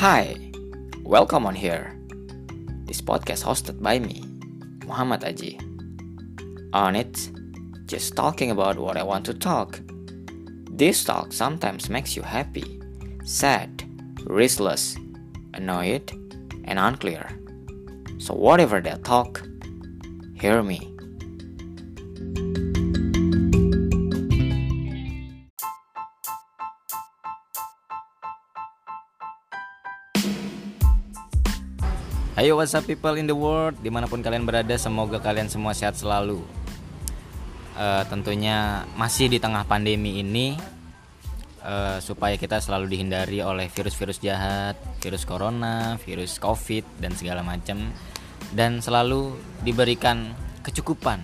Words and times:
Hi, 0.00 0.34
welcome 1.04 1.44
on 1.44 1.54
here. 1.54 1.94
This 2.86 3.02
podcast 3.02 3.44
hosted 3.44 3.82
by 3.82 3.98
me, 3.98 4.24
Muhammad 4.86 5.20
Aji. 5.20 5.60
On 6.72 6.96
it, 6.96 7.30
just 7.84 8.16
talking 8.16 8.50
about 8.50 8.78
what 8.78 8.96
I 8.96 9.02
want 9.02 9.26
to 9.26 9.34
talk. 9.34 9.78
This 10.70 11.04
talk 11.04 11.34
sometimes 11.34 11.90
makes 11.90 12.16
you 12.16 12.22
happy, 12.22 12.80
sad, 13.26 13.84
restless, 14.24 14.96
annoyed, 15.52 16.10
and 16.64 16.78
unclear. 16.78 17.28
So, 18.16 18.32
whatever 18.32 18.80
that 18.80 19.04
talk, 19.04 19.46
hear 20.32 20.62
me. 20.62 20.89
Ayo 32.40 32.56
what's 32.56 32.72
up 32.72 32.88
people 32.88 33.20
in 33.20 33.28
the 33.28 33.36
world? 33.36 33.76
Di 33.84 33.92
mana 33.92 34.08
pun 34.08 34.24
kalian 34.24 34.48
berada 34.48 34.72
Semoga 34.80 35.20
kalian 35.20 35.52
semua 35.52 35.76
sehat 35.76 36.00
selalu. 36.00 36.40
Uh, 37.76 38.00
Tentunya 38.08 38.88
masih 38.96 39.28
di 39.28 39.36
tengah 39.36 39.68
pandemi 39.68 40.24
ini 40.24 40.56
uh, 41.60 42.00
Supaya 42.00 42.40
kita 42.40 42.56
selalu 42.64 42.96
dihindari 42.96 43.44
oleh 43.44 43.68
virus-virus 43.68 44.24
jahat 44.24 44.72
Virus 45.04 45.28
corona, 45.28 46.00
virus 46.00 46.40
covid 46.40 46.80
dan 46.96 47.12
segala 47.12 47.44
macam. 47.44 47.92
Dan 48.56 48.80
selalu 48.80 49.36
diberikan 49.60 50.32
kecukupan 50.64 51.20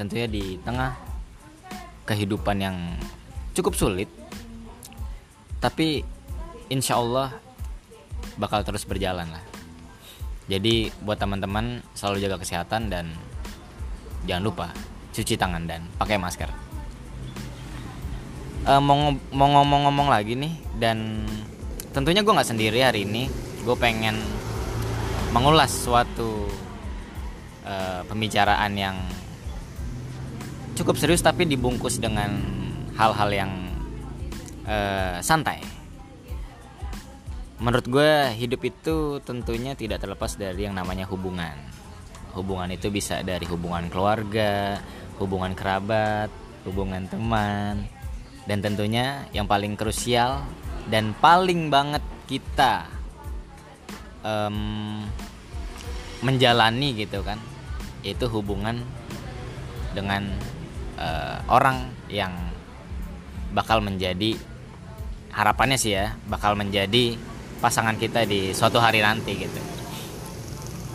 Tentunya 0.00 0.32
di 0.32 0.56
tengah 0.64 0.96
kehidupan 2.08 2.56
yang 2.56 2.96
cukup 3.52 3.76
sulit. 3.76 4.08
Tapi 5.60 6.00
insya 6.72 6.96
Allah 6.96 7.36
bakal 8.40 8.64
terus 8.64 8.88
berjalan 8.88 9.28
lah 9.28 9.47
jadi 10.48 10.88
buat 11.04 11.20
teman-teman 11.20 11.84
selalu 11.92 12.24
jaga 12.24 12.40
kesehatan 12.40 12.88
dan 12.88 13.12
jangan 14.24 14.42
lupa 14.48 14.66
cuci 15.12 15.36
tangan 15.36 15.68
dan 15.68 15.84
pakai 16.00 16.16
masker. 16.16 16.48
Uh, 18.64 18.80
mau 18.80 19.16
ngomong-ngomong 19.32 20.08
lagi 20.08 20.36
nih 20.36 20.56
dan 20.80 21.28
tentunya 21.92 22.24
gue 22.24 22.32
nggak 22.32 22.48
sendiri 22.48 22.80
hari 22.80 23.04
ini. 23.04 23.28
Gue 23.60 23.76
pengen 23.76 24.16
mengulas 25.36 25.68
suatu 25.68 26.48
uh, 27.68 28.00
pembicaraan 28.08 28.72
yang 28.72 28.96
cukup 30.80 30.96
serius 30.96 31.20
tapi 31.20 31.44
dibungkus 31.44 32.00
dengan 32.00 32.40
hal-hal 32.96 33.28
yang 33.28 33.52
uh, 34.64 35.20
santai 35.20 35.77
menurut 37.58 37.86
gue 37.90 38.12
hidup 38.38 38.60
itu 38.62 39.18
tentunya 39.22 39.74
tidak 39.74 40.02
terlepas 40.02 40.38
dari 40.38 40.66
yang 40.66 40.74
namanya 40.78 41.06
hubungan. 41.10 41.54
Hubungan 42.34 42.70
itu 42.70 42.90
bisa 42.90 43.22
dari 43.26 43.46
hubungan 43.50 43.90
keluarga 43.90 44.78
hubungan 45.18 45.52
kerabat 45.52 46.30
hubungan 46.62 47.10
teman. 47.10 47.86
Dan 48.48 48.64
tentunya 48.64 49.28
yang 49.36 49.44
paling 49.44 49.76
krusial 49.76 50.40
dan 50.88 51.12
paling 51.20 51.68
banget 51.68 52.00
kita 52.24 52.88
um, 54.24 55.04
menjalani 56.24 56.96
gitu 56.96 57.20
kan 57.20 57.36
itu 58.02 58.24
hubungan 58.32 58.80
dengan 59.92 60.32
uh, 60.96 61.44
orang 61.52 61.92
yang 62.08 62.32
bakal 63.52 63.84
menjadi 63.84 64.32
harapannya 65.32 65.76
sih 65.76 65.92
ya 65.92 66.16
bakal 66.24 66.56
menjadi 66.56 67.20
pasangan 67.58 67.98
kita 67.98 68.24
di 68.24 68.54
suatu 68.54 68.78
hari 68.78 69.02
nanti 69.02 69.34
gitu 69.34 69.60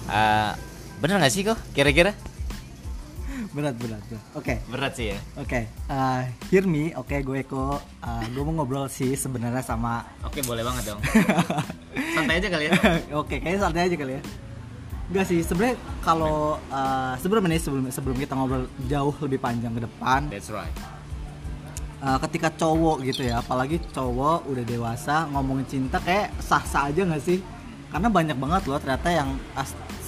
uh, 0.09 0.51
bener 1.03 1.19
nggak 1.19 1.33
sih 1.33 1.43
kok 1.43 1.59
kira-kira 1.75 2.15
berat 3.53 3.75
berat, 3.77 4.01
berat. 4.09 4.23
oke 4.33 4.43
okay. 4.43 4.57
berat 4.71 4.93
sih 4.97 5.13
ya 5.13 5.19
oke 5.37 5.45
okay. 5.45 5.63
uh, 5.91 6.25
hear 6.49 6.65
me 6.65 6.95
oke 6.97 7.11
okay, 7.11 7.19
gue 7.21 7.43
Eko 7.45 7.77
uh, 7.77 8.23
gue 8.25 8.43
mau 8.43 8.63
ngobrol 8.63 8.89
sih 8.89 9.13
sebenarnya 9.13 9.61
sama 9.61 10.07
oke 10.25 10.39
okay, 10.39 10.41
boleh 10.41 10.63
banget 10.65 10.95
dong 10.95 11.01
santai 12.15 12.41
aja 12.41 12.49
kali 12.49 12.65
ya 12.71 12.73
oke 13.13 13.29
okay, 13.29 13.37
kayaknya 13.43 13.61
santai 13.61 13.83
aja 13.91 13.97
kali 13.99 14.15
ya 14.19 14.23
Enggak 15.03 15.29
sih, 15.29 15.43
sebenarnya 15.43 15.75
kalau 15.99 16.57
uh, 16.71 17.13
sebelum 17.19 17.43
ini 17.51 17.59
sebelum 17.59 17.91
sebelum 17.91 18.17
kita 18.17 18.39
ngobrol 18.39 18.65
jauh 18.87 19.13
lebih 19.21 19.35
panjang 19.35 19.75
ke 19.75 19.83
depan. 19.83 20.31
That's 20.31 20.47
right 20.47 20.71
uh, 22.03 22.19
ketika 22.27 22.51
cowok 22.51 23.07
gitu 23.07 23.23
ya 23.23 23.39
apalagi 23.39 23.79
cowok 23.95 24.51
udah 24.51 24.63
dewasa 24.67 25.25
ngomongin 25.31 25.65
cinta 25.65 25.97
kayak 26.03 26.35
sah-sah 26.43 26.91
aja 26.91 27.07
nggak 27.07 27.23
sih? 27.23 27.39
Karena 27.89 28.09
banyak 28.09 28.37
banget 28.41 28.61
loh 28.67 28.81
ternyata 28.81 29.09
yang 29.13 29.29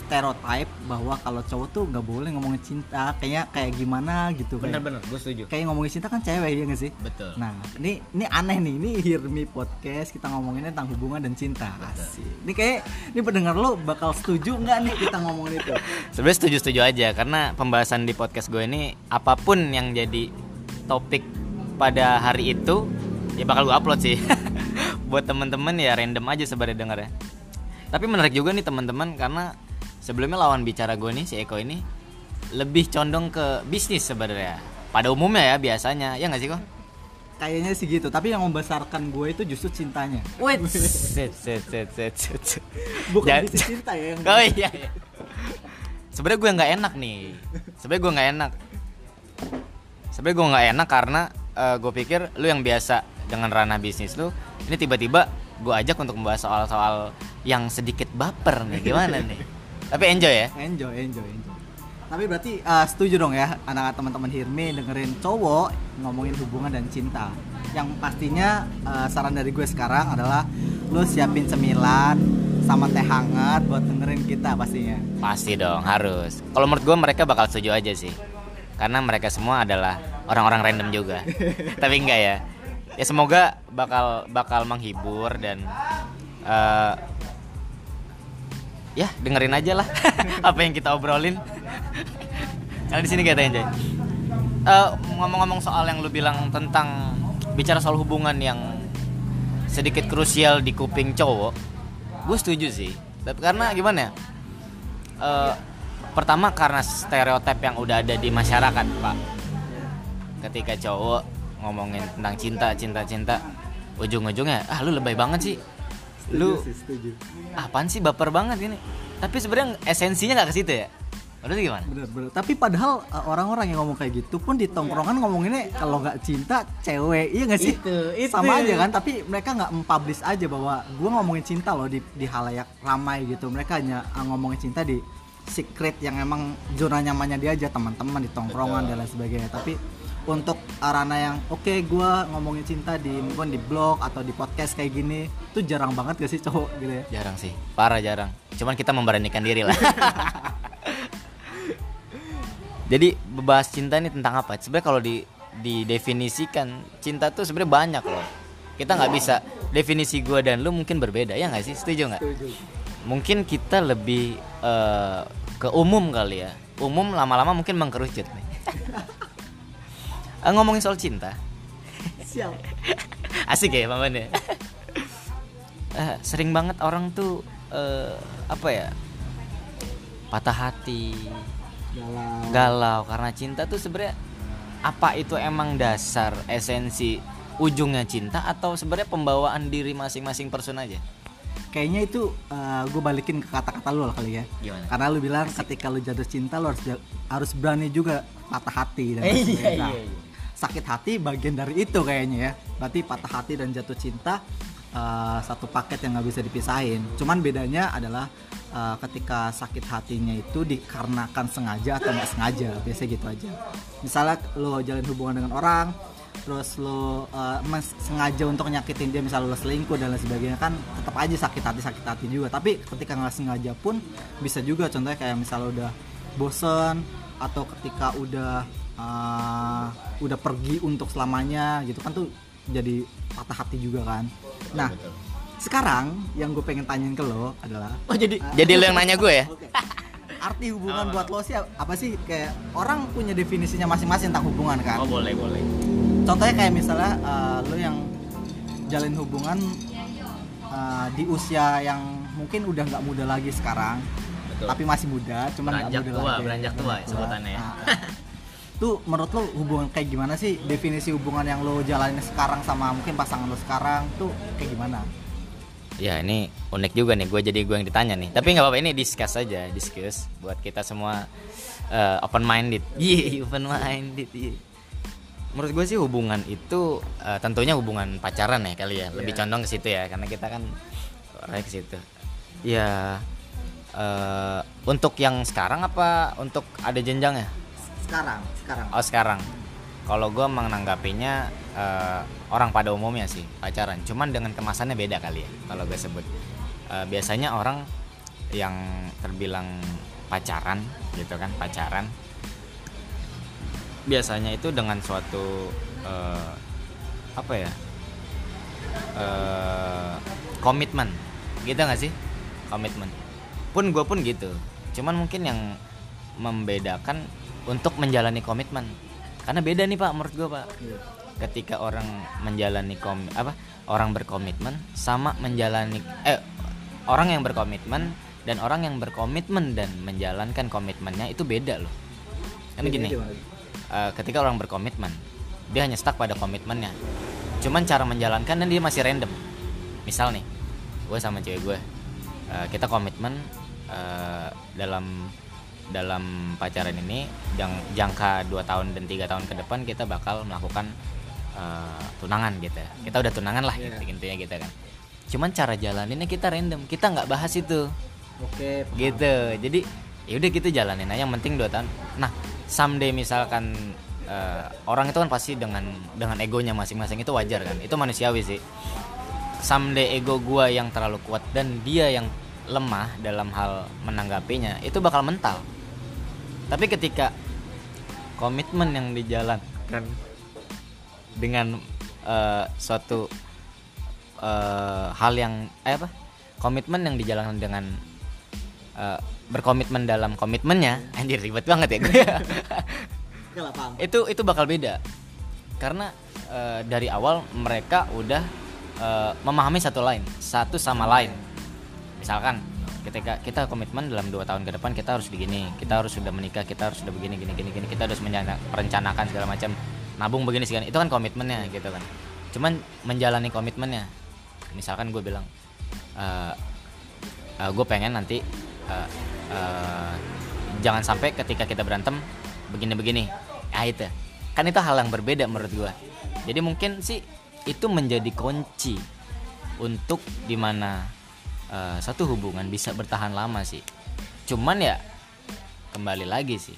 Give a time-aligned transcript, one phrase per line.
[0.05, 5.17] stereotype bahwa kalau cowok tuh nggak boleh ngomongin cinta kayaknya kayak gimana gitu bener-bener gue
[5.17, 5.43] setuju.
[5.49, 6.91] kayak ngomongin cinta kan cewek ya nggak sih?
[7.01, 7.33] Betul.
[7.41, 11.73] Nah ini ini aneh nih ini Hear Me podcast kita ngomongin tentang hubungan dan cinta.
[11.81, 12.21] Asik.
[12.21, 12.85] ini kayak
[13.17, 15.73] ini pendengar lo bakal setuju nggak nih kita ngomongin itu?
[16.13, 20.29] Sebenarnya setuju setuju aja karena pembahasan di podcast gue ini apa pun yang jadi
[20.85, 21.44] topik
[21.75, 22.87] pada hari itu
[23.35, 24.17] ya bakal gue upload sih.
[25.11, 27.09] Buat temen-temen ya random aja sebenarnya denger ya.
[27.93, 29.53] Tapi menarik juga nih teman-teman karena
[30.01, 31.79] sebelumnya lawan bicara gue nih si Eko ini
[32.55, 34.57] lebih condong ke bisnis sebenarnya.
[34.89, 36.17] Pada umumnya ya biasanya.
[36.17, 36.63] Ya nggak sih kok
[37.35, 38.07] kayaknya sih gitu.
[38.07, 40.23] Tapi yang membesarkan gue itu justru cintanya.
[40.39, 40.63] Wait.
[41.15, 42.63] Set set set set set
[43.11, 44.89] bukan Jadi, cinta ya yang oh iya, iya.
[46.11, 47.19] sebenarnya gue nggak enak nih.
[47.79, 48.51] Sebenarnya gue nggak enak.
[50.11, 51.21] Sebenarnya gue nggak enak karena
[51.55, 54.29] uh, gue pikir lu yang biasa dengan ranah bisnis lu
[54.67, 55.27] ini tiba-tiba
[55.63, 57.15] gue ajak untuk membahas soal-soal
[57.47, 58.81] yang sedikit baper nih.
[58.83, 59.39] Gimana nih?
[59.91, 60.47] Tapi enjoy ya?
[60.59, 61.55] Enjoy enjoy enjoy.
[62.05, 67.31] Tapi berarti uh, setuju dong ya anak teman-teman Hirmi dengerin cowok ngomongin hubungan dan cinta.
[67.73, 70.45] Yang pastinya uh, saran dari gue sekarang adalah
[70.91, 72.17] lu siapin cemilan
[72.65, 74.97] sama teh hangat buat dengerin kita pastinya.
[75.21, 76.41] Pasti dong harus.
[76.53, 78.13] Kalau menurut gue mereka bakal setuju aja sih.
[78.75, 81.21] Karena mereka semua adalah orang-orang random juga.
[81.81, 82.35] Tapi enggak ya.
[82.95, 85.59] Ya semoga bakal bakal menghibur dan
[86.47, 86.95] uh,
[88.95, 89.87] ya dengerin aja lah
[90.49, 91.35] apa yang kita obrolin.
[92.87, 93.65] Karena di sini kita enjoy
[94.65, 97.15] uh, ngomong-ngomong soal yang lu bilang tentang
[97.53, 98.59] bicara soal hubungan yang
[99.69, 101.75] sedikit krusial di kuping cowok
[102.25, 102.91] gue setuju sih.
[103.21, 104.11] Tapi karena gimana ya?
[105.15, 105.53] Uh,
[106.17, 109.15] pertama karena stereotip yang udah ada di masyarakat pak
[110.49, 111.21] ketika cowok
[111.63, 113.35] ngomongin tentang cinta cinta cinta
[113.97, 115.55] ujung-ujungnya ah lu lebay banget sih
[116.25, 117.09] setuju lu sih, setuju.
[117.55, 118.77] apaan sih baper banget ini
[119.17, 120.87] tapi sebenarnya esensinya nggak ke situ ya
[121.45, 121.85] Menurut gimana?
[121.85, 122.29] Bener, bener.
[122.33, 126.65] Tapi padahal uh, orang-orang yang ngomong kayak gitu pun di tongkrongan ngomonginnya kalau nggak cinta
[126.81, 127.77] cewek, iya nggak sih?
[127.77, 128.33] Itu, itu.
[128.33, 128.89] Sama aja kan.
[128.89, 133.53] Tapi mereka nggak mempublish aja bahwa gue ngomongin cinta loh di di halayak ramai gitu.
[133.53, 134.97] Mereka hanya uh, ngomongin cinta di
[135.45, 138.89] secret yang emang zona nyamannya dia aja teman-teman di tongkrongan Betul.
[138.89, 139.49] dan lain sebagainya.
[139.53, 139.73] Tapi
[140.25, 144.91] untuk arana yang oke gue ngomongin cinta di mungkin di blog atau di podcast kayak
[144.91, 147.03] gini itu jarang banget gak sih cowok gitu ya?
[147.21, 147.53] Jarang sih.
[147.77, 148.33] Parah jarang.
[148.57, 149.77] Cuman kita memberanikan diri lah.
[152.91, 154.57] Jadi bahas cinta ini tentang apa?
[154.57, 155.25] Sebenarnya kalau di
[155.55, 158.25] didefinisikan cinta tuh sebenarnya banyak loh.
[158.75, 159.39] Kita nggak bisa.
[159.71, 161.73] Definisi gue dan lu mungkin berbeda ya nggak sih?
[161.77, 162.21] Setuju nggak?
[163.05, 165.23] Mungkin kita lebih uh,
[165.61, 166.51] ke umum kali ya.
[166.81, 168.45] Umum lama-lama mungkin mengkerucut nih
[170.45, 171.33] uh, ngomongin soal cinta
[172.21, 172.53] siap
[173.51, 174.27] asik ya paman ya
[175.97, 177.41] uh, sering banget orang tuh
[177.73, 178.13] uh,
[178.47, 178.87] apa ya
[180.29, 181.13] patah hati
[181.95, 184.13] galau galau karena cinta tuh sebenarnya
[184.83, 187.17] apa itu emang dasar esensi
[187.57, 190.99] ujungnya cinta atau sebenarnya pembawaan diri masing-masing person aja
[191.71, 194.85] kayaknya itu uh, gue balikin ke kata-kata lu lah kali ya Gimana?
[194.91, 196.83] karena lu bilang ketika lu jatuh cinta lu harus
[197.31, 199.87] harus berani juga patah hati dan Eh, iya, sebagainya.
[199.87, 200.23] iya, iya.
[200.55, 202.51] Sakit hati bagian dari itu kayaknya ya.
[202.79, 204.39] Berarti patah hati dan jatuh cinta
[204.95, 207.03] uh, satu paket yang nggak bisa dipisahin.
[207.19, 208.31] Cuman bedanya adalah
[208.71, 213.49] uh, ketika sakit hatinya itu dikarenakan sengaja atau nggak sengaja biasanya gitu aja.
[214.01, 215.87] Misalnya lo jalin hubungan dengan orang
[216.35, 217.59] terus lo uh,
[217.99, 221.81] sengaja untuk nyakitin dia misalnya lo selingkuh dan lain sebagainya kan tetap aja sakit hati
[221.83, 222.47] sakit hati juga.
[222.47, 223.99] Tapi ketika nggak sengaja pun
[224.39, 225.91] bisa juga contohnya kayak misalnya udah
[226.35, 227.03] bosen
[227.39, 228.63] atau ketika udah
[228.95, 229.87] uh,
[230.19, 232.27] udah pergi untuk selamanya gitu kan tuh
[232.65, 233.05] jadi
[233.35, 234.25] patah hati juga kan.
[234.73, 234.89] Nah
[235.61, 239.31] sekarang yang gue pengen tanyain ke lo adalah oh jadi jadi lu yang nanya gue
[239.31, 239.45] ya?
[240.41, 242.19] Arti hubungan buat lo sih apa sih?
[242.27, 245.01] Kayak orang punya definisinya masing-masing tentang hubungan kan?
[245.01, 245.61] Oh boleh boleh.
[246.25, 247.97] Contohnya kayak misalnya uh, lo yang
[248.85, 249.57] jalin hubungan
[250.69, 252.01] uh, di usia yang
[252.37, 253.97] mungkin udah nggak muda lagi sekarang
[254.55, 254.67] Betul.
[254.69, 256.43] tapi masih muda cuman Beranjak muda tua, lagi.
[256.43, 257.59] beranjak tua ya sebutannya ya.
[257.59, 257.73] Nah,
[258.75, 260.59] tuh menurut lo hubungan kayak gimana sih?
[260.61, 264.99] Definisi hubungan yang lo jalanin sekarang sama mungkin pasangan lo sekarang tuh kayak gimana?
[265.95, 267.27] Ya ini unik juga nih.
[267.27, 268.35] Gue jadi gue yang ditanya nih.
[268.35, 271.23] Tapi nggak apa-apa ini discuss aja discuss buat kita semua
[271.87, 274.53] uh, open minded iya open minded iya.
[275.55, 279.07] Menurut gue sih hubungan itu uh, tentunya hubungan pacaran ya kali ya.
[279.15, 279.39] Lebih Iya.
[279.43, 280.61] condong ke situ ya karena kita kan
[281.39, 281.97] orangnya ke situ.
[282.67, 283.19] Ya
[283.95, 287.47] eh, untuk yang sekarang apa untuk ada jenjangnya
[288.05, 289.39] sekarang sekarang Oh sekarang,
[290.05, 292.21] kalau gue menanggapinya eh,
[292.53, 296.25] orang pada umumnya sih pacaran, cuman dengan kemasannya beda kali ya kalau gue sebut.
[296.93, 297.81] Eh, biasanya orang
[298.53, 298.77] yang
[299.25, 299.81] terbilang
[300.29, 300.85] pacaran
[301.17, 302.05] gitu kan pacaran,
[304.05, 305.73] biasanya itu dengan suatu
[306.05, 306.51] eh,
[307.33, 307.71] apa ya
[309.17, 310.15] eh,
[310.61, 311.09] komitmen,
[311.65, 312.13] gitu nggak sih?
[312.69, 313.09] Komitmen.
[313.73, 314.53] Pun gue pun gitu,
[314.95, 315.59] cuman mungkin yang
[316.39, 317.25] membedakan
[317.65, 318.85] untuk menjalani komitmen.
[319.45, 320.65] Karena beda nih pak menurut gue pak.
[321.35, 322.05] Ketika orang
[322.41, 323.51] menjalani kom apa
[323.91, 326.39] orang berkomitmen sama menjalani eh
[327.05, 328.15] orang yang berkomitmen
[328.45, 331.93] dan orang yang berkomitmen dan menjalankan komitmennya itu beda loh.
[332.77, 335.11] Kan gini eh, ketika orang berkomitmen
[335.73, 336.93] dia hanya stuck pada komitmennya.
[337.61, 339.29] Cuman cara menjalankan dan dia masih random.
[340.05, 340.45] Misal nih
[341.05, 341.77] gue sama cewek gue
[342.49, 343.37] eh, kita komitmen
[343.91, 345.29] eh, dalam
[345.89, 346.23] dalam
[346.57, 350.89] pacaran ini jang, jangka 2 tahun dan tiga tahun ke depan kita bakal melakukan
[351.53, 352.89] eh, tunangan gitu ya.
[353.05, 353.93] kita udah tunangan lah Iya.
[353.93, 354.71] gitu intinya gitu kan.
[355.25, 357.89] Cuman cara jalaninnya kita random kita nggak bahas itu.
[358.41, 358.97] Oke paham.
[358.97, 359.33] gitu.
[359.61, 359.79] Jadi
[360.25, 361.85] ya udah gitu jalanin aja yang penting dua tahun.
[362.17, 362.29] Nah
[362.65, 363.73] someday misalkan
[364.25, 365.85] eh, orang itu kan pasti dengan
[366.17, 367.77] dengan egonya masing-masing itu wajar kan.
[367.79, 368.59] Itu manusiawi sih.
[369.61, 372.29] Someday ego gua yang terlalu kuat dan dia yang
[372.65, 375.61] lemah dalam hal menanggapinya itu bakal mental
[376.65, 377.29] tapi ketika
[378.35, 380.03] komitmen yang dijalankan
[381.37, 381.77] dengan
[382.25, 383.29] eh, suatu
[384.41, 386.09] eh, hal yang eh apa?
[386.59, 387.83] Komitmen yang dijalankan dengan
[388.97, 389.19] eh,
[389.51, 392.23] berkomitmen dalam komitmennya anjir ribet banget ya gue
[394.01, 394.99] itu itu bakal beda.
[395.79, 396.11] Karena
[396.49, 398.43] eh, dari awal mereka udah
[398.99, 401.31] eh, memahami satu lain satu sama lain.
[402.19, 402.74] Misalkan
[403.05, 405.69] ketika kita komitmen dalam dua tahun ke depan kita harus begini.
[405.77, 407.85] Kita harus sudah menikah kita harus sudah begini gini gini gini.
[407.85, 409.71] Kita harus merencanakan segala macam.
[410.17, 412.01] Nabung begini segala itu kan komitmennya gitu kan.
[412.51, 414.09] Cuman menjalani komitmennya.
[414.73, 415.45] Misalkan gue bilang
[417.55, 418.43] gue pengen nanti
[418.89, 419.07] eh,
[419.53, 420.13] eh,
[420.83, 422.19] jangan sampai ketika kita berantem
[422.75, 423.29] begini-begini
[423.71, 424.07] ya itu.
[424.55, 425.91] Kan itu hal yang berbeda menurut gue
[426.45, 427.19] jadi mungkin sih
[427.65, 428.95] itu menjadi kunci
[429.81, 431.01] untuk di mana
[431.75, 433.83] eh, satu hubungan bisa bertahan lama sih.
[434.47, 434.95] Cuman ya
[435.91, 436.77] kembali lagi sih.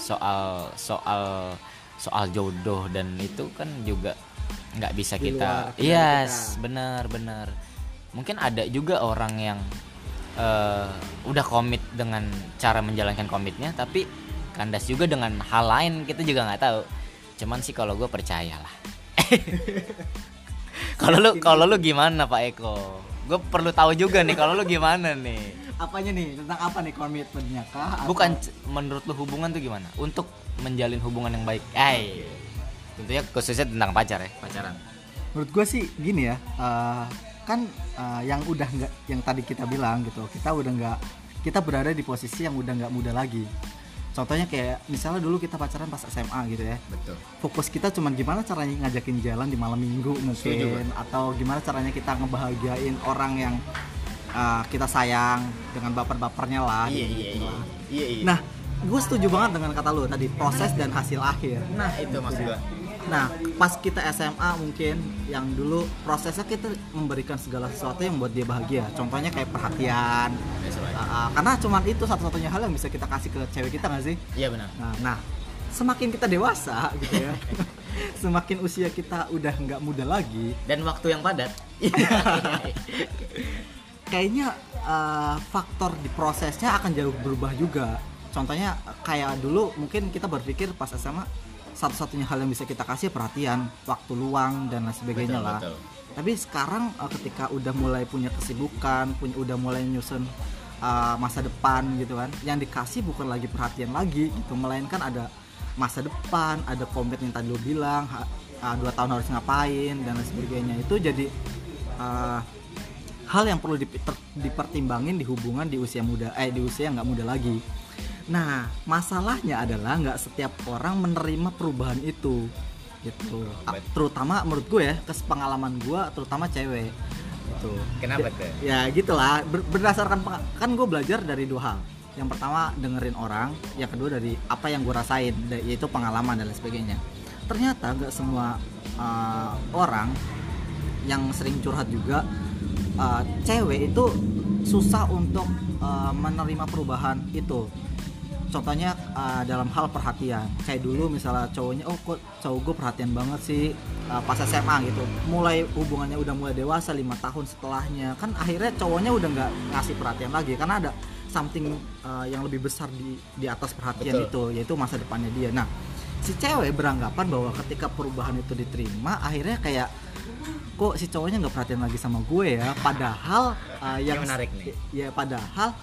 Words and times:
Soal 0.00 0.72
soal 0.80 1.54
soal 2.00 2.24
jodoh 2.32 2.88
dan 2.88 3.16
itu 3.20 3.48
kan 3.52 3.68
juga 3.84 4.16
nggak 4.74 4.92
bisa 4.98 5.14
kita 5.16 5.76
luar 5.76 5.80
yes 5.80 6.56
benar 6.58 7.06
benar. 7.12 7.52
Mungkin 8.16 8.40
ada 8.40 8.64
juga 8.66 9.04
orang 9.04 9.34
yang 9.36 9.58
eh, 10.40 10.88
udah 11.28 11.44
komit 11.44 11.84
dengan 11.92 12.24
cara 12.56 12.80
menjalankan 12.80 13.28
komitnya 13.28 13.76
tapi 13.76 14.08
kandas 14.56 14.86
juga 14.86 15.04
dengan 15.04 15.36
hal 15.44 15.64
lain 15.68 15.92
kita 16.08 16.24
juga 16.24 16.48
nggak 16.48 16.62
tahu. 16.64 16.80
Cuman 17.44 17.60
sih 17.60 17.74
kalau 17.74 17.98
gue 17.98 18.06
percaya 18.06 18.56
lah 18.62 18.74
kalau 21.00 21.18
lu 21.18 21.30
kalau 21.42 21.64
lu 21.66 21.76
gimana 21.78 22.26
Pak 22.28 22.40
Eko 22.54 22.76
gue 23.24 23.38
perlu 23.48 23.70
tahu 23.72 23.96
juga 23.96 24.20
nih 24.20 24.36
kalau 24.36 24.52
lu 24.52 24.64
gimana 24.68 25.16
nih? 25.16 25.40
Apanya 25.80 26.14
nih? 26.14 26.38
Tentang 26.38 26.60
apa 26.60 26.78
nih 26.84 26.94
komitmennya 26.94 27.62
kah? 27.72 28.04
Bukan 28.06 28.36
menurut 28.70 29.04
lu 29.08 29.14
hubungan 29.16 29.50
tuh 29.50 29.60
gimana? 29.64 29.88
Untuk 29.96 30.28
menjalin 30.62 31.00
hubungan 31.02 31.34
yang 31.34 31.44
baik. 31.48 31.64
Ay. 31.74 32.22
Tentunya 32.94 33.22
khususnya 33.26 33.66
tentang 33.66 33.90
pacar 33.90 34.22
ya. 34.22 34.30
Pacaran. 34.38 34.76
Menurut 35.34 35.50
gue 35.50 35.64
sih 35.66 35.82
gini 35.98 36.30
ya 36.30 36.38
eh, 36.38 37.04
kan 37.44 37.66
eh, 37.98 38.22
yang 38.24 38.40
udah 38.48 38.68
nggak 38.70 38.92
yang 39.10 39.20
tadi 39.20 39.42
kita 39.44 39.68
bilang 39.68 40.06
gitu 40.06 40.24
kita 40.32 40.54
udah 40.54 40.72
nggak 40.72 40.98
kita 41.44 41.60
berada 41.60 41.92
di 41.92 42.00
posisi 42.00 42.48
yang 42.48 42.56
udah 42.56 42.72
nggak 42.72 42.92
muda 42.94 43.12
lagi 43.12 43.44
contohnya 44.14 44.46
kayak 44.46 44.86
misalnya 44.86 45.20
dulu 45.20 45.42
kita 45.42 45.58
pacaran 45.58 45.90
pas 45.90 46.06
SMA 46.06 46.40
gitu 46.54 46.62
ya. 46.62 46.78
Betul. 46.86 47.18
Fokus 47.42 47.66
kita 47.66 47.90
cuman 47.90 48.14
gimana 48.14 48.46
caranya 48.46 48.86
ngajakin 48.86 49.18
jalan 49.20 49.50
di 49.50 49.58
malam 49.58 49.76
minggu 49.76 50.14
mungkin 50.22 50.86
atau 50.94 51.34
gimana 51.34 51.58
caranya 51.58 51.90
kita 51.90 52.14
ngebahagiain 52.16 52.94
orang 53.04 53.32
yang 53.36 53.54
uh, 54.30 54.62
kita 54.70 54.86
sayang 54.86 55.42
dengan 55.74 55.90
baper-bapernya 55.98 56.60
lah 56.62 56.86
iya 56.86 57.04
gitu 57.10 57.18
iya 57.18 57.30
iya. 57.34 57.52
Iya 57.90 58.06
iya. 58.06 58.22
Nah 58.24 58.38
gue 58.84 59.00
setuju 59.00 59.26
banget 59.32 59.58
dengan 59.58 59.70
kata 59.72 59.90
lu 59.90 60.04
tadi 60.06 60.26
proses 60.30 60.70
dan 60.78 60.94
hasil 60.94 61.18
akhir. 61.18 61.58
Nah 61.74 61.90
itu 61.98 62.16
maksud 62.20 62.42
gua 62.46 62.58
nah 63.10 63.28
pas 63.60 63.76
kita 63.78 64.00
SMA 64.12 64.50
mungkin 64.56 64.96
yang 65.28 65.44
dulu 65.52 65.84
prosesnya 66.04 66.44
kita 66.44 66.72
memberikan 66.96 67.36
segala 67.36 67.68
sesuatu 67.68 68.00
yang 68.00 68.16
buat 68.16 68.32
dia 68.32 68.44
bahagia. 68.44 68.84
Contohnya 68.96 69.28
kayak 69.32 69.48
perhatian. 69.52 70.32
Uh, 70.64 71.00
uh, 71.00 71.28
karena 71.32 71.52
cuman 71.60 71.82
itu 71.84 72.04
satu-satunya 72.04 72.48
hal 72.48 72.64
yang 72.64 72.74
bisa 72.74 72.88
kita 72.88 73.04
kasih 73.08 73.30
ke 73.32 73.40
cewek 73.52 73.70
kita 73.76 73.86
nggak 73.88 74.04
sih? 74.04 74.16
Iya 74.36 74.48
benar. 74.52 74.68
Nah, 74.80 74.94
nah, 75.00 75.16
semakin 75.74 76.08
kita 76.14 76.30
dewasa 76.30 76.94
gitu 77.02 77.18
ya, 77.18 77.34
semakin 78.22 78.62
usia 78.62 78.88
kita 78.94 79.26
udah 79.34 79.54
nggak 79.58 79.80
muda 79.82 80.06
lagi, 80.06 80.54
dan 80.70 80.86
waktu 80.86 81.12
yang 81.16 81.20
padat. 81.20 81.50
Kayaknya 84.12 84.54
eh, 84.78 85.36
faktor 85.50 85.90
di 85.98 86.06
prosesnya 86.14 86.78
akan 86.78 86.94
jauh 86.94 87.14
berubah 87.24 87.50
juga. 87.58 87.98
Contohnya 88.30 88.78
kayak 89.02 89.42
dulu 89.42 89.74
mungkin 89.74 90.14
kita 90.14 90.30
berpikir 90.30 90.70
pas 90.78 90.90
SMA 90.94 91.26
satu-satunya 91.84 92.24
hal 92.24 92.40
yang 92.40 92.48
bisa 92.48 92.64
kita 92.64 92.80
kasih 92.80 93.12
perhatian, 93.12 93.68
waktu 93.84 94.12
luang 94.16 94.72
dan 94.72 94.88
lain 94.88 94.96
sebagainya 94.96 95.36
Betul, 95.36 95.48
lah. 95.52 95.60
betul. 95.60 95.76
Tapi 96.14 96.32
sekarang 96.40 96.84
eh, 96.96 97.10
ketika 97.20 97.44
udah 97.52 97.72
mulai 97.76 98.02
punya 98.08 98.32
kesibukan, 98.32 99.12
punya 99.20 99.36
udah 99.36 99.56
mulai 99.60 99.84
nyusun 99.84 100.24
eh, 100.80 101.14
masa 101.20 101.44
depan 101.44 101.84
gitu 102.00 102.16
kan, 102.16 102.32
yang 102.40 102.56
dikasih 102.56 103.04
bukan 103.04 103.28
lagi 103.28 103.44
perhatian 103.52 103.92
lagi 103.92 104.32
gitu, 104.32 104.52
melainkan 104.56 105.04
ada 105.04 105.28
masa 105.76 106.00
depan, 106.00 106.62
ada 106.64 106.86
komitmen 106.94 107.28
yang 107.28 107.34
tadi 107.34 107.48
lo 107.50 107.58
bilang, 107.60 108.08
ah, 108.62 108.74
dua 108.80 108.94
tahun 108.94 109.18
harus 109.18 109.28
ngapain 109.28 109.96
dan 110.06 110.12
lain 110.16 110.24
sebagainya. 110.24 110.74
Itu 110.80 110.96
jadi 110.96 111.26
eh, 112.00 112.40
hal 113.28 113.44
yang 113.44 113.58
perlu 113.58 113.76
dipertimbangin 114.38 115.18
di 115.18 115.24
hubungan 115.26 115.66
di 115.68 115.76
usia 115.76 116.00
muda, 116.00 116.32
eh 116.38 116.48
di 116.48 116.62
usia 116.64 116.88
nggak 116.88 117.06
muda 117.06 117.24
lagi. 117.26 117.58
Nah, 118.24 118.72
masalahnya 118.88 119.60
adalah 119.60 120.00
nggak 120.00 120.16
setiap 120.16 120.52
orang 120.64 120.96
menerima 120.96 121.52
perubahan 121.52 122.00
itu, 122.00 122.48
gitu. 123.04 123.44
A- 123.68 123.76
Terutama 123.92 124.40
menurut 124.48 124.64
gue 124.64 124.80
ya, 124.80 124.96
pengalaman 125.28 125.76
gue, 125.76 126.00
terutama 126.16 126.48
cewek, 126.48 126.88
gitu. 127.52 127.72
kenapa 128.00 128.24
Ya- 128.24 128.32
tuh 128.32 128.48
Ya 128.64 128.78
gitulah, 128.88 129.44
ber- 129.44 129.66
berdasarkan 129.68 130.24
kan 130.56 130.70
gue 130.72 130.86
belajar 130.88 131.20
dari 131.20 131.44
dua 131.44 131.60
hal. 131.60 131.78
Yang 132.16 132.28
pertama 132.32 132.72
dengerin 132.80 133.16
orang, 133.18 133.52
yang 133.76 133.90
kedua 133.92 134.08
dari 134.16 134.32
apa 134.48 134.66
yang 134.72 134.86
gue 134.88 134.94
rasain, 134.94 135.34
yaitu 135.50 135.84
pengalaman 135.90 136.38
dan 136.40 136.48
lain 136.48 136.56
sebagainya. 136.56 136.96
Ternyata 137.44 137.92
nggak 137.92 138.12
semua 138.14 138.56
uh, 138.96 139.52
orang 139.76 140.08
yang 141.04 141.28
sering 141.36 141.60
curhat 141.60 141.92
juga 141.92 142.24
uh, 142.96 143.20
cewek 143.44 143.92
itu 143.92 144.04
susah 144.64 145.04
untuk 145.12 145.44
uh, 145.84 146.08
menerima 146.16 146.64
perubahan 146.64 147.20
itu 147.36 147.68
contohnya 148.54 148.94
uh, 149.18 149.42
dalam 149.42 149.66
hal 149.74 149.90
perhatian 149.90 150.46
kayak 150.62 150.86
dulu 150.86 151.10
misalnya 151.10 151.50
cowoknya 151.50 151.84
oh 151.90 151.98
kok 152.06 152.22
cowok 152.38 152.58
gue 152.70 152.74
perhatian 152.78 153.10
banget 153.10 153.40
sih 153.42 153.64
uh, 154.06 154.22
pas 154.22 154.38
SMA 154.38 154.86
gitu 154.86 155.02
mulai 155.26 155.66
hubungannya 155.74 156.14
udah 156.14 156.34
mulai 156.38 156.54
dewasa 156.54 156.94
lima 156.94 157.18
tahun 157.18 157.50
setelahnya 157.50 158.14
kan 158.22 158.30
akhirnya 158.38 158.70
cowoknya 158.78 159.10
udah 159.10 159.28
nggak 159.34 159.50
ngasih 159.74 159.94
perhatian 159.98 160.30
lagi 160.30 160.54
karena 160.54 160.74
ada 160.78 160.90
something 161.26 161.74
uh, 162.06 162.22
yang 162.30 162.46
lebih 162.46 162.62
besar 162.62 162.86
di 162.94 163.18
di 163.34 163.50
atas 163.50 163.74
perhatian 163.74 164.22
Betul. 164.22 164.54
itu 164.54 164.62
yaitu 164.62 164.74
masa 164.78 165.02
depannya 165.02 165.34
dia 165.34 165.50
nah 165.50 165.66
si 166.22 166.32
cewek 166.38 166.70
beranggapan 166.78 167.26
bahwa 167.26 167.50
ketika 167.66 167.90
perubahan 167.90 168.38
itu 168.38 168.54
diterima 168.54 169.18
akhirnya 169.18 169.58
kayak 169.58 169.90
kok 170.74 170.94
si 170.94 171.10
cowoknya 171.10 171.42
nggak 171.42 171.54
perhatian 171.54 171.82
lagi 171.82 171.98
sama 171.98 172.22
gue 172.22 172.58
ya 172.58 172.70
padahal 172.82 173.58
uh, 173.82 173.98
yang 173.98 174.22
Ini 174.22 174.24
menarik 174.26 174.50
nih. 174.54 174.74
ya 174.94 175.08
padahal 175.10 175.74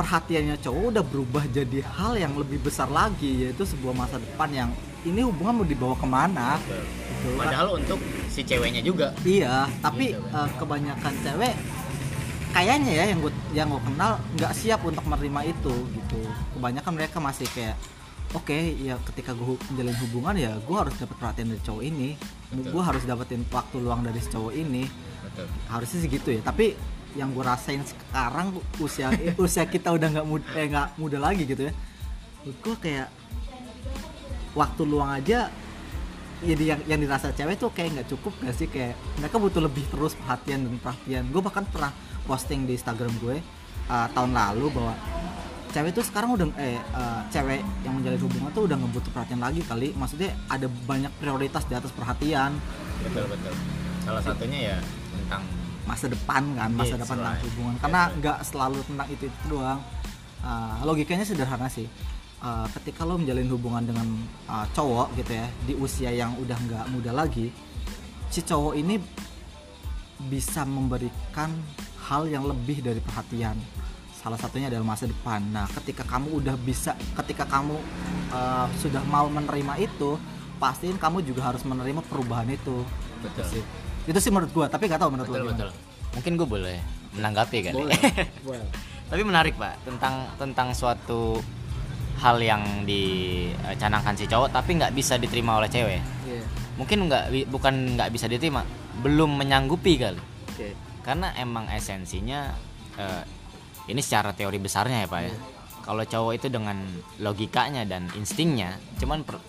perhatiannya 0.00 0.56
cowok 0.64 0.84
udah 0.96 1.04
berubah 1.04 1.44
jadi 1.52 1.84
hal 1.84 2.16
yang 2.16 2.32
lebih 2.32 2.56
besar 2.64 2.88
lagi 2.88 3.44
yaitu 3.44 3.68
sebuah 3.68 3.92
masa 3.92 4.16
depan 4.16 4.48
yang 4.48 4.70
ini 5.04 5.20
hubungan 5.20 5.60
mau 5.60 5.66
dibawa 5.68 5.92
ke 5.96 6.08
mana? 6.08 6.56
Gitu. 7.20 7.36
padahal 7.36 7.76
untuk 7.76 8.00
si 8.32 8.40
ceweknya 8.40 8.80
juga. 8.80 9.12
Iya 9.28 9.68
tapi 9.84 10.16
Gitu, 10.16 10.24
uh, 10.32 10.48
kebanyakan 10.56 11.12
cewek 11.20 11.52
kayaknya 12.56 12.92
ya 12.96 13.04
yang 13.12 13.20
gue 13.20 13.32
yang 13.52 13.68
gue 13.68 13.82
kenal 13.84 14.16
nggak 14.40 14.52
siap 14.56 14.80
untuk 14.88 15.04
menerima 15.04 15.52
itu 15.52 15.74
gitu. 15.92 16.20
Kebanyakan 16.56 16.92
mereka 16.96 17.20
masih 17.20 17.44
kayak 17.52 17.76
oke 18.32 18.56
ya 18.80 18.96
ketika 19.12 19.36
gue 19.36 19.52
menjalin 19.68 19.96
hubungan 20.00 20.34
ya 20.40 20.52
gue 20.64 20.76
harus 20.80 20.96
dapat 20.96 21.16
perhatian 21.20 21.52
dari 21.52 21.60
cowok 21.60 21.82
ini. 21.84 22.10
Betul. 22.50 22.72
gue 22.72 22.82
harus 22.82 23.02
dapetin 23.04 23.44
waktu 23.52 23.76
luang 23.84 24.00
dari 24.00 24.16
si 24.16 24.32
cowok 24.32 24.52
ini. 24.56 24.88
Betul. 25.28 25.46
Harusnya 25.68 25.98
sih 26.00 26.08
gitu 26.08 26.28
ya 26.32 26.40
tapi 26.40 26.72
yang 27.18 27.34
gue 27.34 27.42
rasain 27.42 27.82
sekarang 27.82 28.54
usia 28.78 29.10
usia 29.44 29.66
kita 29.66 29.90
udah 29.90 30.08
nggak 30.18 30.26
muda 30.26 30.46
eh, 30.54 30.66
nggak 30.70 30.88
muda 30.98 31.18
lagi 31.18 31.42
gitu 31.46 31.70
ya. 31.70 31.72
Gue 32.44 32.76
kayak 32.78 33.08
waktu 34.54 34.82
luang 34.82 35.14
aja 35.14 35.50
jadi 36.40 36.74
yang 36.76 36.80
yang 36.88 37.00
dirasa 37.04 37.36
cewek 37.36 37.60
tuh 37.60 37.68
kayak 37.68 38.00
nggak 38.00 38.08
cukup 38.16 38.32
gak 38.40 38.56
sih? 38.56 38.68
Kayak 38.68 38.96
mereka 39.20 39.36
butuh 39.36 39.60
lebih 39.60 39.84
terus 39.92 40.16
perhatian 40.16 40.64
dan 40.64 40.76
perhatian. 40.80 41.22
Gue 41.28 41.42
bahkan 41.44 41.68
pernah 41.68 41.92
posting 42.24 42.64
di 42.64 42.80
Instagram 42.80 43.12
gue 43.20 43.36
uh, 43.92 44.06
tahun 44.16 44.32
lalu 44.32 44.72
bahwa 44.72 44.96
cewek 45.70 45.92
tuh 45.94 46.02
sekarang 46.02 46.34
udah 46.34 46.46
eh 46.58 46.80
uh, 46.96 47.20
cewek 47.28 47.60
yang 47.84 47.92
menjalin 47.94 48.20
hubungan 48.24 48.50
tuh 48.56 48.64
udah 48.66 48.76
nggak 48.80 48.92
butuh 48.96 49.10
perhatian 49.12 49.40
lagi 49.44 49.60
kali. 49.68 49.92
Maksudnya 49.92 50.32
ada 50.48 50.66
banyak 50.66 51.12
prioritas 51.20 51.68
di 51.68 51.74
atas 51.76 51.92
perhatian. 51.92 52.56
Betul 53.04 53.28
betul. 53.28 53.54
Salah 54.08 54.22
satunya 54.24 54.58
ya 54.72 54.76
tentang 55.12 55.44
masa 55.90 56.06
depan 56.06 56.42
kan 56.54 56.70
masa 56.70 56.94
Yes, 56.94 57.02
depan 57.02 57.16
tentang 57.18 57.34
right. 57.34 57.46
hubungan. 57.50 57.74
Karena 57.82 58.02
nggak 58.14 58.38
selalu 58.46 58.78
tentang 58.86 59.08
itu 59.10 59.24
itu 59.26 59.44
doang. 59.50 59.80
Uh, 60.40 60.74
logikanya 60.86 61.26
sederhana 61.26 61.66
sih. 61.66 61.90
Uh, 62.40 62.64
ketika 62.78 63.04
lo 63.04 63.20
menjalin 63.20 63.50
hubungan 63.52 63.84
dengan 63.84 64.06
uh, 64.48 64.64
cowok 64.72 65.12
gitu 65.18 65.36
ya 65.36 65.46
di 65.68 65.74
usia 65.76 66.08
yang 66.08 66.32
udah 66.40 66.56
nggak 66.56 66.84
muda 66.88 67.12
lagi 67.12 67.52
si 68.32 68.40
cowok 68.40 68.72
ini 68.80 68.96
bisa 70.32 70.64
memberikan 70.64 71.52
hal 72.08 72.24
yang 72.30 72.48
lebih 72.48 72.80
dari 72.80 73.02
perhatian. 73.04 73.60
Salah 74.16 74.40
satunya 74.40 74.72
adalah 74.72 74.96
masa 74.96 75.04
depan. 75.04 75.42
Nah 75.52 75.68
ketika 75.68 76.06
kamu 76.06 76.40
udah 76.40 76.56
bisa 76.56 76.96
ketika 77.20 77.44
kamu 77.44 77.76
uh, 78.32 78.70
sudah 78.80 79.04
mau 79.10 79.28
menerima 79.28 79.76
itu 79.82 80.16
pastiin 80.56 80.96
kamu 80.96 81.20
juga 81.26 81.52
harus 81.52 81.60
menerima 81.66 82.00
perubahan 82.08 82.48
itu. 82.48 82.86
Betul. 83.20 83.36
Itu 83.36 83.42
sih 83.58 83.64
itu 84.06 84.18
sih 84.18 84.32
menurut 84.32 84.50
gua 84.52 84.66
tapi 84.68 84.88
nggak 84.88 85.00
tahu 85.00 85.10
menurut 85.12 85.28
betul 85.28 85.40
lo 85.40 85.44
gimana. 85.44 85.56
betul. 85.56 85.70
Mungkin 86.10 86.32
gue 86.34 86.48
boleh 86.48 86.76
menanggapi 87.14 87.58
kan 87.70 87.72
boleh 87.74 87.98
boleh. 88.42 88.68
Tapi 89.10 89.22
menarik 89.26 89.58
pak 89.58 89.74
tentang 89.82 90.22
tentang 90.38 90.70
suatu 90.70 91.42
hal 92.22 92.38
yang 92.38 92.86
dicanangkan 92.86 94.14
si 94.14 94.30
cowok 94.30 94.54
tapi 94.54 94.78
nggak 94.78 94.94
bisa 94.94 95.18
diterima 95.18 95.58
oleh 95.58 95.66
cewek. 95.66 95.98
Iya. 95.98 96.42
mungkin 96.78 97.10
nggak 97.10 97.50
bukan 97.50 97.98
nggak 97.98 98.08
bisa 98.14 98.30
diterima 98.30 98.62
belum 99.02 99.34
menyanggupi 99.34 99.98
kali. 99.98 100.22
Oke. 100.54 100.78
Karena 101.02 101.34
emang 101.34 101.66
esensinya 101.74 102.54
eh, 102.94 103.22
ini 103.90 103.98
secara 103.98 104.30
teori 104.30 104.62
besarnya 104.62 105.02
ya 105.02 105.08
pak 105.10 105.20
ya. 105.26 105.32
Kalau 105.82 106.06
cowok 106.06 106.32
itu 106.38 106.46
dengan 106.46 106.78
logikanya 107.18 107.82
dan 107.82 108.06
instingnya 108.14 108.78
cuman 109.02 109.26
per- 109.26 109.42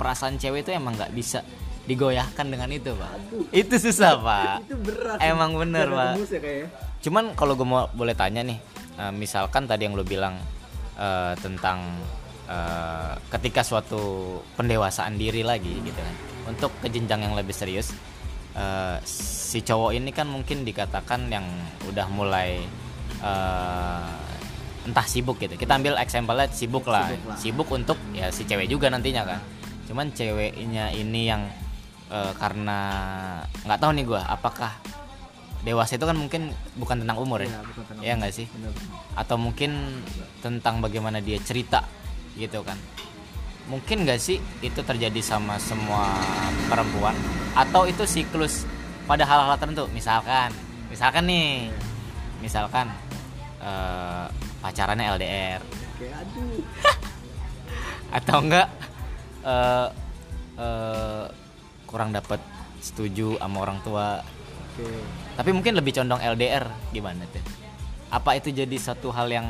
perasaan 0.00 0.40
cewek 0.40 0.64
itu 0.64 0.72
emang 0.72 0.96
nggak 0.96 1.12
bisa 1.12 1.44
digoyahkan 1.86 2.46
dengan 2.46 2.70
itu 2.70 2.94
pak. 2.94 3.12
Itu 3.50 3.74
susah 3.78 4.18
pak. 4.22 4.66
Itu 4.66 4.76
berat 4.78 5.18
Emang 5.18 5.58
bener, 5.58 5.90
Pak. 5.90 6.14
ya 6.30 6.66
cuman 7.02 7.34
kalau 7.34 7.58
gue 7.58 7.66
mau 7.66 7.90
boleh 7.90 8.14
tanya 8.14 8.46
nih 8.46 8.58
eh, 8.94 9.10
misalkan 9.10 9.66
tadi 9.66 9.90
yang 9.90 9.98
lo 9.98 10.06
bilang 10.06 10.38
eh, 10.94 11.34
tentang 11.42 11.82
eh, 12.46 13.14
ketika 13.34 13.66
suatu 13.66 14.38
pendewasaan 14.54 15.18
diri 15.18 15.42
lagi 15.42 15.82
gitu 15.82 15.98
kan. 15.98 16.16
Untuk 16.42 16.70
ke 16.82 16.90
jenjang 16.90 17.26
yang 17.26 17.34
lebih 17.34 17.54
serius 17.54 17.90
eh, 18.54 18.96
si 19.02 19.66
cowok 19.66 19.98
ini 19.98 20.14
kan 20.14 20.30
mungkin 20.30 20.62
dikatakan 20.62 21.26
yang 21.34 21.46
udah 21.90 22.06
mulai 22.06 22.62
eh, 23.18 24.10
entah 24.86 25.06
sibuk 25.06 25.38
gitu. 25.42 25.58
Kita 25.58 25.78
ambil 25.78 25.98
example 25.98 26.38
sibuk 26.54 26.86
lah. 26.86 27.10
Sibuk 27.10 27.26
lah. 27.26 27.36
sibuk 27.38 27.68
untuk 27.74 27.98
ya 28.14 28.30
si 28.30 28.46
cewek 28.46 28.70
juga 28.70 28.90
nantinya 28.90 29.26
kan. 29.26 29.40
Cuman 29.90 30.14
ceweknya 30.14 30.94
ini 30.94 31.26
yang 31.26 31.42
eh, 32.12 32.32
karena 32.36 32.78
nggak 33.64 33.80
tahu 33.80 33.90
nih 33.96 34.04
gua 34.04 34.22
apakah 34.28 34.72
dewasa 35.62 35.94
itu 35.94 36.04
kan 36.04 36.18
mungkin 36.18 36.52
bukan 36.76 37.06
tentang 37.06 37.18
umur 37.22 37.40
ya? 37.42 37.48
Iya, 37.48 37.60
bukan 37.64 37.82
tentang 37.88 38.04
ya 38.04 38.12
nggak 38.18 38.34
sih? 38.34 38.46
Bener. 38.52 38.72
atau 39.12 39.36
mungkin 39.36 40.02
tentang 40.44 40.82
bagaimana 40.84 41.24
dia 41.24 41.38
cerita 41.40 41.86
gitu 42.36 42.60
kan. 42.66 42.76
Mungkin 43.70 44.02
nggak 44.02 44.18
sih 44.18 44.42
itu 44.60 44.80
terjadi 44.82 45.22
sama 45.22 45.56
semua 45.62 46.10
perempuan? 46.66 47.14
Atau 47.54 47.86
itu 47.86 48.02
siklus 48.04 48.66
pada 49.06 49.22
hal-hal 49.22 49.54
tertentu? 49.54 49.86
Misalkan 49.94 50.50
misalkan 50.92 51.24
nih 51.24 51.72
misalkan 52.42 52.90
eh, 53.62 54.26
pacarannya 54.60 55.14
LDR 55.16 55.60
Oke, 55.62 56.06
aduh. 56.10 56.60
atau 58.18 58.36
enggak 58.42 58.68
eh, 59.46 59.88
eh, 60.58 61.24
kurang 61.92 62.16
dapat 62.16 62.40
setuju 62.80 63.36
sama 63.36 63.60
orang 63.60 63.78
tua. 63.84 64.24
Oke. 64.72 64.88
tapi 65.36 65.52
mungkin 65.52 65.76
lebih 65.76 65.92
condong 65.92 66.24
LDR 66.24 66.64
gimana 66.96 67.28
tuh? 67.28 67.44
Apa 68.08 68.40
itu 68.40 68.48
jadi 68.48 68.72
satu 68.80 69.12
hal 69.12 69.28
yang 69.28 69.44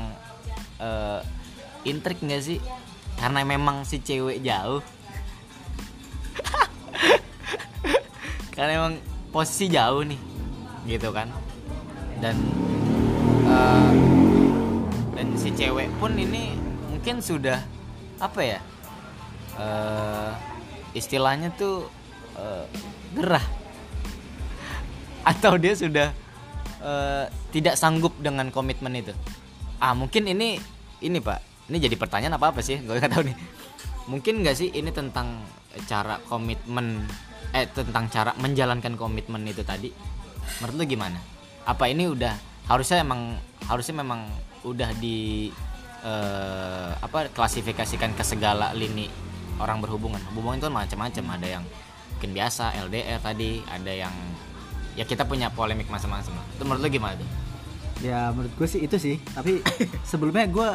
eh, 0.83 1.23
intrik 1.87 2.19
nggak 2.19 2.43
sih? 2.43 2.59
Karena 3.15 3.47
memang 3.47 3.87
si 3.87 4.03
cewek 4.03 4.43
jauh. 4.43 4.83
Karena 8.59 8.83
memang 8.83 8.99
posisi 9.31 9.71
jauh 9.71 10.03
nih 10.03 10.19
gitu 10.91 11.15
kan? 11.15 11.31
Dan 12.19 12.35
eh, 13.47 13.93
dan 15.15 15.27
si 15.39 15.55
cewek 15.55 15.87
pun 16.03 16.19
ini 16.19 16.59
mungkin 16.91 17.23
sudah 17.23 17.63
apa 18.19 18.43
ya? 18.43 18.59
Eh 19.55 20.31
istilahnya 20.93 21.53
tuh 21.57 21.89
eh, 22.37 22.65
gerah. 23.17 23.45
Atau 25.31 25.59
dia 25.59 25.75
sudah 25.77 26.09
eh, 26.83 27.25
tidak 27.53 27.75
sanggup 27.79 28.17
dengan 28.19 28.49
komitmen 28.49 28.97
itu. 28.97 29.15
Ah 29.83 29.93
mungkin 29.93 30.27
ini 30.31 30.59
ini 31.03 31.19
pak. 31.19 31.69
Ini 31.71 31.79
jadi 31.89 31.97
pertanyaan 31.99 32.37
apa 32.37 32.55
apa 32.55 32.61
sih? 32.61 32.79
Gue 32.83 32.99
nggak 32.99 33.13
tahu 33.13 33.23
nih. 33.27 33.37
Mungkin 34.11 34.43
nggak 34.43 34.57
sih 34.59 34.69
ini 34.75 34.91
tentang 34.91 35.47
cara 35.89 36.21
komitmen 36.29 37.07
eh 37.53 37.69
tentang 37.69 38.09
cara 38.09 38.33
menjalankan 38.41 38.97
komitmen 38.97 39.45
itu 39.45 39.63
tadi? 39.63 39.93
Menurut 40.61 40.75
lu 40.79 40.85
gimana? 40.89 41.19
Apa 41.69 41.89
ini 41.89 42.09
udah 42.11 42.35
harusnya 42.67 43.05
emang 43.05 43.37
harusnya 43.69 44.03
memang 44.03 44.27
udah 44.67 44.91
di 44.99 45.51
eh, 46.03 46.91
apa 46.99 47.31
klasifikasikan 47.31 48.17
ke 48.17 48.25
segala 48.27 48.75
lini 48.75 49.07
orang 49.61 49.79
berhubungan? 49.85 50.21
Hubungan 50.35 50.59
itu 50.59 50.67
kan 50.67 50.75
macam-macam. 50.75 51.25
Ada 51.39 51.47
yang 51.61 51.65
mungkin 52.23 52.39
biasa 52.39 52.79
LDR 52.87 53.19
tadi 53.19 53.59
ada 53.67 53.91
yang 53.91 54.15
ya 54.95 55.03
kita 55.03 55.27
punya 55.27 55.51
polemik 55.51 55.91
masing-masing 55.91 56.31
lah. 56.31 56.47
itu 56.55 56.63
menurut 56.63 56.87
lu 56.87 56.91
gimana 56.95 57.19
tuh 57.19 57.27
Ya 57.99 58.31
menurut 58.31 58.55
gue 58.55 58.67
sih 58.71 58.79
itu 58.87 58.95
sih. 58.95 59.19
Tapi 59.35 59.59
sebelumnya 60.11 60.47
gue 60.47 60.69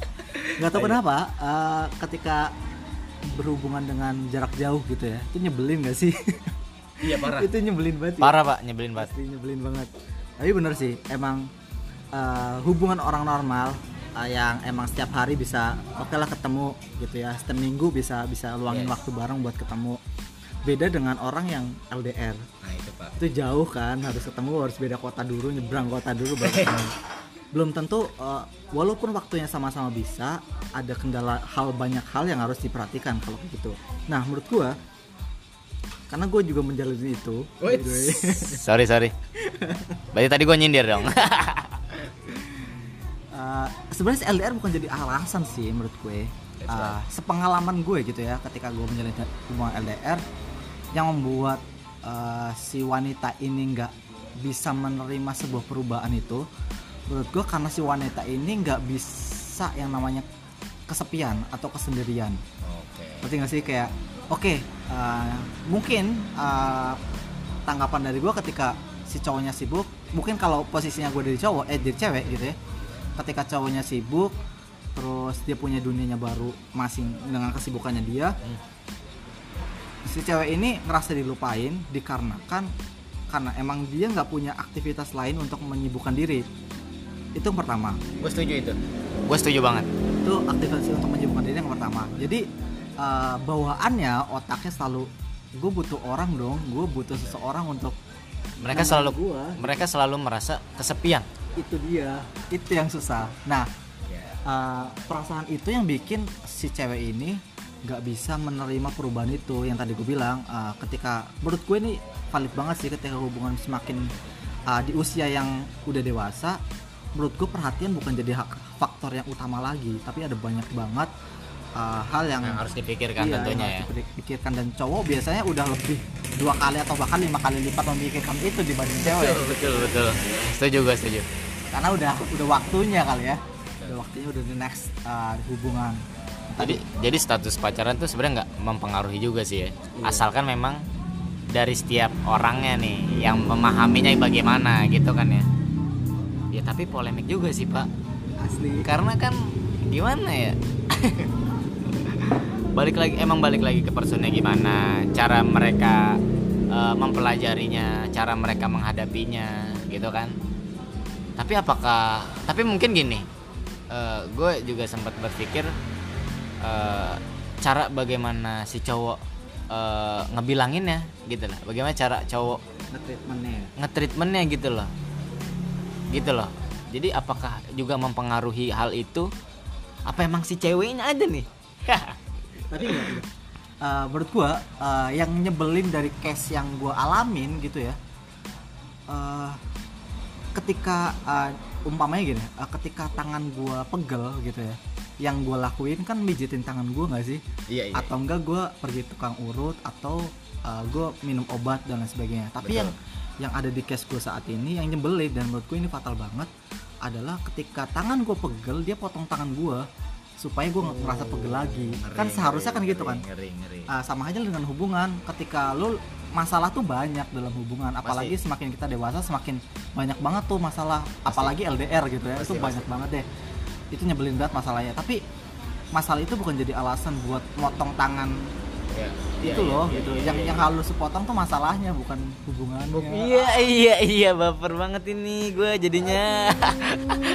nggak 0.56 0.72
tahu 0.72 0.88
kenapa 0.88 1.28
eh, 1.36 1.84
ketika 2.00 2.48
berhubungan 3.36 3.84
dengan 3.84 4.16
jarak 4.32 4.56
jauh 4.56 4.80
gitu 4.88 5.04
ya, 5.04 5.20
itu 5.20 5.36
nyebelin 5.44 5.84
gak 5.84 5.96
sih? 6.00 6.16
iya 7.04 7.20
itu 7.44 7.56
nyebelin 7.60 8.00
banget. 8.00 8.16
ya. 8.16 8.20
parah 8.24 8.40
pak 8.40 8.58
nyebelin 8.64 8.96
banget 8.96 9.12
Pasti 9.12 9.22
nyebelin 9.28 9.60
banget. 9.60 9.88
Tapi 10.40 10.50
bener 10.56 10.72
sih, 10.72 10.96
emang 11.12 11.44
eh, 12.08 12.56
hubungan 12.64 13.04
orang 13.04 13.28
normal 13.28 13.76
eh, 14.16 14.32
yang 14.32 14.64
emang 14.64 14.88
setiap 14.88 15.12
hari 15.12 15.36
bisa 15.36 15.76
oke 16.00 16.16
lah 16.16 16.28
ketemu 16.28 16.72
gitu 17.04 17.20
ya, 17.20 17.36
setiap 17.36 17.60
minggu 17.60 17.92
bisa 17.92 18.24
bisa 18.24 18.56
luangin 18.56 18.88
Yes. 18.88 18.92
waktu 18.96 19.08
bareng 19.12 19.44
buat 19.44 19.56
ketemu. 19.60 20.00
Beda 20.66 20.90
dengan 20.90 21.14
orang 21.22 21.46
yang 21.46 21.64
LDR 21.94 22.34
nah 22.34 22.72
itu 22.74 22.90
pak. 22.98 23.08
Itu 23.22 23.26
jauh 23.30 23.66
kan 23.70 24.02
harus 24.02 24.26
ketemu 24.26 24.66
harus 24.66 24.76
beda 24.82 24.98
kota 24.98 25.22
dulu 25.22 25.54
nyebrang 25.54 25.86
kota 25.86 26.10
dulu 26.10 26.34
baru 26.34 26.66
belum 27.54 27.70
tentu 27.70 28.10
eh, 28.18 28.42
walaupun 28.74 29.14
waktunya 29.14 29.46
sama-sama 29.46 29.94
bisa 29.94 30.42
ada 30.74 30.94
kendala 30.98 31.38
hal 31.54 31.70
banyak 31.70 32.02
hal 32.10 32.26
yang 32.26 32.42
harus 32.42 32.58
diperhatikan 32.58 33.22
kalau 33.22 33.38
kayak 33.38 33.54
gitu. 33.54 33.72
Nah 34.10 34.26
menurut 34.26 34.46
gua 34.50 34.74
karena 36.06 36.26
gue 36.30 36.42
juga 36.46 36.62
menjalani 36.62 37.14
itu 37.14 37.42
sorry 38.66 38.86
sorry. 38.86 39.10
Berarti 40.14 40.28
tadi 40.30 40.42
gue 40.42 40.56
nyindir 40.58 40.86
dong. 40.86 41.06
Eh, 43.36 43.68
sebenarnya 43.92 44.20
si 44.24 44.26
LDR 44.32 44.56
bukan 44.56 44.72
jadi 44.72 44.88
alasan 44.88 45.44
sih 45.44 45.68
menurut 45.68 45.92
gue. 46.00 46.24
Eh, 46.64 46.98
sepengalaman 47.12 47.84
gue 47.84 48.00
gitu 48.00 48.24
ya 48.24 48.40
ketika 48.40 48.72
gue 48.72 48.80
menjalani 48.80 49.12
hubungan 49.52 49.76
LDR 49.84 50.18
yang 50.96 51.12
membuat 51.12 51.60
eh, 52.00 52.50
si 52.56 52.80
wanita 52.80 53.36
ini 53.44 53.76
nggak 53.76 53.92
bisa 54.40 54.72
menerima 54.72 55.32
sebuah 55.36 55.64
perubahan 55.68 56.12
itu 56.16 56.48
menurut 57.12 57.28
gue 57.28 57.44
karena 57.44 57.68
si 57.68 57.84
wanita 57.84 58.24
ini 58.24 58.64
nggak 58.64 58.80
bisa 58.88 59.70
yang 59.76 59.92
namanya 59.92 60.24
kesepian 60.88 61.36
atau 61.52 61.68
kesendirian. 61.68 62.32
Oke. 62.64 63.04
Ngerti 63.20 63.34
nggak 63.36 63.52
sih? 63.52 63.60
Kayak 63.60 63.92
oke 64.32 64.54
eh, 64.64 65.36
mungkin 65.68 66.16
eh, 66.16 66.94
tanggapan 67.68 68.08
dari 68.08 68.18
gue 68.18 68.32
ketika 68.40 68.72
si 69.06 69.22
cowoknya 69.22 69.54
sibuk 69.54 69.86
mungkin 70.14 70.34
kalau 70.34 70.66
posisinya 70.66 71.14
gue 71.14 71.22
dari 71.34 71.38
cowok 71.38 71.70
eh 71.70 71.78
dari 71.78 71.94
cewek 71.94 72.24
gitu 72.34 72.44
ya 72.50 72.54
ketika 73.22 73.42
cowoknya 73.54 73.82
sibuk 73.86 74.34
terus 74.98 75.36
dia 75.46 75.54
punya 75.54 75.78
dunianya 75.78 76.18
baru 76.18 76.50
masing 76.74 77.06
dengan 77.30 77.52
kesibukannya 77.54 78.02
dia 78.02 78.34
Hmm. 78.34 78.75
Si 80.08 80.22
cewek 80.22 80.54
ini 80.54 80.78
ngerasa 80.86 81.12
dilupain 81.12 81.74
dikarenakan 81.92 82.64
karena 83.26 83.50
emang 83.58 83.84
dia 83.90 84.06
nggak 84.08 84.28
punya 84.30 84.54
aktivitas 84.54 85.12
lain 85.12 85.42
untuk 85.42 85.58
menyibukkan 85.60 86.14
diri. 86.14 86.40
Itu 87.36 87.52
yang 87.52 87.58
pertama. 87.58 87.92
Gue 88.22 88.30
setuju 88.32 88.52
itu. 88.56 88.72
Gue 89.28 89.36
setuju 89.36 89.58
banget. 89.60 89.84
Itu 90.24 90.40
aktivitas 90.48 90.88
untuk 90.88 91.10
menyibukkan 91.12 91.44
diri 91.44 91.56
yang 91.58 91.70
pertama. 91.70 92.02
Jadi 92.16 92.40
eh, 92.96 93.36
bawaannya 93.42 94.32
otaknya 94.32 94.72
selalu 94.72 95.04
gue 95.56 95.70
butuh 95.72 96.00
orang 96.04 96.36
dong 96.36 96.60
gue 96.68 96.84
butuh 96.84 97.16
seseorang 97.16 97.64
untuk 97.64 97.96
mereka 98.60 98.84
selalu 98.84 99.10
gua. 99.16 99.42
mereka 99.58 99.84
selalu 99.84 100.16
merasa 100.22 100.62
kesepian. 100.78 101.20
Itu 101.58 101.76
dia. 101.88 102.22
Itu 102.48 102.72
yang 102.72 102.88
susah. 102.88 103.28
Nah 103.44 103.66
eh, 104.46 104.84
perasaan 105.04 105.50
itu 105.50 105.68
yang 105.74 105.84
bikin 105.84 106.24
si 106.46 106.70
cewek 106.70 107.12
ini 107.12 107.55
nggak 107.86 108.02
bisa 108.02 108.34
menerima 108.34 108.90
perubahan 108.90 109.30
itu 109.30 109.62
yang 109.62 109.78
tadi 109.78 109.94
gue 109.94 110.02
bilang 110.02 110.42
eh, 110.42 110.72
ketika 110.82 111.30
menurut 111.40 111.62
gue 111.62 111.76
ini 111.78 111.92
valid 112.34 112.52
banget 112.52 112.76
sih 112.82 112.88
ketika 112.90 113.14
hubungan 113.14 113.54
semakin 113.54 114.02
eh, 114.66 114.80
di 114.82 114.92
usia 114.98 115.30
yang 115.30 115.62
udah 115.86 116.02
dewasa 116.02 116.58
menurut 117.14 117.32
gue 117.38 117.46
perhatian 117.48 117.94
bukan 117.94 118.12
jadi 118.18 118.42
hak 118.42 118.50
faktor 118.82 119.14
yang 119.14 119.24
utama 119.30 119.62
lagi 119.62 120.02
tapi 120.02 120.26
ada 120.26 120.34
banyak 120.34 120.66
banget 120.74 121.06
eh, 121.78 122.02
hal 122.10 122.24
yang 122.26 122.42
yang 122.42 122.58
harus 122.58 122.74
dipikirkan 122.74 123.22
Iya, 123.30 123.34
tentunya 123.38 123.54
yang 123.54 123.70
ya. 123.70 123.80
harus 123.86 123.96
dipikirkan. 124.02 124.50
Dan 124.58 124.66
cowok 124.74 125.02
biasanya 125.06 125.42
udah 125.46 125.66
lebih 125.70 125.98
dua 126.42 126.52
kali 126.58 126.78
atau 126.82 126.94
bahkan 126.98 127.18
lima 127.22 127.38
kali 127.38 127.56
lipat 127.70 127.84
memikirkan 127.86 128.34
itu 128.42 128.60
dibanding 128.66 129.00
cewek. 129.06 129.30
Betul 129.30 129.46
betul 129.46 129.74
betul. 129.86 130.08
Setuju 130.58 130.78
gue 130.82 130.94
setuju. 130.98 131.20
Karena 131.70 131.88
udah 131.94 132.12
udah 132.34 132.46
waktunya 132.50 133.00
kali 133.06 133.24
ya. 133.30 133.36
Udah 133.86 133.96
waktunya 134.02 134.26
udah 134.34 134.42
the 134.42 134.56
next 134.58 134.90
uh, 135.06 135.38
hubungan 135.46 135.94
jadi 136.56 136.74
jadi 137.04 137.18
status 137.20 137.60
pacaran 137.60 138.00
tuh 138.00 138.08
sebenarnya 138.08 138.42
nggak 138.42 138.50
mempengaruhi 138.64 139.20
juga 139.20 139.44
sih 139.44 139.64
ya. 139.64 139.68
Iya. 139.68 139.72
asalkan 140.08 140.48
memang 140.48 140.80
dari 141.52 141.76
setiap 141.76 142.08
orangnya 142.24 142.80
nih 142.80 143.20
yang 143.20 143.44
memahaminya 143.44 144.16
bagaimana 144.16 144.88
gitu 144.88 145.12
kan 145.12 145.28
ya. 145.28 145.44
Ya 146.52 146.62
tapi 146.64 146.88
polemik 146.88 147.28
juga 147.28 147.52
sih 147.52 147.68
pak. 147.68 147.84
Asli. 148.40 148.80
Karena 148.80 149.12
kan 149.20 149.36
gimana 149.92 150.32
ya? 150.32 150.52
Balik 152.76 153.00
lagi 153.00 153.16
emang 153.16 153.40
balik 153.40 153.64
lagi 153.64 153.80
ke 153.80 153.88
personnya 153.88 154.28
gimana 154.28 155.00
cara 155.16 155.40
mereka 155.40 156.20
eh, 156.68 156.92
mempelajarinya 156.92 158.12
cara 158.12 158.36
mereka 158.36 158.68
menghadapinya 158.68 159.72
gitu 159.88 160.12
kan. 160.12 160.28
Tapi 161.36 161.52
apakah 161.56 162.24
tapi 162.44 162.64
mungkin 162.64 162.92
gini 162.92 163.20
gue 164.36 164.52
juga 164.66 164.84
sempat 164.84 165.14
berpikir 165.22 165.62
eh, 166.62 167.14
cara 167.60 167.88
bagaimana 167.90 168.64
si 168.68 168.80
cowok 168.80 169.18
eh, 169.68 170.22
ngebilanginnya 170.36 171.04
gitu 171.26 171.44
lah. 171.50 171.58
Bagaimana 171.64 171.92
cara 171.96 172.22
cowok 172.24 172.60
treatmentnya 172.86 173.60
ngetreatmentnya 173.82 174.42
gitu 174.52 174.68
loh. 174.72 174.88
Gitu 176.14 176.30
loh. 176.32 176.50
Jadi 176.94 177.10
apakah 177.10 177.60
juga 177.74 177.98
mempengaruhi 177.98 178.70
hal 178.70 178.94
itu? 178.94 179.28
Apa 180.06 180.22
emang 180.22 180.46
si 180.46 180.54
ceweknya 180.54 181.10
aja 181.10 181.26
nih? 181.26 181.42
Tapi 182.70 182.84
enggak, 182.86 183.06
enggak. 183.10 183.26
Eh, 183.76 184.04
menurut 184.08 184.28
gua 184.32 184.56
eh, 184.80 185.20
yang 185.20 185.28
nyebelin 185.36 185.92
dari 185.92 186.08
case 186.24 186.56
yang 186.56 186.64
gua 186.80 186.96
alamin 186.96 187.60
gitu 187.60 187.84
ya 187.84 187.92
eh, 189.04 189.50
ketika 190.56 191.12
eh, 191.28 191.52
umpamanya 191.84 192.32
gini 192.32 192.40
eh, 192.40 192.68
ketika 192.72 193.12
tangan 193.12 193.44
gua 193.52 193.84
pegel 193.84 194.32
gitu 194.48 194.64
ya 194.64 194.76
yang 195.16 195.44
gua 195.44 195.70
lakuin 195.70 196.04
kan 196.04 196.20
mijitin 196.20 196.60
tangan 196.60 196.88
gua 196.92 197.08
nggak 197.12 197.24
sih? 197.24 197.38
Iya 197.72 197.90
iya. 197.90 197.94
Atau 197.96 198.20
enggak 198.20 198.44
gua 198.44 198.72
pergi 198.80 199.02
tukang 199.08 199.36
urut 199.40 199.76
atau 199.80 200.20
uh, 200.66 200.82
gue 200.90 201.06
minum 201.22 201.46
obat 201.54 201.80
dan 201.86 202.02
lain 202.02 202.10
sebagainya. 202.10 202.48
Tapi 202.50 202.74
Betul. 202.74 202.80
yang 202.82 202.90
yang 203.36 203.52
ada 203.52 203.68
di 203.68 203.82
case 203.84 204.08
gue 204.08 204.16
saat 204.16 204.48
ini 204.48 204.80
yang 204.80 204.88
nyebelin 204.88 205.28
dan 205.28 205.52
menurut 205.52 205.68
gue 205.68 205.76
ini 205.76 205.88
fatal 205.92 206.16
banget 206.16 206.48
adalah 207.04 207.36
ketika 207.52 207.84
tangan 207.92 208.24
gue 208.24 208.32
pegel 208.32 208.80
dia 208.80 208.96
potong 208.96 209.28
tangan 209.28 209.52
gue 209.52 209.78
supaya 210.40 210.68
gue 210.68 210.82
nggak 210.84 210.96
ngerasa 211.04 211.24
pegel 211.28 211.52
lagi. 211.52 211.88
Kan 212.16 212.28
seharusnya 212.32 212.72
kan 212.72 212.82
gitu 212.84 213.04
kan? 213.04 213.20
ngeri 213.20 213.52
ngeri. 213.56 213.80
Ah, 213.88 214.04
sama 214.04 214.28
aja 214.28 214.40
dengan 214.40 214.64
hubungan. 214.68 215.08
Ketika 215.24 215.72
lu 215.72 215.96
masalah 216.32 216.68
tuh 216.68 216.84
banyak 216.84 217.24
dalam 217.32 217.52
hubungan. 217.56 217.92
Apalagi 217.92 218.36
semakin 218.36 218.68
kita 218.72 218.88
dewasa 218.88 219.24
semakin 219.24 219.56
banyak 219.96 220.16
banget 220.20 220.44
tuh 220.44 220.60
masalah. 220.60 221.00
Apalagi 221.24 221.64
LDR 221.64 222.04
gitu 222.12 222.24
ya 222.28 222.36
Pasti, 222.40 222.52
itu 222.52 222.54
banyak 222.60 222.84
banget 222.84 223.08
deh 223.20 223.24
itu 223.90 224.02
nyebelin 224.04 224.36
banget 224.38 224.54
masalahnya. 224.54 224.92
Tapi 224.96 225.20
masalah 225.94 226.20
itu 226.22 226.34
bukan 226.34 226.58
jadi 226.58 226.76
alasan 226.76 227.14
buat 227.26 227.42
motong 227.58 227.94
tangan 227.94 228.30
Ya, 228.96 229.52
itu 229.52 229.60
iya, 229.60 229.68
loh 229.76 229.86
iya, 229.92 230.00
gitu. 230.00 230.10
yang 230.24 230.38
yang 230.40 230.56
halus 230.56 230.88
sepotong 230.88 231.28
tuh 231.28 231.36
masalahnya 231.36 231.92
bukan 231.92 232.16
hubungannya. 232.48 232.96
Iya 233.12 233.48
iya 233.60 233.94
iya 234.00 234.30
baper 234.32 234.72
banget 234.72 235.04
ini 235.12 235.52
gue 235.52 235.76
jadinya. 235.76 236.48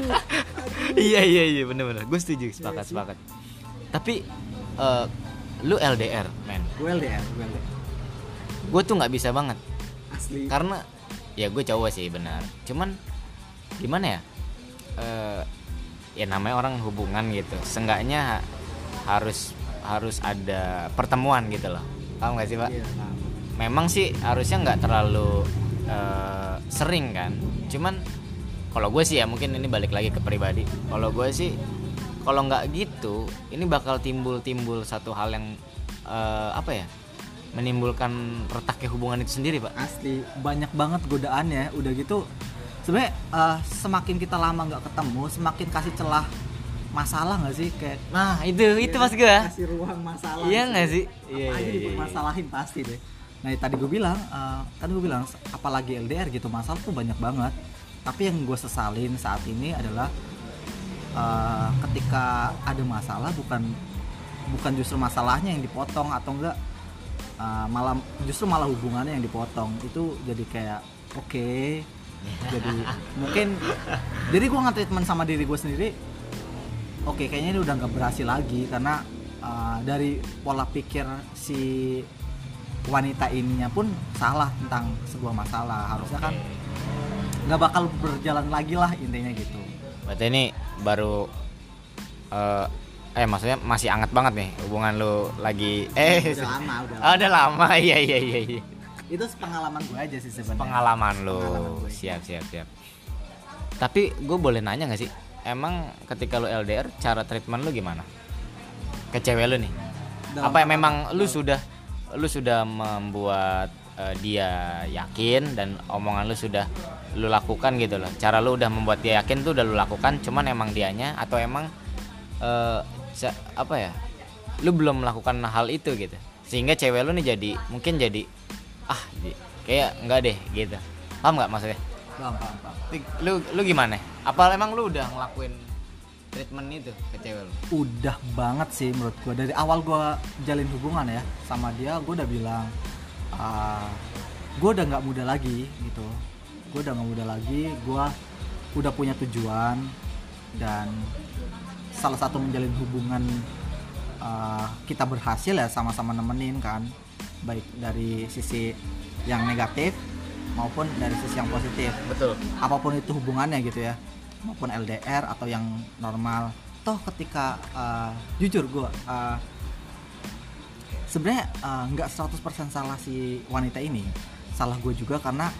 iya 0.97 1.21
iya 1.21 1.43
iya 1.45 1.63
bener 1.69 1.85
bener. 1.85 2.03
Gue 2.09 2.17
setuju 2.17 2.49
sepakat 2.49 2.89
sepakat. 2.89 3.17
Tapi 3.93 4.25
eh, 4.81 5.05
lu 5.61 5.77
LDR 5.77 6.25
men, 6.49 6.65
gue 6.81 6.89
LDR 6.89 7.21
gue 7.21 7.45
LDR 7.45 7.65
gue 8.71 8.81
tuh 8.81 8.95
nggak 8.97 9.13
bisa 9.13 9.29
banget. 9.29 9.57
Asli. 10.09 10.49
Karena 10.49 10.81
ya 11.37 11.45
gue 11.53 11.61
cowok 11.61 11.93
sih 11.93 12.09
benar. 12.09 12.41
Cuman 12.65 12.97
gimana 13.77 14.17
ya? 14.17 14.19
Eh, 14.97 15.41
ya 16.13 16.25
namanya 16.27 16.59
orang 16.59 16.79
hubungan 16.83 17.31
gitu. 17.31 17.55
Seenggaknya 17.63 18.39
ha- 18.39 18.45
harus 19.07 19.55
harus 19.81 20.21
ada 20.21 20.91
pertemuan 20.93 21.49
gitu 21.49 21.73
loh. 21.73 21.83
Paham 22.21 22.37
gak 22.37 22.47
sih 22.49 22.57
pak? 22.59 22.69
Iya, 22.69 22.85
paham. 22.85 23.15
memang 23.59 23.85
sih 23.85 24.09
harusnya 24.25 24.57
nggak 24.63 24.79
terlalu 24.81 25.45
eh, 25.85 26.55
sering 26.71 27.13
kan 27.13 27.31
cuman 27.69 27.99
kalau 28.73 28.89
gue 28.89 29.03
sih 29.05 29.21
ya 29.21 29.29
mungkin 29.29 29.53
ini 29.53 29.67
balik 29.69 29.93
lagi 29.93 30.09
ke 30.09 30.17
pribadi 30.17 30.65
kalau 30.89 31.13
gue 31.13 31.29
sih 31.29 31.53
kalau 32.25 32.47
nggak 32.47 32.73
gitu 32.73 33.29
ini 33.53 33.67
bakal 33.69 34.01
timbul-timbul 34.01 34.81
satu 34.81 35.13
hal 35.13 35.29
yang 35.29 35.53
eh, 36.09 36.49
apa 36.57 36.71
ya 36.73 36.85
menimbulkan 37.53 38.11
retaknya 38.49 38.89
hubungan 38.89 39.21
itu 39.21 39.37
sendiri 39.37 39.59
pak 39.59 39.75
asli 39.77 40.23
banyak 40.39 40.71
banget 40.71 41.01
godaannya 41.05 41.75
udah 41.75 41.91
gitu 41.93 42.23
sebenarnya 42.83 43.11
eh, 43.13 43.57
semakin 43.63 44.15
kita 44.17 44.37
lama 44.37 44.61
nggak 44.67 44.83
ketemu 44.89 45.21
semakin 45.29 45.67
kasih 45.69 45.93
celah 45.97 46.25
masalah 46.91 47.39
nggak 47.39 47.55
sih? 47.55 47.69
Kayak 47.79 47.97
nah 48.11 48.43
itu 48.43 48.63
itu 48.77 48.95
mas 48.99 49.13
gue 49.15 49.25
kasih 49.25 49.65
ruang 49.71 49.99
masalah. 50.03 50.45
Iya 50.47 50.61
nggak 50.67 50.87
sih? 50.91 51.03
apa 51.07 51.31
Iya, 51.31 51.47
aja 51.47 51.59
iya, 51.59 51.71
iya, 51.71 51.73
dipermasalahin 51.79 52.47
pasti 52.51 52.79
deh. 52.83 52.99
Nah 53.41 53.49
tadi 53.57 53.73
gue 53.79 53.89
bilang 53.89 54.17
eh, 54.17 54.61
tadi 54.77 54.91
gue 54.91 55.03
bilang 55.03 55.23
apalagi 55.49 55.91
LDR 56.03 56.27
gitu 56.29 56.47
masalah 56.51 56.79
tuh 56.83 56.93
banyak 56.93 57.15
banget. 57.17 57.53
Tapi 58.01 58.21
yang 58.27 58.37
gue 58.43 58.57
sesalin 58.57 59.13
saat 59.15 59.41
ini 59.47 59.71
adalah 59.71 60.11
eh, 61.15 61.69
ketika 61.87 62.51
ada 62.67 62.83
masalah 62.83 63.31
bukan 63.33 63.61
bukan 64.51 64.71
justru 64.75 64.99
masalahnya 64.99 65.55
yang 65.55 65.63
dipotong 65.63 66.11
atau 66.11 66.35
enggak 66.35 66.57
eh, 67.39 67.65
malah 67.71 67.95
justru 68.27 68.45
malah 68.49 68.67
hubungannya 68.67 69.15
yang 69.15 69.23
dipotong. 69.23 69.71
Itu 69.85 70.19
jadi 70.27 70.43
kayak 70.51 70.81
oke 71.15 71.47
jadi 72.51 72.75
mungkin 73.17 73.47
jadi 74.33 74.45
gue 74.49 74.59
nge-treatment 74.59 75.05
sama 75.07 75.23
diri 75.23 75.43
gue 75.45 75.59
sendiri 75.59 75.89
oke 77.05 77.23
kayaknya 77.25 77.57
ini 77.57 77.59
udah 77.61 77.73
nggak 77.81 77.91
berhasil 77.93 78.25
lagi 78.25 78.69
karena 78.69 79.01
uh, 79.41 79.77
dari 79.81 80.21
pola 80.45 80.65
pikir 80.69 81.05
si 81.33 81.59
wanita 82.89 83.29
ininya 83.29 83.69
pun 83.69 83.85
salah 84.17 84.49
tentang 84.57 84.89
sebuah 85.05 85.33
masalah. 85.37 85.97
Harusnya 85.97 86.17
kan 86.17 86.33
nggak 87.45 87.59
bakal 87.61 87.83
berjalan 88.01 88.47
lagi 88.49 88.73
lah 88.77 88.91
intinya 88.97 89.29
gitu. 89.33 89.59
Berarti 90.05 90.25
ini 90.29 90.43
baru 90.81 91.29
eh 92.31 92.65
eh 93.11 93.27
maksudnya 93.27 93.59
masih 93.59 93.91
anget 93.91 94.07
banget 94.15 94.33
nih 94.39 94.49
hubungan 94.65 94.95
lu 94.95 95.15
lagi 95.43 95.83
eh 95.99 96.31
udah 96.31 96.47
lama 96.47 96.75
udah 96.87 96.97
Oh, 97.03 97.13
udah 97.19 97.29
lama. 97.29 97.67
Iya 97.77 97.97
iya 98.01 98.17
iya 98.17 98.39
iya. 98.47 98.61
Itu 99.11 99.27
pengalaman 99.35 99.83
gue 99.83 99.97
aja 99.99 100.17
sih 100.23 100.31
sebenarnya. 100.31 100.61
Pengalaman 100.63 101.15
gue. 101.27 101.91
siap 101.91 102.23
siap 102.23 102.47
siap. 102.47 102.67
Tapi 103.75 104.15
gue 104.15 104.37
boleh 104.39 104.63
nanya 104.63 104.87
nggak 104.87 105.01
sih 105.03 105.11
emang 105.43 105.91
ketika 106.07 106.39
lu 106.39 106.47
LDR 106.47 106.87
cara 107.03 107.27
treatment 107.27 107.67
lu 107.67 107.75
gimana? 107.75 108.07
Ke 109.11 109.19
cewek 109.19 109.51
lu 109.51 109.59
nih. 109.59 109.71
Dalam 110.31 110.47
apa 110.47 110.57
yang 110.63 110.69
memang 110.79 110.93
lu 111.11 111.27
sudah 111.27 111.59
lu 112.15 112.23
sudah 112.31 112.63
membuat 112.63 113.67
eh, 113.99 114.15
dia 114.23 114.83
yakin 114.87 115.59
dan 115.59 115.75
omongan 115.91 116.31
lu 116.31 116.35
sudah 116.39 116.63
lu 117.19 117.27
lakukan 117.27 117.75
gitu 117.83 117.99
loh. 117.99 118.07
Cara 118.15 118.39
lu 118.39 118.55
udah 118.55 118.71
membuat 118.71 119.03
dia 119.03 119.19
yakin 119.19 119.43
tuh 119.43 119.51
udah 119.51 119.67
lu 119.67 119.75
lakukan 119.75 120.23
cuman 120.23 120.47
emang 120.47 120.71
dianya 120.71 121.19
atau 121.19 121.35
emang 121.35 121.67
se- 123.13 123.37
apa 123.53 123.75
ya 123.77 123.91
lu 124.63 124.71
belum 124.71 125.03
melakukan 125.03 125.43
hal 125.45 125.67
itu 125.67 125.93
gitu. 125.99 126.15
Sehingga 126.47 126.79
cewek 126.79 127.03
lu 127.03 127.11
nih 127.19 127.35
jadi 127.35 127.51
mungkin 127.67 127.99
jadi 127.99 128.23
ah 128.91 129.01
kayak 129.63 129.89
enggak 130.03 130.19
deh 130.27 130.37
gitu. 130.51 130.77
Paham 131.23 131.39
nggak 131.39 131.49
maksudnya? 131.49 131.79
Paham, 132.19 132.35
paham, 132.35 132.55
paham. 132.59 132.75
lu 133.23 133.31
lu 133.55 133.61
gimana? 133.63 133.95
Apa 134.27 134.51
emang 134.51 134.75
lu 134.75 134.91
udah 134.91 135.07
ngelakuin 135.15 135.53
treatment 136.31 136.67
itu 136.75 136.91
ke 137.15 137.17
cewek 137.23 137.43
lu? 137.47 137.51
Udah 137.87 138.19
banget 138.35 138.69
sih 138.75 138.89
menurut 138.91 139.15
gue 139.23 139.33
dari 139.33 139.53
awal 139.55 139.79
gue 139.79 140.01
jalin 140.43 140.67
hubungan 140.75 141.07
ya 141.07 141.23
sama 141.47 141.71
dia 141.79 141.95
gue 142.03 142.13
udah 142.13 142.27
bilang 142.27 142.67
gue 144.59 144.69
udah 144.75 144.85
nggak 144.85 145.03
muda 145.07 145.23
lagi 145.23 145.65
gitu. 145.65 146.07
Gue 146.75 146.83
udah 146.83 146.93
nggak 146.93 147.09
muda 147.15 147.23
lagi 147.23 147.71
gue 147.71 148.03
udah 148.75 148.91
punya 148.95 149.15
tujuan 149.19 149.83
dan 150.55 150.87
salah 151.91 152.19
satu 152.19 152.39
menjalin 152.39 152.71
hubungan 152.79 153.23
uh, 154.23 154.67
kita 154.87 155.03
berhasil 155.03 155.51
ya 155.51 155.67
sama-sama 155.67 156.15
nemenin 156.15 156.59
kan 156.63 156.87
baik 157.45 157.65
dari 157.77 158.25
sisi 158.29 158.73
yang 159.29 159.45
negatif 159.45 159.93
maupun 160.53 160.87
dari 160.99 161.15
sisi 161.21 161.35
yang 161.37 161.49
positif. 161.49 161.91
Betul. 162.09 162.35
Apa 162.59 162.77
pun 162.77 162.97
itu 162.97 163.11
hubungannya 163.15 163.61
gitu 163.63 163.85
ya 163.85 163.95
maupun 164.45 164.73
LDR 164.73 165.29
atau 165.29 165.45
yang 165.45 165.63
normal. 166.01 166.53
Toh 166.81 166.97
ketika 167.13 167.61
uh, 167.77 168.09
jujur 168.41 168.65
gue 168.65 168.89
uh, 169.05 169.37
sebenarnya 171.05 171.45
uh, 171.61 171.85
nggak 171.93 172.09
100% 172.09 172.73
salah 172.73 172.97
si 172.97 173.45
wanita 173.51 173.77
ini 173.77 174.01
salah 174.57 174.79
gue 174.81 174.93
juga 174.97 175.21
karena 175.21 175.51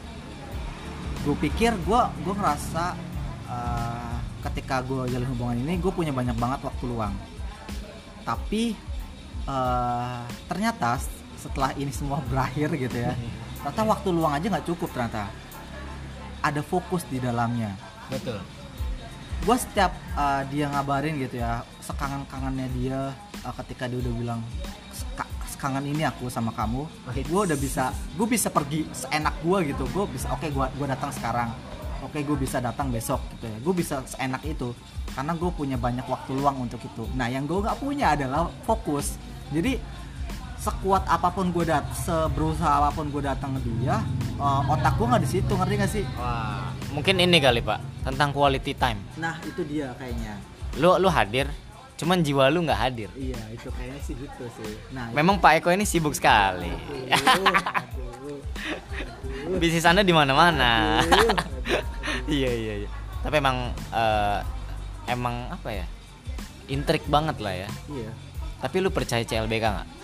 gue 1.22 1.36
pikir 1.38 1.78
gue 1.86 2.02
gue 2.26 2.34
ngerasa 2.34 2.98
uh, 3.46 4.18
ketika 4.50 4.82
gue 4.82 5.14
jalin 5.14 5.30
hubungan 5.30 5.62
ini 5.62 5.78
gue 5.78 5.94
punya 5.94 6.10
banyak 6.10 6.34
banget 6.42 6.60
waktu 6.66 6.84
luang. 6.90 7.14
Tapi 8.26 8.74
uh, 9.46 10.26
ternyata 10.50 10.98
setelah 11.42 11.74
ini 11.74 11.90
semua 11.90 12.22
berakhir 12.30 12.70
gitu 12.78 12.98
ya. 13.02 13.18
Ternyata 13.66 13.82
waktu 13.90 14.08
luang 14.14 14.34
aja 14.38 14.46
nggak 14.46 14.68
cukup 14.70 14.94
ternyata. 14.94 15.26
Ada 16.46 16.62
fokus 16.62 17.02
di 17.10 17.18
dalamnya. 17.18 17.74
Betul. 18.14 18.38
Gue 19.42 19.58
setiap 19.58 19.90
uh, 20.14 20.46
dia 20.54 20.70
ngabarin 20.70 21.18
gitu 21.18 21.42
ya 21.42 21.66
sekangan 21.82 22.30
kangannya 22.30 22.70
dia 22.78 23.10
uh, 23.42 23.54
ketika 23.58 23.90
dia 23.90 23.98
udah 23.98 24.14
bilang 24.14 24.40
"Seka- 24.94 25.30
sekangen 25.50 25.90
ini 25.90 26.06
aku 26.06 26.30
sama 26.30 26.54
kamu 26.54 26.86
gue 27.10 27.42
udah 27.50 27.58
bisa 27.58 27.90
gue 28.14 28.28
bisa 28.30 28.54
pergi 28.54 28.86
seenak 28.94 29.42
gue 29.42 29.74
gitu. 29.74 29.90
Gue 29.90 30.06
bisa 30.14 30.30
oke 30.30 30.46
gue 30.46 30.66
gua 30.78 30.88
datang 30.90 31.10
sekarang. 31.10 31.50
Oke 32.06 32.22
gue 32.22 32.38
bisa 32.38 32.62
datang 32.62 32.94
besok 32.94 33.22
gitu 33.38 33.50
ya. 33.50 33.58
Gue 33.62 33.74
bisa 33.74 34.06
seenak 34.06 34.46
itu 34.46 34.74
karena 35.14 35.34
gue 35.34 35.50
punya 35.54 35.78
banyak 35.78 36.06
waktu 36.06 36.38
luang 36.38 36.62
untuk 36.62 36.82
itu. 36.82 37.10
Nah 37.18 37.26
yang 37.26 37.50
gue 37.50 37.62
nggak 37.66 37.78
punya 37.82 38.14
adalah 38.14 38.46
fokus. 38.66 39.18
Jadi 39.50 39.78
sekuat 40.62 41.10
apa 41.10 41.34
pun 41.34 41.50
gue 41.50 41.66
dat 41.66 41.82
seberusaha 41.98 42.86
apa 42.86 42.90
pun 42.94 43.10
gue 43.10 43.26
datang 43.26 43.58
ke 43.58 43.66
dia 43.82 43.98
uh, 44.38 44.62
otak 44.70 44.94
gue 44.94 45.06
nggak 45.10 45.24
di 45.26 45.30
situ 45.30 45.54
ngerti 45.58 45.74
gak 45.82 45.90
sih? 45.90 46.06
Wah 46.14 46.70
mungkin 46.94 47.18
ini 47.18 47.42
kali 47.42 47.64
pak 47.64 47.80
tentang 48.06 48.30
quality 48.36 48.78
time. 48.78 49.02
Nah 49.18 49.42
itu 49.42 49.66
dia 49.66 49.90
kayaknya. 49.98 50.38
Lu 50.78 51.02
lu 51.02 51.10
hadir 51.10 51.50
cuman 51.98 52.22
jiwa 52.22 52.50
lu 52.50 52.66
nggak 52.66 52.82
hadir. 52.82 53.10
Iya, 53.14 53.38
itu 53.54 53.70
kayaknya 53.70 54.02
sih 54.02 54.18
gitu 54.18 54.46
sih. 54.58 54.74
Nah, 54.90 55.14
memang 55.14 55.38
Pak 55.38 55.62
Eko 55.62 55.70
ini 55.70 55.86
sibuk 55.86 56.18
sekali. 56.18 56.74
Aduh, 57.14 57.46
aduh, 59.46 59.58
bisnis 59.62 59.86
anda 59.86 60.02
di 60.02 60.10
mana-mana. 60.10 61.06
Aduh, 61.06 61.14
aduh. 61.30 61.38
iya 62.26 62.50
iya 62.58 62.74
iya. 62.86 62.90
Tapi 63.22 63.38
emang 63.38 63.70
eh, 63.94 64.40
emang 65.14 65.46
apa 65.54 65.70
ya? 65.70 65.86
Intrik 66.74 67.06
banget 67.06 67.38
lah 67.38 67.54
ya. 67.54 67.70
Iya. 67.90 68.12
tapi 68.62 68.78
lu 68.78 68.94
percaya 68.94 69.26
CLBK 69.26 69.66
nggak 69.74 70.01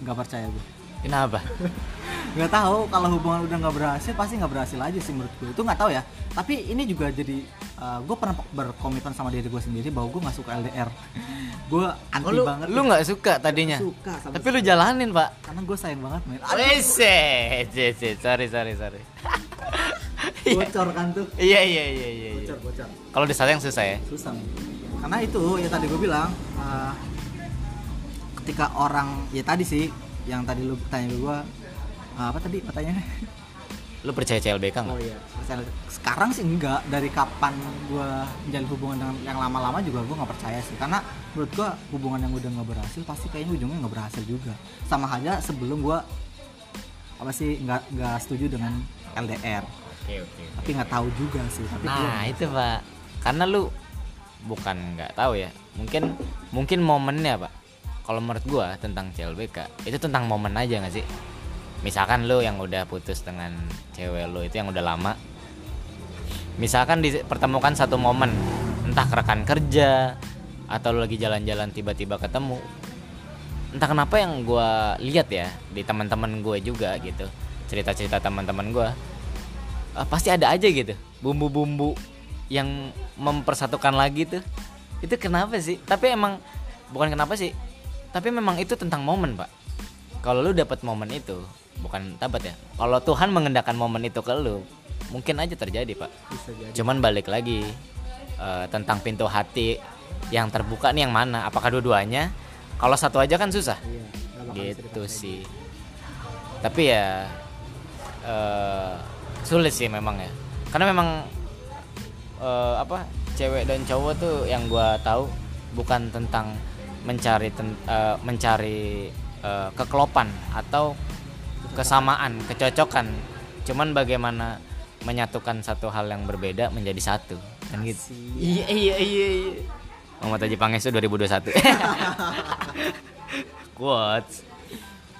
nggak 0.00 0.16
percaya 0.16 0.46
gue 0.48 0.64
kenapa? 1.04 1.40
Nggak 2.30 2.50
tahu 2.54 2.86
kalau 2.86 3.08
hubungan 3.18 3.42
udah 3.42 3.58
nggak 3.58 3.74
berhasil 3.74 4.12
pasti 4.14 4.38
nggak 4.38 4.52
berhasil 4.54 4.78
aja 4.78 5.00
sih 5.02 5.10
menurut 5.10 5.34
gue 5.42 5.50
itu 5.50 5.62
nggak 5.66 5.78
tahu 5.82 5.90
ya. 5.90 6.06
Tapi 6.30 6.70
ini 6.70 6.86
juga 6.86 7.10
jadi 7.10 7.42
uh, 7.82 7.98
gue 8.06 8.14
pernah 8.14 8.38
berkomitmen 8.54 9.10
sama 9.10 9.34
diri 9.34 9.50
gue 9.50 9.58
sendiri 9.58 9.90
bahwa 9.90 10.14
gue 10.14 10.20
nggak 10.22 10.36
suka 10.38 10.54
LDR 10.62 10.86
gue 11.74 11.86
anti 12.14 12.26
oh, 12.26 12.30
lu 12.30 12.42
banget 12.46 12.66
lu 12.70 12.80
nggak 12.86 13.02
suka 13.02 13.32
tadinya? 13.42 13.82
Suka 13.82 14.14
sama 14.22 14.38
tapi 14.38 14.46
lu 14.46 14.60
jalanin 14.62 15.10
pak. 15.10 15.28
Karena 15.42 15.60
gue 15.66 15.76
sayang 15.78 16.00
banget 16.06 16.22
men. 16.30 16.38
Wese, 16.54 17.18
sorry 18.22 18.46
sorry 18.46 18.72
sorry. 18.78 19.02
bocor 20.54 20.88
kan 20.94 21.10
tuh? 21.10 21.26
Iya 21.34 21.60
iya 21.66 21.84
iya 21.90 22.08
iya. 22.14 22.30
iya. 22.30 22.30
bocor 22.38 22.58
bocor. 22.62 22.88
Kalau 23.10 23.26
disayang 23.26 23.58
susah 23.58 23.84
ya. 23.90 23.98
susah 24.06 24.30
men. 24.30 24.46
karena 25.02 25.16
itu 25.24 25.42
ya 25.58 25.66
tadi 25.72 25.88
gue 25.90 25.98
bilang 25.98 26.30
uh, 26.62 26.92
ketika 28.50 28.66
orang 28.74 29.30
ya 29.30 29.46
tadi 29.46 29.62
sih 29.62 29.86
yang 30.26 30.42
tadi 30.42 30.66
lu 30.66 30.74
tanya 30.90 31.06
ke 31.06 31.22
gue 31.22 31.36
uh, 32.18 32.26
apa 32.34 32.38
tadi 32.42 32.58
pertanyaannya 32.66 33.06
Lu 34.00 34.16
percaya 34.16 34.40
CLBK 34.40 34.80
nggak? 34.80 34.96
Oh 34.96 34.96
iya. 34.96 35.12
Sekarang 35.92 36.32
sih 36.32 36.40
enggak. 36.40 36.80
Dari 36.88 37.12
kapan 37.12 37.52
gue 37.84 38.08
menjalin 38.48 38.68
hubungan 38.72 38.96
dengan 38.96 39.16
yang 39.28 39.36
lama-lama 39.36 39.76
juga 39.84 40.00
gue 40.00 40.16
nggak 40.16 40.32
percaya 40.32 40.56
sih. 40.64 40.72
Karena 40.80 41.04
menurut 41.36 41.52
gue 41.52 41.68
hubungan 41.92 42.24
yang 42.24 42.32
udah 42.32 42.48
nggak 42.48 42.68
berhasil 42.72 43.04
pasti 43.04 43.28
kayaknya 43.28 43.60
ujungnya 43.60 43.84
nggak 43.84 43.92
berhasil 43.92 44.24
juga. 44.24 44.56
Sama 44.88 45.04
aja 45.04 45.36
sebelum 45.44 45.84
gue 45.84 45.98
apa 47.20 47.28
sih 47.28 47.60
nggak 47.60 47.92
nggak 47.92 48.16
setuju 48.24 48.56
dengan 48.56 48.80
LDR. 49.20 49.68
Oke 49.68 50.24
oke. 50.24 50.42
Tapi 50.48 50.70
nggak 50.80 50.90
tahu 50.96 51.06
juga 51.20 51.44
sih. 51.52 51.64
Tapi 51.68 51.84
Nah 51.84 52.24
itu 52.24 52.44
pak. 52.48 52.80
Karena 53.20 53.44
lu 53.44 53.68
bukan 54.48 54.96
nggak 54.96 55.12
tahu 55.12 55.36
ya. 55.36 55.52
Mungkin 55.76 56.16
mungkin 56.56 56.80
momennya 56.80 57.36
pak. 57.36 57.59
Kalau 58.10 58.18
menurut 58.18 58.42
gua 58.50 58.74
tentang 58.74 59.14
CLBK 59.14 59.86
itu 59.86 59.94
tentang 59.94 60.26
momen 60.26 60.50
aja 60.58 60.82
nggak 60.82 60.98
sih? 60.98 61.06
Misalkan 61.86 62.26
lu 62.26 62.42
yang 62.42 62.58
udah 62.58 62.82
putus 62.90 63.22
dengan 63.22 63.54
cewek 63.94 64.26
lu 64.26 64.42
itu 64.42 64.58
yang 64.58 64.66
udah 64.66 64.82
lama. 64.82 65.14
Misalkan 66.58 67.06
dipertemukan 67.06 67.70
satu 67.78 67.94
momen, 68.02 68.34
entah 68.82 69.06
rekan 69.06 69.46
kerja 69.46 70.18
atau 70.66 70.90
lu 70.90 71.06
lagi 71.06 71.22
jalan-jalan 71.22 71.70
tiba-tiba 71.70 72.18
ketemu. 72.18 72.58
Entah 73.78 73.86
kenapa 73.86 74.18
yang 74.18 74.42
gua 74.42 74.98
lihat 74.98 75.30
ya 75.30 75.46
di 75.70 75.86
teman-teman 75.86 76.42
gue 76.42 76.58
juga 76.66 76.98
gitu. 76.98 77.30
Cerita-cerita 77.70 78.18
teman-teman 78.18 78.74
gua 78.74 78.90
eh, 79.94 80.06
pasti 80.10 80.34
ada 80.34 80.50
aja 80.50 80.66
gitu 80.66 80.98
bumbu-bumbu 81.22 81.94
yang 82.50 82.90
mempersatukan 83.14 83.94
lagi 83.94 84.26
tuh 84.26 84.42
itu 84.98 85.14
kenapa 85.14 85.62
sih 85.62 85.78
tapi 85.86 86.10
emang 86.10 86.42
bukan 86.90 87.14
kenapa 87.14 87.38
sih 87.38 87.54
tapi 88.10 88.28
memang 88.34 88.58
itu 88.58 88.74
tentang 88.74 89.06
momen 89.06 89.38
pak. 89.38 89.50
Kalau 90.20 90.44
lu 90.44 90.52
dapat 90.52 90.82
momen 90.82 91.08
itu 91.14 91.40
bukan 91.80 92.18
tabat 92.20 92.44
ya. 92.44 92.54
Kalau 92.76 92.98
Tuhan 93.00 93.32
mengendahkan 93.32 93.72
momen 93.72 94.04
itu 94.04 94.20
ke 94.20 94.34
lu 94.36 94.60
mungkin 95.14 95.38
aja 95.40 95.54
terjadi 95.56 95.90
pak. 95.96 96.10
Bisa 96.30 96.50
jadi. 96.54 96.72
cuman 96.76 96.98
balik 96.98 97.30
lagi 97.30 97.64
eh, 98.36 98.64
tentang 98.68 99.00
pintu 99.00 99.26
hati 99.26 99.78
yang 100.34 100.50
terbuka 100.52 100.92
nih 100.92 101.08
yang 101.08 101.14
mana? 101.14 101.46
Apakah 101.48 101.72
dua-duanya? 101.72 102.30
Kalau 102.76 102.96
satu 102.98 103.22
aja 103.22 103.38
kan 103.38 103.50
susah. 103.50 103.78
Iya. 103.86 104.06
gitu 104.50 105.06
sih. 105.06 105.46
Tapi 106.60 106.90
ya 106.90 107.30
eh, 108.26 108.92
sulit 109.46 109.72
sih 109.72 109.86
memang 109.86 110.18
ya. 110.18 110.30
Karena 110.74 110.90
memang 110.90 111.08
eh, 112.42 112.74
apa 112.76 113.06
cewek 113.38 113.64
dan 113.64 113.80
cowok 113.88 114.12
tuh 114.20 114.36
yang 114.44 114.68
gua 114.68 115.00
tahu 115.00 115.30
bukan 115.72 116.10
tentang 116.10 116.52
mencari 117.02 117.48
ten- 117.50 117.80
eh, 117.84 118.14
mencari 118.20 119.08
eh, 119.40 119.68
kekelopan 119.72 120.28
atau 120.52 120.92
kesamaan 121.72 122.36
kecocokan. 122.44 123.06
Cuman 123.64 123.92
bagaimana 123.92 124.56
menyatukan 125.00 125.60
satu 125.60 125.88
hal 125.88 126.06
yang 126.06 126.24
berbeda 126.24 126.68
menjadi 126.68 127.14
satu 127.14 127.36
kan 127.70 127.80
gitu. 127.80 128.12
Iya 128.36 128.64
iya 128.68 128.94
iya 128.98 129.26
iya. 129.32 129.52
Muhammad 130.20 130.44
Haji 130.44 130.54
Pangestu 130.54 130.88
2021 130.90 131.56
quotes. 133.72 134.44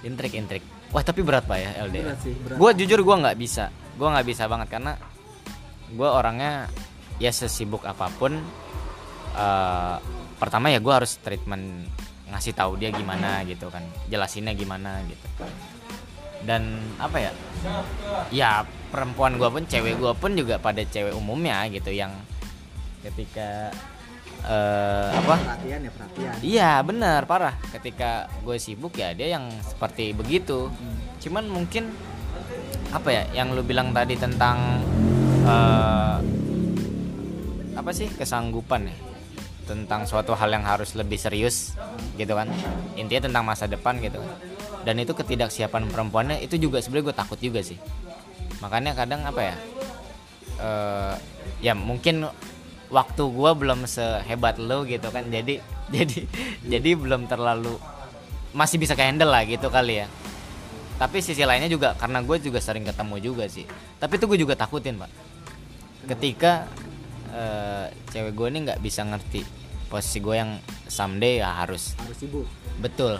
Intrik 0.01 0.33
intrik. 0.35 0.63
Wah 0.91 1.01
tapi 1.01 1.23
berat 1.23 1.45
pak 1.45 1.57
ya 1.57 1.71
LDR 1.87 2.13
Berat 2.13 2.19
sih, 2.21 2.35
berat. 2.35 2.57
gue 2.59 2.71
jujur 2.83 2.99
gue 3.01 3.17
nggak 3.23 3.37
bisa. 3.39 3.65
Gue 3.95 4.09
nggak 4.11 4.27
bisa 4.27 4.43
banget 4.45 4.69
karena 4.69 4.93
gue 5.89 6.09
orangnya 6.09 6.69
ya 7.17 7.31
sesibuk 7.31 7.85
apa 7.85 8.09
pun 8.13 8.37
eh, 9.33 9.97
pertama 10.41 10.73
ya 10.73 10.81
gue 10.81 10.89
harus 10.89 11.21
treatment 11.21 11.85
ngasih 12.33 12.57
tahu 12.57 12.81
dia 12.81 12.89
gimana 12.89 13.45
gitu 13.45 13.69
kan 13.69 13.85
jelasinnya 14.09 14.57
gimana 14.57 15.05
gitu. 15.05 15.27
Dan 16.41 16.81
apa 16.97 17.21
ya? 17.21 17.33
Ya 18.33 18.65
perempuan 18.89 19.37
gue 19.37 19.45
pun 19.53 19.69
cewek 19.69 20.01
gue 20.01 20.13
pun 20.17 20.33
juga 20.33 20.57
pada 20.57 20.81
cewek 20.81 21.13
umumnya 21.13 21.69
gitu 21.69 21.93
yang 21.93 22.17
ketika 23.05 23.69
eh, 24.49 25.11
apa? 25.13 25.37
Perhatian 25.37 25.81
ya 25.85 25.93
perhatian. 25.93 26.35
Iya 26.41 26.71
benar 26.81 27.21
parah. 27.29 27.55
Ketika 27.77 28.33
gue 28.41 28.57
sibuk 28.57 28.97
ya 28.97 29.13
dia 29.13 29.37
yang 29.37 29.53
seperti 29.61 30.17
begitu. 30.17 30.73
Cuman 31.21 31.45
mungkin 31.53 31.93
apa 32.91 33.13
ya 33.13 33.23
yang 33.37 33.53
lu 33.53 33.61
bilang 33.61 33.93
tadi 33.93 34.17
tentang 34.17 34.81
eh, 35.45 36.17
apa 37.77 37.91
sih 37.93 38.09
kesanggupan 38.09 38.89
ya 38.89 39.10
tentang 39.71 40.03
suatu 40.11 40.35
hal 40.35 40.51
yang 40.51 40.67
harus 40.67 40.99
lebih 40.99 41.17
serius 41.17 41.79
gitu 42.19 42.35
kan. 42.35 42.51
Intinya 42.99 43.31
tentang 43.31 43.47
masa 43.47 43.71
depan 43.71 44.03
gitu 44.03 44.19
dan 44.83 44.97
itu 44.97 45.13
ketidaksiapan 45.13 45.93
perempuannya 45.93 46.41
itu 46.41 46.57
juga 46.57 46.81
sebenarnya 46.81 47.13
gue 47.13 47.17
takut 47.17 47.39
juga 47.39 47.61
sih. 47.63 47.79
Makanya 48.65 48.93
kadang 48.97 49.23
apa 49.25 49.41
ya 49.41 49.57
eh, 50.61 51.15
ya 51.65 51.73
mungkin 51.77 52.29
waktu 52.91 53.23
gua 53.31 53.55
belum 53.55 53.87
sehebat 53.87 54.59
lo 54.61 54.85
gitu 54.85 55.09
kan. 55.13 55.29
Jadi 55.29 55.61
jadi 55.95 56.19
jadi 56.67 56.91
belum 56.97 57.29
terlalu 57.31 57.77
masih 58.51 58.83
bisa 58.83 58.99
ke 58.99 59.05
handle 59.05 59.31
lah 59.31 59.47
gitu 59.47 59.71
kali 59.71 60.05
ya. 60.05 60.07
Tapi 61.01 61.25
sisi 61.25 61.41
lainnya 61.49 61.73
juga 61.73 61.97
karena 61.97 62.21
gue 62.21 62.37
juga 62.45 62.61
sering 62.61 62.85
ketemu 62.85 63.17
juga 63.25 63.49
sih. 63.49 63.65
Tapi 63.97 64.21
itu 64.21 64.25
gue 64.29 64.39
juga 64.45 64.53
takutin 64.53 65.01
pak. 65.01 65.09
Ketika 66.05 66.69
eh, 67.31 67.87
cewek 68.11 68.33
gue 68.35 68.47
ini 68.51 68.59
nggak 68.67 68.81
bisa 68.83 69.07
ngerti 69.07 69.43
posisi 69.91 70.23
gue 70.23 70.37
yang 70.39 70.55
someday 70.87 71.43
ya 71.43 71.67
harus. 71.67 71.99
Harus 71.99 72.19
sibuk. 72.19 72.47
Betul. 72.79 73.19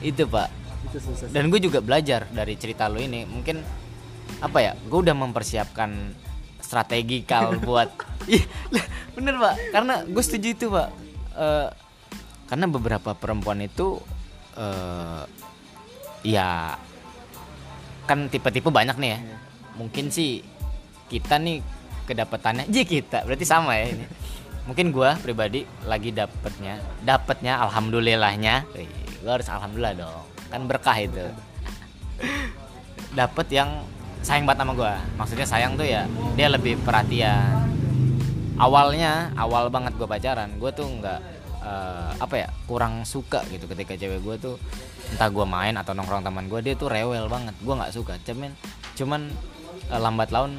Itu 0.00 0.24
pak. 0.24 0.48
Itu 0.88 0.98
susah. 1.04 1.28
Dan 1.28 1.52
gue 1.52 1.60
juga 1.60 1.84
belajar 1.84 2.24
dari 2.32 2.56
cerita 2.56 2.88
lo 2.88 2.96
ini. 2.96 3.28
Mungkin 3.28 3.60
apa 4.40 4.58
ya 4.64 4.72
gue 4.76 4.98
udah 4.98 5.16
mempersiapkan 5.16 6.16
strategikal 6.64 7.56
buat 7.68 7.92
Iya, 8.28 8.44
lah, 8.72 8.86
bener 9.16 9.34
pak. 9.40 9.54
Karena 9.72 9.94
gue 10.04 10.22
setuju 10.24 10.48
itu 10.56 10.66
pak. 10.72 10.88
Eh, 11.36 11.68
karena 12.48 12.66
beberapa 12.68 13.12
perempuan 13.12 13.60
itu 13.60 14.00
eh 14.56 15.22
ya 16.24 16.74
kan 18.08 18.32
tipe-tipe 18.32 18.72
banyak 18.72 18.96
nih 18.96 19.10
ya. 19.16 19.18
Mungkin 19.76 20.08
sih 20.08 20.40
kita 21.12 21.36
nih 21.40 21.60
kedapetannya. 22.08 22.64
Jadi 22.72 22.84
kita 22.88 23.28
berarti 23.28 23.44
sama 23.44 23.76
ya 23.76 23.92
ini. 23.92 24.08
Mungkin 24.64 24.92
gua 24.92 25.16
pribadi 25.20 25.68
lagi 25.84 26.12
dapetnya 26.12 26.80
dapetnya 27.04 27.60
alhamdulillahnya. 27.68 28.64
Gua 29.20 29.36
harus 29.36 29.48
alhamdulillah 29.52 29.94
dong. 29.96 30.24
Kan 30.48 30.64
berkah 30.64 30.96
itu. 30.96 31.28
Dapet 33.12 33.46
yang 33.52 33.84
sayang 34.24 34.48
banget 34.48 34.64
sama 34.64 34.72
gua. 34.72 34.96
Maksudnya 35.20 35.46
sayang 35.48 35.76
tuh 35.76 35.84
ya 35.84 36.08
dia 36.36 36.48
lebih 36.48 36.80
perhatian. 36.84 37.68
Awalnya 38.58 39.30
awal 39.38 39.70
banget 39.70 39.94
gue 39.94 40.08
pacaran 40.10 40.50
gue 40.58 40.70
tuh 40.74 40.82
nggak 40.82 41.20
eh, 41.62 42.10
apa 42.18 42.34
ya 42.42 42.50
kurang 42.66 43.06
suka 43.06 43.46
gitu 43.54 43.70
ketika 43.70 43.94
cewek 43.94 44.18
gue 44.18 44.34
tuh 44.34 44.54
entah 45.14 45.30
gue 45.30 45.46
main 45.46 45.78
atau 45.78 45.94
nongkrong 45.94 46.26
teman 46.26 46.50
gue 46.50 46.58
dia 46.66 46.74
tuh 46.74 46.90
rewel 46.90 47.30
banget. 47.30 47.54
Gue 47.62 47.78
nggak 47.78 47.94
suka 47.94 48.18
cuman 48.26 48.50
cuman 48.98 49.30
eh, 49.94 50.00
lambat 50.02 50.34
laun 50.34 50.58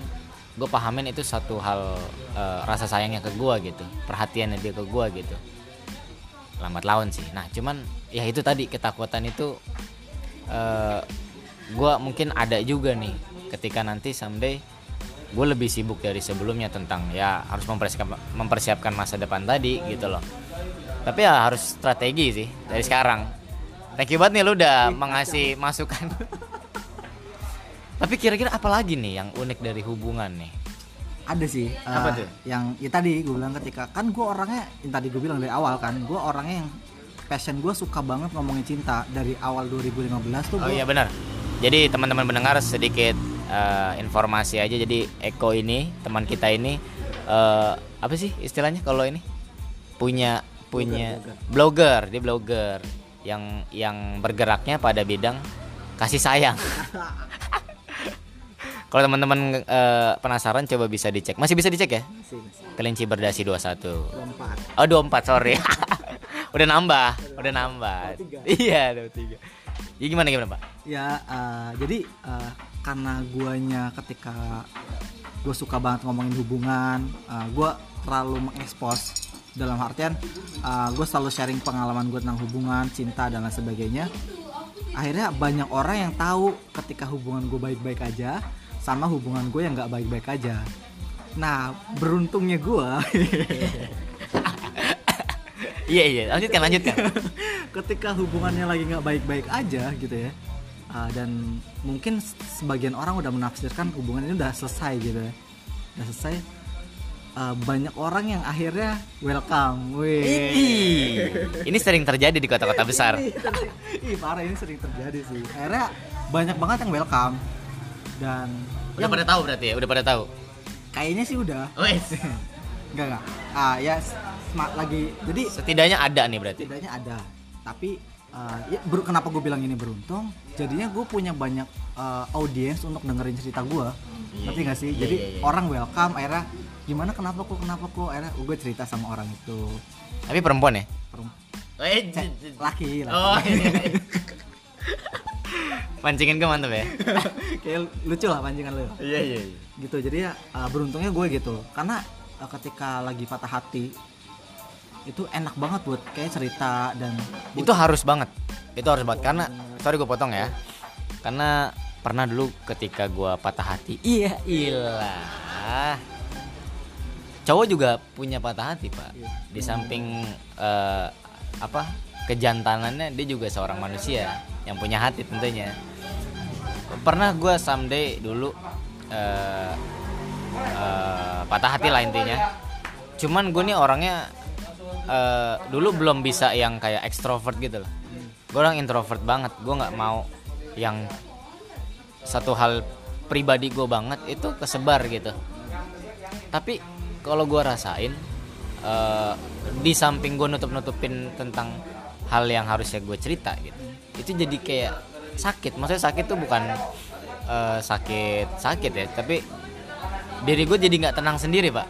gue 0.59 0.67
pahamin 0.67 1.07
itu 1.15 1.23
satu 1.23 1.55
hal 1.63 1.95
eh, 2.35 2.61
rasa 2.67 2.83
sayangnya 2.83 3.23
ke 3.23 3.31
gue 3.39 3.71
gitu 3.71 3.83
perhatiannya 4.03 4.59
dia 4.59 4.75
ke 4.75 4.83
gue 4.83 5.05
gitu. 5.23 5.35
Lambat 6.59 6.83
laun 6.83 7.07
sih. 7.15 7.23
Nah 7.31 7.47
cuman 7.55 7.79
ya 8.11 8.27
itu 8.27 8.43
tadi 8.43 8.67
ketakutan 8.67 9.23
itu 9.23 9.55
eh 10.51 11.01
gue 11.69 11.91
mungkin 12.01 12.33
ada 12.33 12.57
juga 12.65 12.97
nih 12.97 13.13
ketika 13.53 13.85
nanti 13.85 14.11
someday 14.11 14.57
gue 15.29 15.45
lebih 15.45 15.69
sibuk 15.69 16.01
dari 16.01 16.17
sebelumnya 16.19 16.73
tentang 16.73 17.13
ya 17.13 17.45
harus 17.45 17.69
mempersiapkan 17.69 18.17
mempersiapkan 18.33 18.93
masa 18.97 19.15
depan 19.15 19.47
tadi 19.47 19.79
gitu 19.87 20.11
loh. 20.11 20.21
Tapi 21.07 21.23
ya 21.23 21.47
harus 21.47 21.79
strategi 21.79 22.27
sih 22.43 22.47
dari 22.67 22.83
sekarang. 22.83 23.23
Thank 23.95 24.11
you 24.11 24.19
banget 24.19 24.41
nih 24.41 24.43
lu 24.43 24.53
udah 24.57 24.91
mengasih 24.91 25.55
masukan 25.55 26.11
tapi 27.99 28.15
kira-kira 28.15 28.49
apa 28.49 28.71
lagi 28.71 28.95
nih 28.95 29.19
yang 29.19 29.29
unik 29.35 29.59
dari 29.59 29.83
hubungan 29.83 30.31
nih 30.31 30.51
ada 31.29 31.45
sih 31.45 31.69
Apa 31.85 32.09
eh, 32.09 32.25
tuh? 32.25 32.27
yang 32.49 32.63
ya 32.81 32.89
tadi 32.89 33.21
gue 33.21 33.35
bilang 33.35 33.53
ketika 33.61 33.85
kan 33.93 34.09
gue 34.09 34.25
orangnya 34.25 34.65
yang 34.81 34.91
tadi 34.95 35.07
gue 35.13 35.21
bilang 35.21 35.37
dari 35.37 35.51
awal 35.53 35.77
kan 35.77 35.93
gue 36.01 36.17
orangnya 36.17 36.65
yang 36.65 36.69
passion 37.29 37.61
gue 37.61 37.69
suka 37.69 38.01
banget 38.01 38.33
ngomongin 38.33 38.65
cinta 38.65 39.05
dari 39.13 39.37
awal 39.37 39.69
2015 39.69 40.09
tuh 40.49 40.57
Oh 40.57 40.65
gua- 40.65 40.73
iya 40.73 40.81
benar. 40.81 41.05
Jadi 41.61 41.85
teman-teman 41.91 42.25
mendengar 42.25 42.57
sedikit 42.63 43.13
eh, 43.45 43.93
informasi 44.01 44.57
aja. 44.57 44.73
Jadi 44.73 45.05
Eko 45.21 45.53
ini 45.53 45.93
teman 46.01 46.25
kita 46.25 46.49
ini 46.49 46.81
eh, 47.29 47.73
apa 47.77 48.13
sih 48.17 48.33
istilahnya 48.41 48.81
kalau 48.81 49.05
ini 49.05 49.21
punya 50.01 50.41
punya 50.73 51.21
blogger, 51.51 52.09
dia 52.09 52.21
blogger 52.23 52.81
yang 53.21 53.61
yang 53.69 54.17
bergeraknya 54.23 54.81
pada 54.81 55.05
bidang 55.05 55.37
kasih 56.01 56.17
sayang. 56.17 56.57
kalau 58.89 59.05
teman-teman 59.05 59.61
eh, 59.61 60.13
penasaran 60.17 60.65
coba 60.65 60.89
bisa 60.89 61.13
dicek. 61.13 61.37
Masih 61.37 61.53
bisa 61.53 61.69
dicek 61.69 62.01
ya? 62.01 62.01
Masih, 62.01 62.41
masih. 62.41 62.65
Kelinci 62.73 63.03
Berdasi 63.05 63.45
21. 63.45 63.85
Lompat. 64.17 64.57
Oh 64.81 64.85
24 64.89 65.29
sorry 65.29 65.53
Udah 66.57 66.65
nambah 66.65 67.09
Udah 67.37 67.51
nambah 67.53 68.01
23. 68.49 68.49
Iya 68.65 68.83
23 68.97 70.01
Ya 70.01 70.05
gimana 70.09 70.27
gimana 70.33 70.47
pak? 70.57 70.61
Ya, 70.89 71.21
eh, 71.21 71.69
jadi 71.85 71.97
eh, 72.01 72.51
karena 72.81 73.21
guanya 73.29 73.93
ketika 73.93 74.65
gue 75.45 75.53
suka 75.53 75.77
banget 75.77 76.03
ngomongin 76.03 76.35
hubungan, 76.35 76.99
gue 77.55 77.71
terlalu 78.03 78.51
mengekspos 78.51 79.31
dalam 79.55 79.79
artian 79.79 80.11
gue 80.95 81.05
selalu 81.07 81.31
sharing 81.31 81.59
pengalaman 81.63 82.11
gue 82.11 82.19
tentang 82.19 82.39
hubungan, 82.43 82.87
cinta 82.91 83.31
dan 83.31 83.47
lain 83.47 83.55
sebagainya. 83.55 84.11
Akhirnya 84.91 85.31
banyak 85.31 85.67
orang 85.71 85.97
yang 86.09 86.13
tahu 86.15 86.55
ketika 86.75 87.07
hubungan 87.07 87.47
gue 87.47 87.59
baik-baik 87.59 88.03
aja, 88.03 88.43
sama 88.79 89.05
hubungan 89.05 89.51
gue 89.51 89.61
yang 89.63 89.75
nggak 89.75 89.91
baik-baik 89.91 90.25
aja. 90.39 90.63
Nah, 91.37 91.75
beruntungnya 91.99 92.57
gue. 92.57 92.89
Iya 95.89 96.05
iya. 96.05 96.23
Lanjutkan 96.29 96.61
lanjutkan. 96.61 96.95
Ketika 97.81 98.13
hubungannya 98.13 98.61
lagi 98.61 98.85
nggak 98.85 99.01
baik-baik 99.01 99.49
aja 99.49 99.89
gitu 99.97 100.29
ya 100.29 100.29
uh, 100.93 101.09
dan 101.13 101.59
mungkin 101.85 102.21
sebagian 102.59 102.97
orang 102.97 103.17
udah 103.21 103.31
menafsirkan 103.33 103.93
hubungan 103.97 104.25
ini 104.29 104.33
udah 104.37 104.51
selesai 104.53 104.93
gitu 105.01 105.19
ya. 105.21 105.33
Udah 105.97 106.05
selesai 106.13 106.35
uh, 107.37 107.55
banyak 107.57 107.93
orang 107.97 108.25
yang 108.37 108.43
akhirnya 108.45 108.97
welcome. 109.21 109.97
Wih. 109.97 110.23
Ih, 110.53 111.13
Ini 111.65 111.77
sering 111.81 112.03
terjadi 112.05 112.37
di 112.37 112.49
kota-kota 112.49 112.83
besar. 112.85 113.17
Ih 114.05 114.17
parah 114.17 114.45
ini 114.45 114.55
sering 114.57 114.77
terjadi 114.81 115.19
sih. 115.25 115.41
Akhirnya 115.57 115.93
banyak 116.29 116.57
banget 116.57 116.77
yang 116.85 116.91
welcome 116.93 117.35
dan 118.19 118.47
Udah 118.93 119.01
yang 119.01 119.11
pada 119.11 119.25
tahu 119.25 119.39
berarti 119.43 119.65
ya? 119.65 119.73
Udah 119.73 119.89
pada 119.89 120.03
tahu? 120.03 120.23
Kayaknya 120.89 121.23
sih 121.23 121.35
udah. 121.35 121.63
Wes 121.75 122.05
enggak 122.91 123.05
enggak. 123.07 123.23
Ah 123.51 123.75
ya 123.77 123.95
smart 124.49 124.73
lagi. 124.75 125.15
Jadi 125.23 125.41
Setidaknya 125.47 125.97
ada 125.97 126.21
nih 126.25 126.37
berarti? 126.37 126.63
setidaknya 126.63 126.89
ada. 126.91 127.17
Tapi 127.61 127.95
uh, 128.29 128.57
ya, 128.67 128.79
ber- 128.83 129.03
kenapa 129.03 129.29
gue 129.29 129.39
bilang 129.39 129.59
ini 129.59 129.73
beruntung? 129.73 130.29
Jadinya 130.53 130.87
gue 130.87 131.03
punya 131.03 131.31
banyak 131.31 131.63
uh, 131.93 132.25
audiens 132.33 132.83
untuk 132.83 132.99
dengerin 133.01 133.35
cerita 133.35 133.61
gue 133.61 133.87
Iya, 134.29 134.45
ngerti 134.45 134.59
gak 134.61 134.77
sih? 134.77 134.89
Iya, 134.89 134.99
jadi 134.99 135.15
iya, 135.15 135.27
iya. 135.31 135.41
orang 135.41 135.65
welcome 135.67 136.13
akhirnya 136.13 136.43
gimana 136.85 137.11
kenapa 137.11 137.41
kok 137.41 137.57
kenapa 137.57 137.85
kok? 137.87 138.09
Akhirnya 138.09 138.31
gue 138.35 138.55
cerita 138.57 138.83
sama 138.83 139.09
orang 139.09 139.25
itu. 139.27 139.57
Tapi 140.21 140.39
perempuan 140.39 140.75
ya? 140.75 140.83
Perum- 141.09 141.33
Weh, 141.77 142.11
eh, 142.11 142.29
laki 142.59 143.07
laki. 143.07 143.07
Oh 143.07 143.37
iya. 143.39 143.69
Pancingin 145.99 146.39
gue 146.39 146.47
mantep 146.47 146.71
ya? 146.71 146.85
Kayak 147.63 147.79
lucu 148.07 148.25
lah 148.31 148.39
pancingan 148.39 148.71
lu. 148.71 148.85
Iya 149.03 149.19
iya 149.19 149.39
gitu 149.79 149.95
jadi 150.03 150.17
ya 150.29 150.31
uh, 150.55 150.67
beruntungnya 150.71 151.11
gue 151.11 151.25
gitu. 151.39 151.63
Karena 151.71 152.03
uh, 152.39 152.49
ketika 152.59 152.99
lagi 153.03 153.23
patah 153.23 153.51
hati 153.51 153.91
itu 155.07 155.23
enak 155.31 155.55
banget 155.55 155.81
buat 155.87 156.01
kayak 156.13 156.31
cerita 156.35 156.93
dan 156.95 157.15
Itu 157.55 157.71
harus 157.71 158.03
banget. 158.03 158.29
Itu 158.75 158.87
harus 158.91 159.03
banget. 159.07 159.23
Karena 159.23 159.45
Sorry 159.79 159.95
gue 159.95 160.07
potong 160.07 160.35
ya. 160.35 160.51
Karena 161.23 161.71
pernah 162.03 162.27
dulu 162.27 162.51
ketika 162.67 163.07
gue 163.07 163.31
patah 163.39 163.75
hati. 163.75 163.95
Iya. 164.03 164.39
Ilah. 164.43 165.95
Cowok 167.47 167.65
juga 167.65 167.97
punya 168.13 168.43
patah 168.43 168.75
hati 168.75 168.91
pak. 168.91 169.15
Iya. 169.15 169.29
Di 169.51 169.61
samping 169.63 170.27
eh, 170.59 171.07
Apa 171.59 172.08
Kejantanannya 172.29 173.17
dia 173.17 173.25
juga 173.25 173.49
seorang 173.49 173.81
manusia 173.81 174.45
Yang 174.69 174.77
punya 174.77 175.01
hati 175.01 175.25
tentunya. 175.25 175.73
Pernah 177.01 177.33
gue 177.33 177.57
someday 177.57 178.21
dulu 178.21 178.53
eh, 179.09 179.73
eh, 180.77 181.41
Patah 181.49 181.71
hati 181.73 181.89
lah 181.89 182.05
intinya. 182.05 182.37
Cuman 183.17 183.49
gue 183.49 183.65
nih 183.65 183.73
orangnya 183.73 184.29
eh, 185.09 185.57
Dulu 185.73 185.89
belum 185.97 186.21
bisa 186.21 186.53
yang 186.53 186.77
kayak 186.77 187.01
ekstrovert 187.09 187.57
gitu 187.57 187.81
loh. 187.81 187.89
Gue 188.53 188.61
orang 188.61 188.77
introvert 188.77 189.25
banget 189.25 189.49
Gue 189.65 189.73
nggak 189.73 189.97
mau 189.97 190.29
yang 190.77 191.09
Satu 192.21 192.53
hal 192.53 192.85
pribadi 193.25 193.73
gue 193.73 193.89
banget 193.89 194.21
Itu 194.29 194.53
kesebar 194.53 195.01
gitu. 195.09 195.33
Tapi 196.53 196.77
kalau 197.25 197.49
gue 197.49 197.61
rasain 197.65 198.13
eh, 198.85 199.33
Di 199.81 199.97
samping 199.97 200.37
gue 200.37 200.45
nutup-nutupin 200.45 201.33
tentang 201.33 201.73
Hal 202.29 202.45
yang 202.45 202.65
harusnya 202.69 203.01
gue 203.01 203.17
cerita 203.17 203.57
gitu. 203.59 203.81
Itu 204.17 204.31
jadi 204.37 204.57
kayak 204.61 204.93
sakit. 205.35 205.75
Maksudnya 205.81 206.03
sakit 206.05 206.25
tuh 206.29 206.37
bukan 206.37 206.61
eh, 207.49 207.79
Sakit 207.81 208.61
Sakit 208.61 208.91
ya 208.93 209.05
Tapi 209.09 209.41
diri 210.45 210.63
gue 210.63 210.77
jadi 210.77 210.95
nggak 210.95 211.15
tenang 211.19 211.35
sendiri 211.35 211.73
pak. 211.73 211.87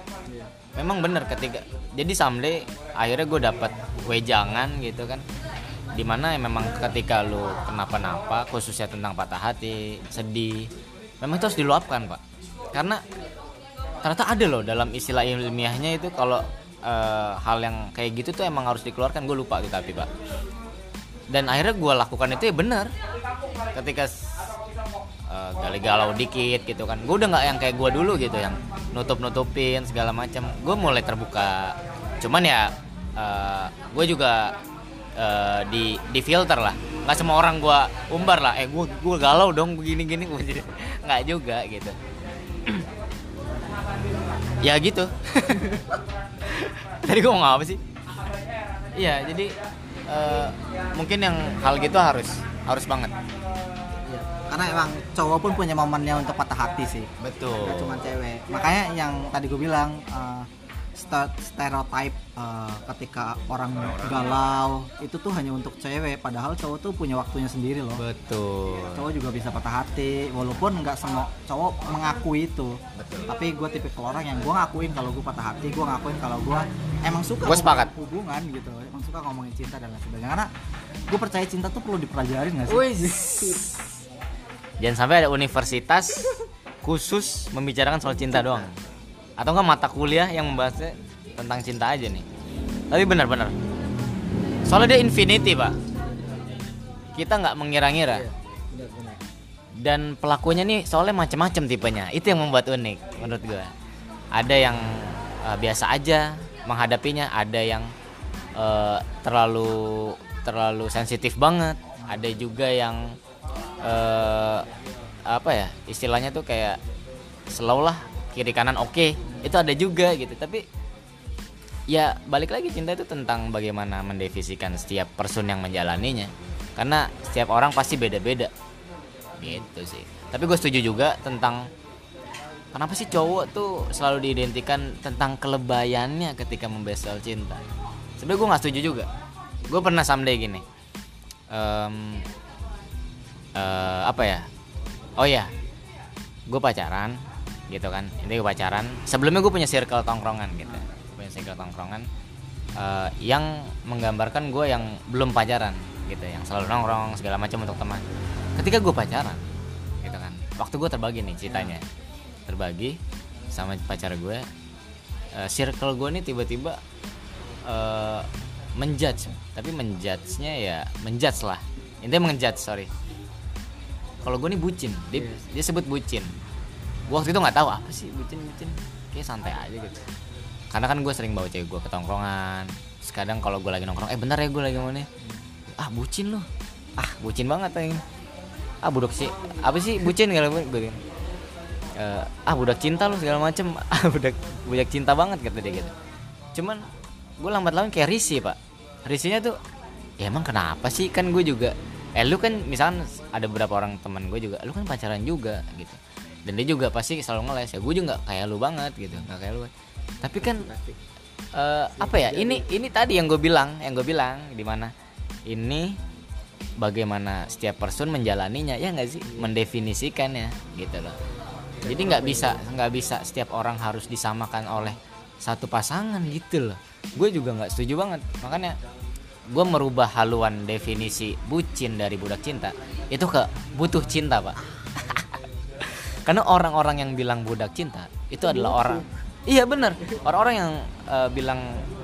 Memang 0.79 1.03
bener 1.03 1.27
ketika 1.27 1.59
jadi 1.93 2.13
someday 2.15 2.63
akhirnya 2.95 3.25
gue 3.27 3.39
dapat 3.43 3.71
wejangan 4.07 4.79
gitu 4.79 5.03
kan 5.03 5.19
di 5.97 6.07
mana 6.07 6.31
ya 6.31 6.39
memang 6.39 6.63
ketika 6.79 7.25
lu 7.25 7.43
kenapa-napa 7.67 8.47
khususnya 8.47 8.87
tentang 8.87 9.17
patah 9.17 9.51
hati 9.51 9.99
sedih 10.07 10.69
memang 11.19 11.35
itu 11.35 11.45
harus 11.51 11.59
diluapkan 11.59 12.07
pak. 12.07 12.21
Karena 12.71 13.01
ternyata 13.99 14.31
ada 14.31 14.45
loh 14.47 14.63
dalam 14.63 14.89
istilah 14.95 15.27
ilmiahnya 15.27 15.99
itu 15.99 16.07
kalau 16.15 16.39
eh, 16.83 17.31
hal 17.39 17.57
yang 17.63 17.91
kayak 17.95 18.11
gitu 18.23 18.29
tuh 18.35 18.43
emang 18.47 18.65
harus 18.67 18.83
dikeluarkan. 18.83 19.25
Gue 19.25 19.37
lupa 19.39 19.59
gitu 19.63 19.73
tapi 19.73 19.91
pak. 19.95 20.09
Dan 21.29 21.45
akhirnya 21.45 21.77
gue 21.77 21.93
lakukan 21.93 22.29
itu 22.33 22.43
ya 22.49 22.53
benar 22.55 22.85
ketika 23.77 24.09
eh, 25.29 25.51
gali 25.59 25.79
galau 25.79 26.11
dikit 26.15 26.65
gitu 26.65 26.83
kan. 26.89 26.99
Gue 27.05 27.21
udah 27.21 27.29
nggak 27.31 27.45
yang 27.45 27.57
kayak 27.61 27.75
gue 27.77 27.89
dulu 27.93 28.11
gitu 28.17 28.37
yang 28.39 28.55
nutup 28.95 29.21
nutupin 29.21 29.85
segala 29.85 30.09
macam 30.09 30.49
gue 30.63 30.75
mulai 30.75 31.05
terbuka. 31.05 31.77
Cuman 32.19 32.43
ya 32.43 32.73
gue 33.91 34.05
juga 34.07 34.55
eh, 35.15 35.61
di 35.69 35.99
di 36.11 36.19
filter 36.23 36.57
lah. 36.57 36.75
Nggak 37.05 37.17
semua 37.17 37.41
orang 37.41 37.61
gue 37.61 37.79
umbar 38.13 38.39
lah. 38.41 38.53
Eh 38.57 38.67
gue 38.67 38.85
gue 38.87 39.15
galau 39.21 39.53
dong 39.53 39.77
begini 39.77 40.03
gini 40.07 40.23
gue 40.25 40.41
jadi 40.49 40.61
nggak 41.09 41.21
juga 41.25 41.57
gitu 41.65 41.91
ya 44.59 44.73
gitu. 44.79 45.05
Tadi 47.05 47.19
gue 47.19 47.31
mau 47.31 47.43
apa 47.43 47.63
sih? 47.65 47.77
Iya 48.99 49.23
jadi 49.31 49.45
eh, 50.09 50.47
mungkin 50.99 51.19
yang 51.23 51.35
hal 51.63 51.79
gitu 51.79 51.97
harus 51.97 52.29
harus 52.67 52.85
banget. 52.85 53.09
Iya. 54.09 54.21
karena 54.49 54.65
emang 54.73 54.89
cowok 55.13 55.37
pun 55.45 55.51
punya 55.53 55.77
momennya 55.77 56.21
untuk 56.21 56.33
patah 56.33 56.67
hati 56.67 56.85
sih. 56.85 57.05
Betul. 57.21 57.69
Gak 57.69 57.77
cuma 57.81 57.95
cewek. 58.01 58.41
Makanya 58.49 58.83
yang 58.97 59.13
tadi 59.29 59.45
gue 59.45 59.59
bilang 59.61 60.01
uh, 60.09 60.41
stereotype 61.39 62.11
uh, 62.35 62.71
ketika 62.93 63.39
orang 63.47 63.71
galau 64.07 64.83
itu 64.99 65.15
tuh 65.15 65.31
hanya 65.33 65.55
untuk 65.55 65.75
cewek. 65.79 66.19
Padahal 66.19 66.53
cowok 66.53 66.77
tuh 66.79 66.91
punya 66.91 67.15
waktunya 67.15 67.47
sendiri 67.47 67.79
loh. 67.79 67.95
Betul. 67.95 68.77
Cowok 68.95 69.11
juga 69.15 69.29
bisa 69.31 69.47
patah 69.49 69.83
hati 69.83 70.27
walaupun 70.35 70.83
nggak 70.83 70.97
semua 70.99 71.31
cowok 71.47 71.71
mengakui 71.89 72.45
itu. 72.45 72.75
Betul. 72.99 73.21
tapi 73.29 73.45
gue 73.55 73.67
tipikal 73.71 74.11
orang 74.11 74.25
yang 74.27 74.37
gue 74.43 74.53
ngakuin 74.53 74.91
kalau 74.91 75.09
gue 75.15 75.23
patah 75.23 75.45
hati 75.53 75.67
gue 75.71 75.85
ngakuin 75.85 76.17
kalau 76.19 76.37
gue 76.43 76.59
emang 77.05 77.23
suka 77.23 77.43
Gua 77.47 77.57
sepakat. 77.57 77.87
hubungan 77.95 78.41
gitu. 78.51 78.71
Emang 78.83 79.01
suka 79.05 79.19
ngomongin 79.23 79.53
cinta 79.55 79.79
dan 79.79 79.89
lain 79.89 80.01
sebagainya. 80.03 80.29
Karena 80.35 80.47
gue 81.09 81.19
percaya 81.19 81.45
cinta 81.47 81.67
tuh 81.71 81.81
perlu 81.81 81.97
dipelajarin 81.97 82.59
gak 82.59 82.67
sih? 82.69 83.55
Jangan 84.79 84.95
sampai 84.95 85.15
ada 85.23 85.29
universitas 85.31 86.23
khusus 86.79 87.51
membicarakan 87.51 87.99
soal 87.99 88.15
cinta 88.15 88.39
doang. 88.39 88.63
Atau 89.39 89.55
enggak 89.55 89.67
mata 89.71 89.87
kuliah 89.87 90.27
yang 90.27 90.51
membahasnya 90.51 90.91
tentang 91.39 91.63
cinta 91.63 91.95
aja 91.95 92.11
nih. 92.11 92.19
Tapi 92.91 93.03
benar-benar. 93.07 93.47
Soalnya 94.67 94.95
dia 94.95 94.99
infinity, 94.99 95.55
Pak. 95.55 95.71
Kita 97.15 97.39
nggak 97.39 97.55
mengira-ngira. 97.55 98.19
Dan 99.79 100.19
pelakunya 100.19 100.67
nih 100.67 100.83
soalnya 100.83 101.15
macam-macam 101.15 101.63
tipenya. 101.71 102.05
Itu 102.11 102.35
yang 102.35 102.43
membuat 102.43 102.67
unik 102.67 103.23
menurut 103.23 103.43
gua. 103.47 103.63
Ada 104.27 104.55
yang 104.59 104.75
eh, 105.47 105.55
biasa 105.55 105.95
aja 105.95 106.35
menghadapinya, 106.67 107.31
ada 107.31 107.63
yang 107.63 107.87
eh, 108.59 108.99
terlalu 109.23 110.11
terlalu 110.43 110.91
sensitif 110.91 111.39
banget, 111.39 111.79
ada 112.03 112.29
juga 112.35 112.67
yang 112.67 113.07
eh 113.79 114.59
apa 115.23 115.49
ya 115.53 115.67
istilahnya 115.87 116.33
tuh 116.33 116.43
kayak 116.43 116.81
slow 117.47 117.85
lah 117.85 117.95
kiri 118.33 118.51
kanan 118.51 118.75
oke 118.75 119.15
itu 119.41 119.55
ada 119.55 119.73
juga 119.75 120.13
gitu. 120.15 120.33
Tapi 120.35 120.65
ya 121.89 122.17
balik 122.29 122.53
lagi 122.53 122.69
cinta 122.69 122.93
itu 122.93 123.05
tentang 123.07 123.49
bagaimana 123.49 124.05
mendefinisikan 124.05 124.75
setiap 124.75 125.09
person 125.15 125.47
yang 125.47 125.59
menjalaninya. 125.63 126.29
Karena 126.77 127.11
setiap 127.25 127.51
orang 127.51 127.75
pasti 127.75 127.99
beda-beda. 127.99 128.47
Gitu 129.39 129.81
sih. 129.83 130.03
Tapi 130.29 130.43
gue 130.45 130.57
setuju 130.57 130.79
juga 130.83 131.17
tentang 131.25 131.65
kenapa 132.69 132.93
sih 132.93 133.09
cowok 133.09 133.43
tuh 133.51 133.71
selalu 133.89 134.29
diidentikan 134.29 134.93
tentang 135.01 135.35
kelebayannya 135.41 136.37
ketika 136.37 136.69
membahas 136.69 137.09
soal 137.09 137.19
cinta? 137.19 137.57
Sebenarnya 138.19 138.39
gue 138.39 138.49
nggak 138.51 138.61
setuju 138.61 138.79
juga. 138.93 139.05
Gue 139.69 139.81
pernah 139.83 140.01
someday 140.01 140.39
gini 140.39 140.61
Em, 141.49 142.21
eh, 143.57 144.01
apa 144.05 144.21
ya? 144.21 144.39
Oh 145.17 145.25
ya 145.25 145.49
gue 146.49 146.57
pacaran 146.57 147.13
gitu 147.69 147.87
kan. 147.93 148.09
Ini 148.25 148.41
gue 148.41 148.45
pacaran. 148.45 148.85
Sebelumnya 149.05 149.39
gue 149.45 149.53
punya 149.53 149.69
circle 149.69 150.01
tongkrongan 150.01 150.49
gitu. 150.57 150.77
Punya 151.13 151.29
circle 151.29 151.55
tongkrongan 151.55 152.01
eh, 152.75 153.09
yang 153.21 153.63
menggambarkan 153.85 154.49
gue 154.49 154.65
yang 154.69 154.83
belum 155.13 155.31
pacaran 155.31 155.73
gitu 156.09 156.25
yang 156.25 156.41
selalu 156.41 156.65
nongkrong 156.65 157.13
segala 157.21 157.37
macam 157.37 157.61
untuk 157.63 157.77
teman. 157.77 158.01
Ketika 158.57 158.81
gue 158.81 158.93
pacaran 158.93 159.37
gitu 160.01 160.17
kan. 160.17 160.33
Waktu 160.57 160.75
gue 160.75 160.89
terbagi 160.89 161.19
nih 161.23 161.35
ceritanya. 161.37 161.77
Terbagi 162.49 162.97
sama 163.53 163.77
pacar 163.85 164.17
gue 164.17 164.37
eh, 165.37 165.49
circle 165.49 165.93
gue 165.93 166.09
nih 166.19 166.23
tiba-tiba 166.25 166.73
eh, 167.69 168.21
menjudge. 168.73 169.29
Tapi 169.53 169.69
menjudge-nya 169.69 170.53
ya 170.57 170.77
menjudge 171.05 171.45
lah. 171.45 171.61
Intinya 172.01 172.33
menjudge 172.33 172.57
sorry. 172.57 172.89
Kalau 174.19 174.35
gue 174.35 174.49
nih 174.51 174.59
bucin. 174.59 174.91
Dia, 175.13 175.29
dia 175.53 175.63
sebut 175.63 175.85
bucin 175.85 176.25
gue 177.09 177.15
waktu 177.17 177.33
itu 177.33 177.39
nggak 177.41 177.57
tahu 177.57 177.67
apa 177.73 177.89
sih 177.89 178.13
bucin 178.13 178.37
bucin? 178.37 178.69
Kayak 179.09 179.25
santai 179.25 179.49
aja 179.49 179.73
gitu. 179.73 179.99
Karena 180.69 180.85
kan 180.85 181.01
gue 181.01 181.13
sering 181.17 181.33
bawa 181.33 181.49
cewek 181.49 181.65
gue 181.65 181.79
ke 181.81 181.89
tongkrongan. 181.89 182.69
Terus 183.01 183.11
kadang 183.11 183.41
kalau 183.41 183.57
gue 183.57 183.73
lagi 183.73 183.89
nongkrong 183.89 184.13
eh 184.13 184.19
bentar 184.21 184.37
ya 184.37 184.45
gue 184.45 184.61
lagi 184.61 184.77
mau 184.77 184.93
nih. 184.93 185.05
Ah 185.81 185.89
bucin 185.89 186.37
loh 186.37 186.45
ah 186.99 187.09
bucin 187.23 187.47
banget 187.47 187.71
ini 187.79 187.95
ah 188.79 188.89
budak 188.91 189.11
sih 189.11 189.27
apa 189.59 189.75
sih 189.79 189.99
bucin? 189.99 190.31
kalau 190.31 190.53
gue. 190.53 190.91
Eh, 191.99 192.23
ah 192.23 192.55
budak 192.55 192.79
cinta 192.79 193.11
lu 193.11 193.19
segala 193.19 193.43
macem 193.43 193.75
ah 193.93 194.03
budak 194.07 194.37
budak 194.69 194.87
cinta 194.87 195.17
banget 195.17 195.41
kata 195.41 195.59
dia 195.59 195.83
gitu. 195.83 195.91
Cuman 196.61 196.77
gue 197.41 197.49
lambat 197.49 197.73
laun 197.73 197.89
kayak 197.89 198.07
risih 198.07 198.39
pak. 198.39 198.55
Risihnya 199.09 199.41
tuh 199.41 199.57
ya 200.21 200.29
emang 200.29 200.45
kenapa 200.45 200.87
sih? 200.93 201.09
Kan 201.09 201.33
gue 201.33 201.41
juga 201.41 201.73
eh 202.13 202.25
lu 202.25 202.41
kan 202.41 202.55
misalkan 202.65 203.05
ada 203.29 203.45
beberapa 203.45 203.77
orang 203.77 204.01
teman 204.01 204.33
gue 204.33 204.39
juga 204.41 204.57
lu 204.65 204.73
kan 204.73 204.81
pacaran 204.81 205.21
juga 205.21 205.61
gitu 205.77 205.93
dan 206.43 206.53
dia 206.55 206.65
juga 206.67 206.87
pasti 206.89 207.19
selalu 207.19 207.51
ngeles 207.51 207.69
ya. 207.75 207.79
Gue 207.79 207.93
juga 207.95 208.15
nggak 208.15 208.21
kayak 208.27 208.45
lu 208.47 208.57
banget 208.57 208.91
gitu 208.95 209.17
nggak 209.17 209.37
kayak 209.39 209.53
lu. 209.55 209.61
Tapi 210.19 210.37
kan 210.39 210.55
eh, 211.55 211.85
apa 211.87 212.15
ya 212.17 212.29
ini 212.35 212.63
ini 212.71 212.87
tadi 212.89 213.19
yang 213.19 213.27
gue 213.27 213.39
bilang 213.39 213.79
yang 213.83 213.93
gue 213.95 214.05
bilang 214.05 214.53
di 214.55 214.63
mana 214.63 214.91
ini 215.47 215.95
bagaimana 216.79 217.47
setiap 217.51 217.79
person 217.79 218.11
menjalaninya 218.11 218.75
ya 218.79 218.91
nggak 218.91 219.09
sih? 219.09 219.21
Mendefinisikannya 219.39 220.47
gitu 220.79 220.97
loh. 221.03 221.15
Jadi 221.83 222.01
nggak 222.11 222.23
bisa 222.23 222.55
nggak 222.75 222.91
bisa 222.91 223.23
setiap 223.23 223.55
orang 223.55 223.79
harus 223.79 224.07
disamakan 224.07 224.67
oleh 224.67 224.95
satu 225.39 225.71
pasangan 225.71 226.19
gitu 226.27 226.71
loh. 226.71 226.79
Gue 227.15 227.31
juga 227.31 227.55
nggak 227.55 227.71
setuju 227.71 227.99
banget. 227.99 228.19
Makanya 228.43 228.75
gue 229.49 229.65
merubah 229.65 230.05
haluan 230.13 230.69
definisi 230.69 231.33
bucin 231.49 231.97
dari 231.97 232.15
budak 232.21 232.45
cinta 232.45 232.69
itu 233.09 233.25
ke 233.25 233.41
butuh 233.73 234.05
cinta 234.05 234.37
pak 234.45 234.78
karena 236.29 236.45
orang-orang 236.45 237.01
yang 237.01 237.11
bilang 237.17 237.41
budak 237.41 237.73
cinta 237.73 238.05
itu 238.29 238.45
adalah 238.45 238.85
orang 238.85 239.01
iya 239.49 239.65
bener. 239.65 239.97
Orang-orang 240.21 240.55
yang 240.61 240.71
eh, 241.09 241.29
bilang 241.33 241.57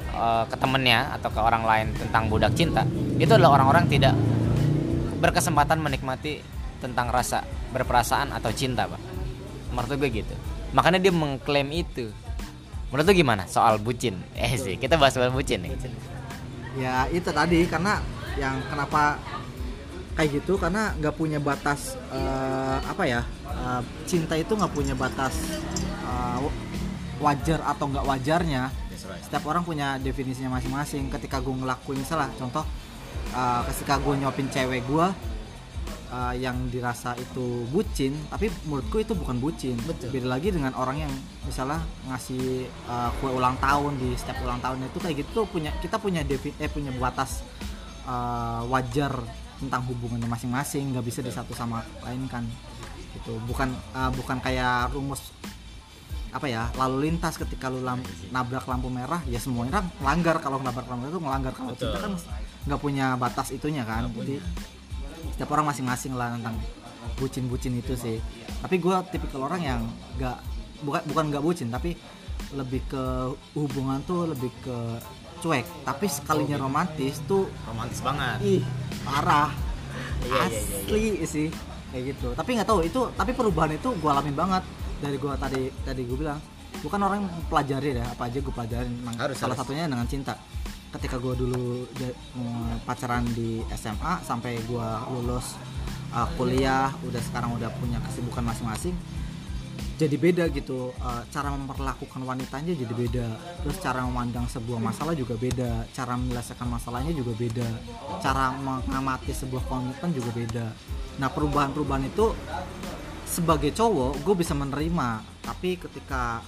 eh, 0.09 0.43
ke 0.49 0.57
temennya 0.57 1.13
atau 1.13 1.30
ke 1.30 1.38
orang 1.38 1.61
lain 1.61 1.93
tentang 1.93 2.26
budak 2.26 2.57
cinta 2.57 2.89
itu 3.21 3.30
adalah 3.30 3.61
orang-orang 3.61 3.86
tidak 3.86 4.17
berkesempatan 5.21 5.78
menikmati 5.78 6.41
tentang 6.82 7.13
rasa 7.13 7.45
berperasaan 7.69 8.34
atau 8.34 8.49
cinta 8.49 8.89
pak. 8.89 8.97
Menurut 9.69 9.93
gue 9.93 10.09
gitu. 10.09 10.34
Makanya 10.73 11.05
dia 11.05 11.13
mengklaim 11.13 11.69
itu. 11.69 12.09
Menurut 12.89 13.05
lu 13.05 13.13
gimana 13.13 13.45
soal 13.45 13.78
bucin? 13.78 14.26
Eh 14.34 14.57
sih 14.57 14.82
kita 14.82 14.97
bahas 14.97 15.13
soal 15.13 15.30
bucin 15.30 15.69
nih. 15.69 15.78
Ya 16.82 17.05
itu 17.13 17.30
tadi 17.30 17.61
karena 17.69 18.01
yang 18.41 18.57
kenapa 18.73 19.21
kayak 20.16 20.41
gitu 20.41 20.55
karena 20.55 20.95
nggak 20.95 21.16
punya 21.20 21.43
batas 21.43 21.99
eh, 22.09 22.80
apa 22.80 23.03
ya 23.03 23.22
eh, 23.51 23.82
cinta 24.07 24.39
itu 24.39 24.55
nggak 24.55 24.72
punya 24.72 24.95
batas 24.95 25.36
eh, 26.07 26.39
wajar 27.20 27.59
atau 27.63 27.91
nggak 27.91 28.05
wajarnya. 28.07 28.63
Setiap 28.95 29.45
orang 29.47 29.61
punya 29.63 29.95
definisinya 30.01 30.57
masing-masing. 30.57 31.07
Ketika 31.13 31.39
gue 31.43 31.53
ngelakuin 31.53 32.01
salah 32.07 32.32
contoh 32.39 32.63
eh, 33.36 33.61
ketika 33.72 33.99
gue 33.99 34.16
nyopin 34.24 34.47
cewek 34.47 34.88
gue 34.88 35.07
eh, 36.16 36.34
yang 36.39 36.72
dirasa 36.72 37.11
itu 37.20 37.68
bucin 37.70 38.16
tapi 38.32 38.47
menurutku 38.72 39.03
itu 39.03 39.13
bukan 39.20 39.38
bucin. 39.43 39.76
Beda 39.84 40.28
lagi 40.32 40.55
dengan 40.55 40.72
orang 40.80 41.03
yang 41.07 41.13
misalnya 41.43 41.84
ngasih 42.07 42.72
eh, 42.72 43.09
kue 43.20 43.32
ulang 43.36 43.59
tahun 43.59 43.99
di 43.99 44.16
setiap 44.16 44.39
ulang 44.47 44.63
tahun 44.63 44.88
itu 44.88 44.97
kayak 45.03 45.16
gitu 45.28 45.43
punya 45.51 45.76
kita 45.84 45.99
punya 45.99 46.24
defi 46.24 46.55
eh 46.55 46.72
punya 46.72 46.95
batas 46.95 47.43
eh, 48.07 48.61
wajar 48.72 49.43
tentang 49.59 49.81
hubungannya 49.87 50.27
masing-masing 50.27 50.91
nggak 50.91 51.05
bisa 51.05 51.19
di 51.23 51.31
satu 51.31 51.55
sama 51.55 51.81
lain 52.03 52.27
kan. 52.27 52.43
Gitu. 53.15 53.39
Bukan 53.47 53.71
eh, 53.71 54.11
bukan 54.15 54.37
kayak 54.43 54.91
rumus 54.91 55.31
apa 56.35 56.51
ya 56.51 56.67
lalu 56.75 57.07
lintas 57.07 57.39
ketika 57.39 57.71
lu 57.71 57.79
lam- 57.79 58.03
nabrak 58.27 58.67
lampu 58.67 58.91
merah 58.91 59.23
ya 59.27 59.39
semuanya 59.39 59.79
orang 59.79 59.87
melanggar. 60.03 60.35
Kalau 60.43 60.57
nabrak 60.59 60.87
lampu 60.87 61.01
merah 61.07 61.13
itu 61.15 61.21
melanggar. 61.23 61.53
Kalau 61.55 61.71
cinta 61.75 61.97
kan 61.99 62.13
nggak 62.67 62.79
punya 62.81 63.15
batas 63.15 63.55
itunya 63.55 63.87
kan. 63.87 64.11
Jadi 64.11 64.41
setiap 65.31 65.49
orang 65.55 65.71
masing-masing 65.71 66.13
lah 66.13 66.35
tentang 66.35 66.59
bucin-bucin 67.17 67.73
itu 67.77 67.93
sih. 67.95 68.17
tapi 68.65 68.81
gue 68.81 68.97
tipikal 69.13 69.45
orang 69.45 69.61
yang 69.61 69.81
nggak 70.17 70.37
bukan 70.81 71.01
bukan 71.05 71.25
nggak 71.29 71.43
bucin 71.43 71.69
tapi 71.69 71.93
lebih 72.53 72.81
ke 72.89 73.03
hubungan 73.53 74.01
tuh 74.09 74.25
lebih 74.31 74.49
ke 74.65 74.77
cuek. 75.45 75.65
Tapi 75.85 76.05
sekalinya 76.09 76.57
romantis 76.57 77.21
tuh 77.29 77.45
romantis 77.69 78.01
banget. 78.01 78.41
Ih 78.41 78.63
parah. 79.05 79.53
Iya, 80.25 80.41
iya, 80.49 80.61
iya, 80.89 81.13
asli 81.21 81.29
sih. 81.29 81.47
Kayak 81.93 82.03
gitu. 82.17 82.27
Tapi 82.33 82.49
nggak 82.57 82.67
tahu 82.67 82.79
itu 82.81 83.01
tapi 83.13 83.31
perubahan 83.37 83.77
itu 83.77 83.93
gue 83.93 84.09
alamin 84.09 84.33
banget 84.33 84.63
dari 84.97 85.21
gue 85.21 85.33
tadi 85.37 85.61
tadi 85.85 86.01
gue 86.01 86.17
bilang. 86.17 86.41
Bukan 86.81 86.99
orang 87.01 87.23
yang 87.23 87.29
pelajari 87.47 87.89
ya 87.93 88.05
apa 88.09 88.25
aja 88.25 88.37
gue 88.41 88.53
pelajarin. 88.53 88.93
Harus, 89.13 89.37
salah 89.37 89.53
harus. 89.53 89.61
satunya 89.61 89.85
dengan 89.85 90.09
cinta. 90.09 90.33
Ketika 90.89 91.21
gue 91.21 91.37
dulu 91.37 91.85
pacaran 92.89 93.21
di 93.37 93.61
SMA 93.77 94.25
sampai 94.25 94.57
gue 94.65 94.89
lulus 95.13 95.53
uh, 96.15 96.27
kuliah 96.39 96.89
udah 97.03 97.21
sekarang 97.21 97.53
udah 97.59 97.69
punya 97.77 97.99
kesibukan 98.01 98.41
masing-masing 98.47 98.95
jadi 99.95 100.15
beda 100.19 100.43
gitu. 100.51 100.91
Uh, 100.99 101.23
cara 101.31 101.49
memperlakukan 101.55 102.21
wanitanya 102.21 102.75
jadi 102.75 102.93
beda. 102.93 103.27
Terus 103.63 103.77
cara 103.79 104.03
memandang 104.03 104.45
sebuah 104.51 104.79
masalah 104.79 105.15
juga 105.15 105.39
beda. 105.39 105.87
Cara 105.95 106.19
menyelesaikan 106.19 106.67
masalahnya 106.67 107.15
juga 107.15 107.31
beda. 107.35 107.69
Cara 108.19 108.51
mengamati 108.55 109.31
sebuah 109.31 109.63
komitmen 109.65 110.11
juga 110.11 110.29
beda. 110.35 110.65
Nah 111.19 111.29
perubahan-perubahan 111.31 112.11
itu 112.11 112.35
sebagai 113.23 113.71
cowok 113.71 114.19
gue 114.21 114.35
bisa 114.35 114.51
menerima. 114.51 115.23
Tapi 115.39 115.79
ketika 115.79 116.43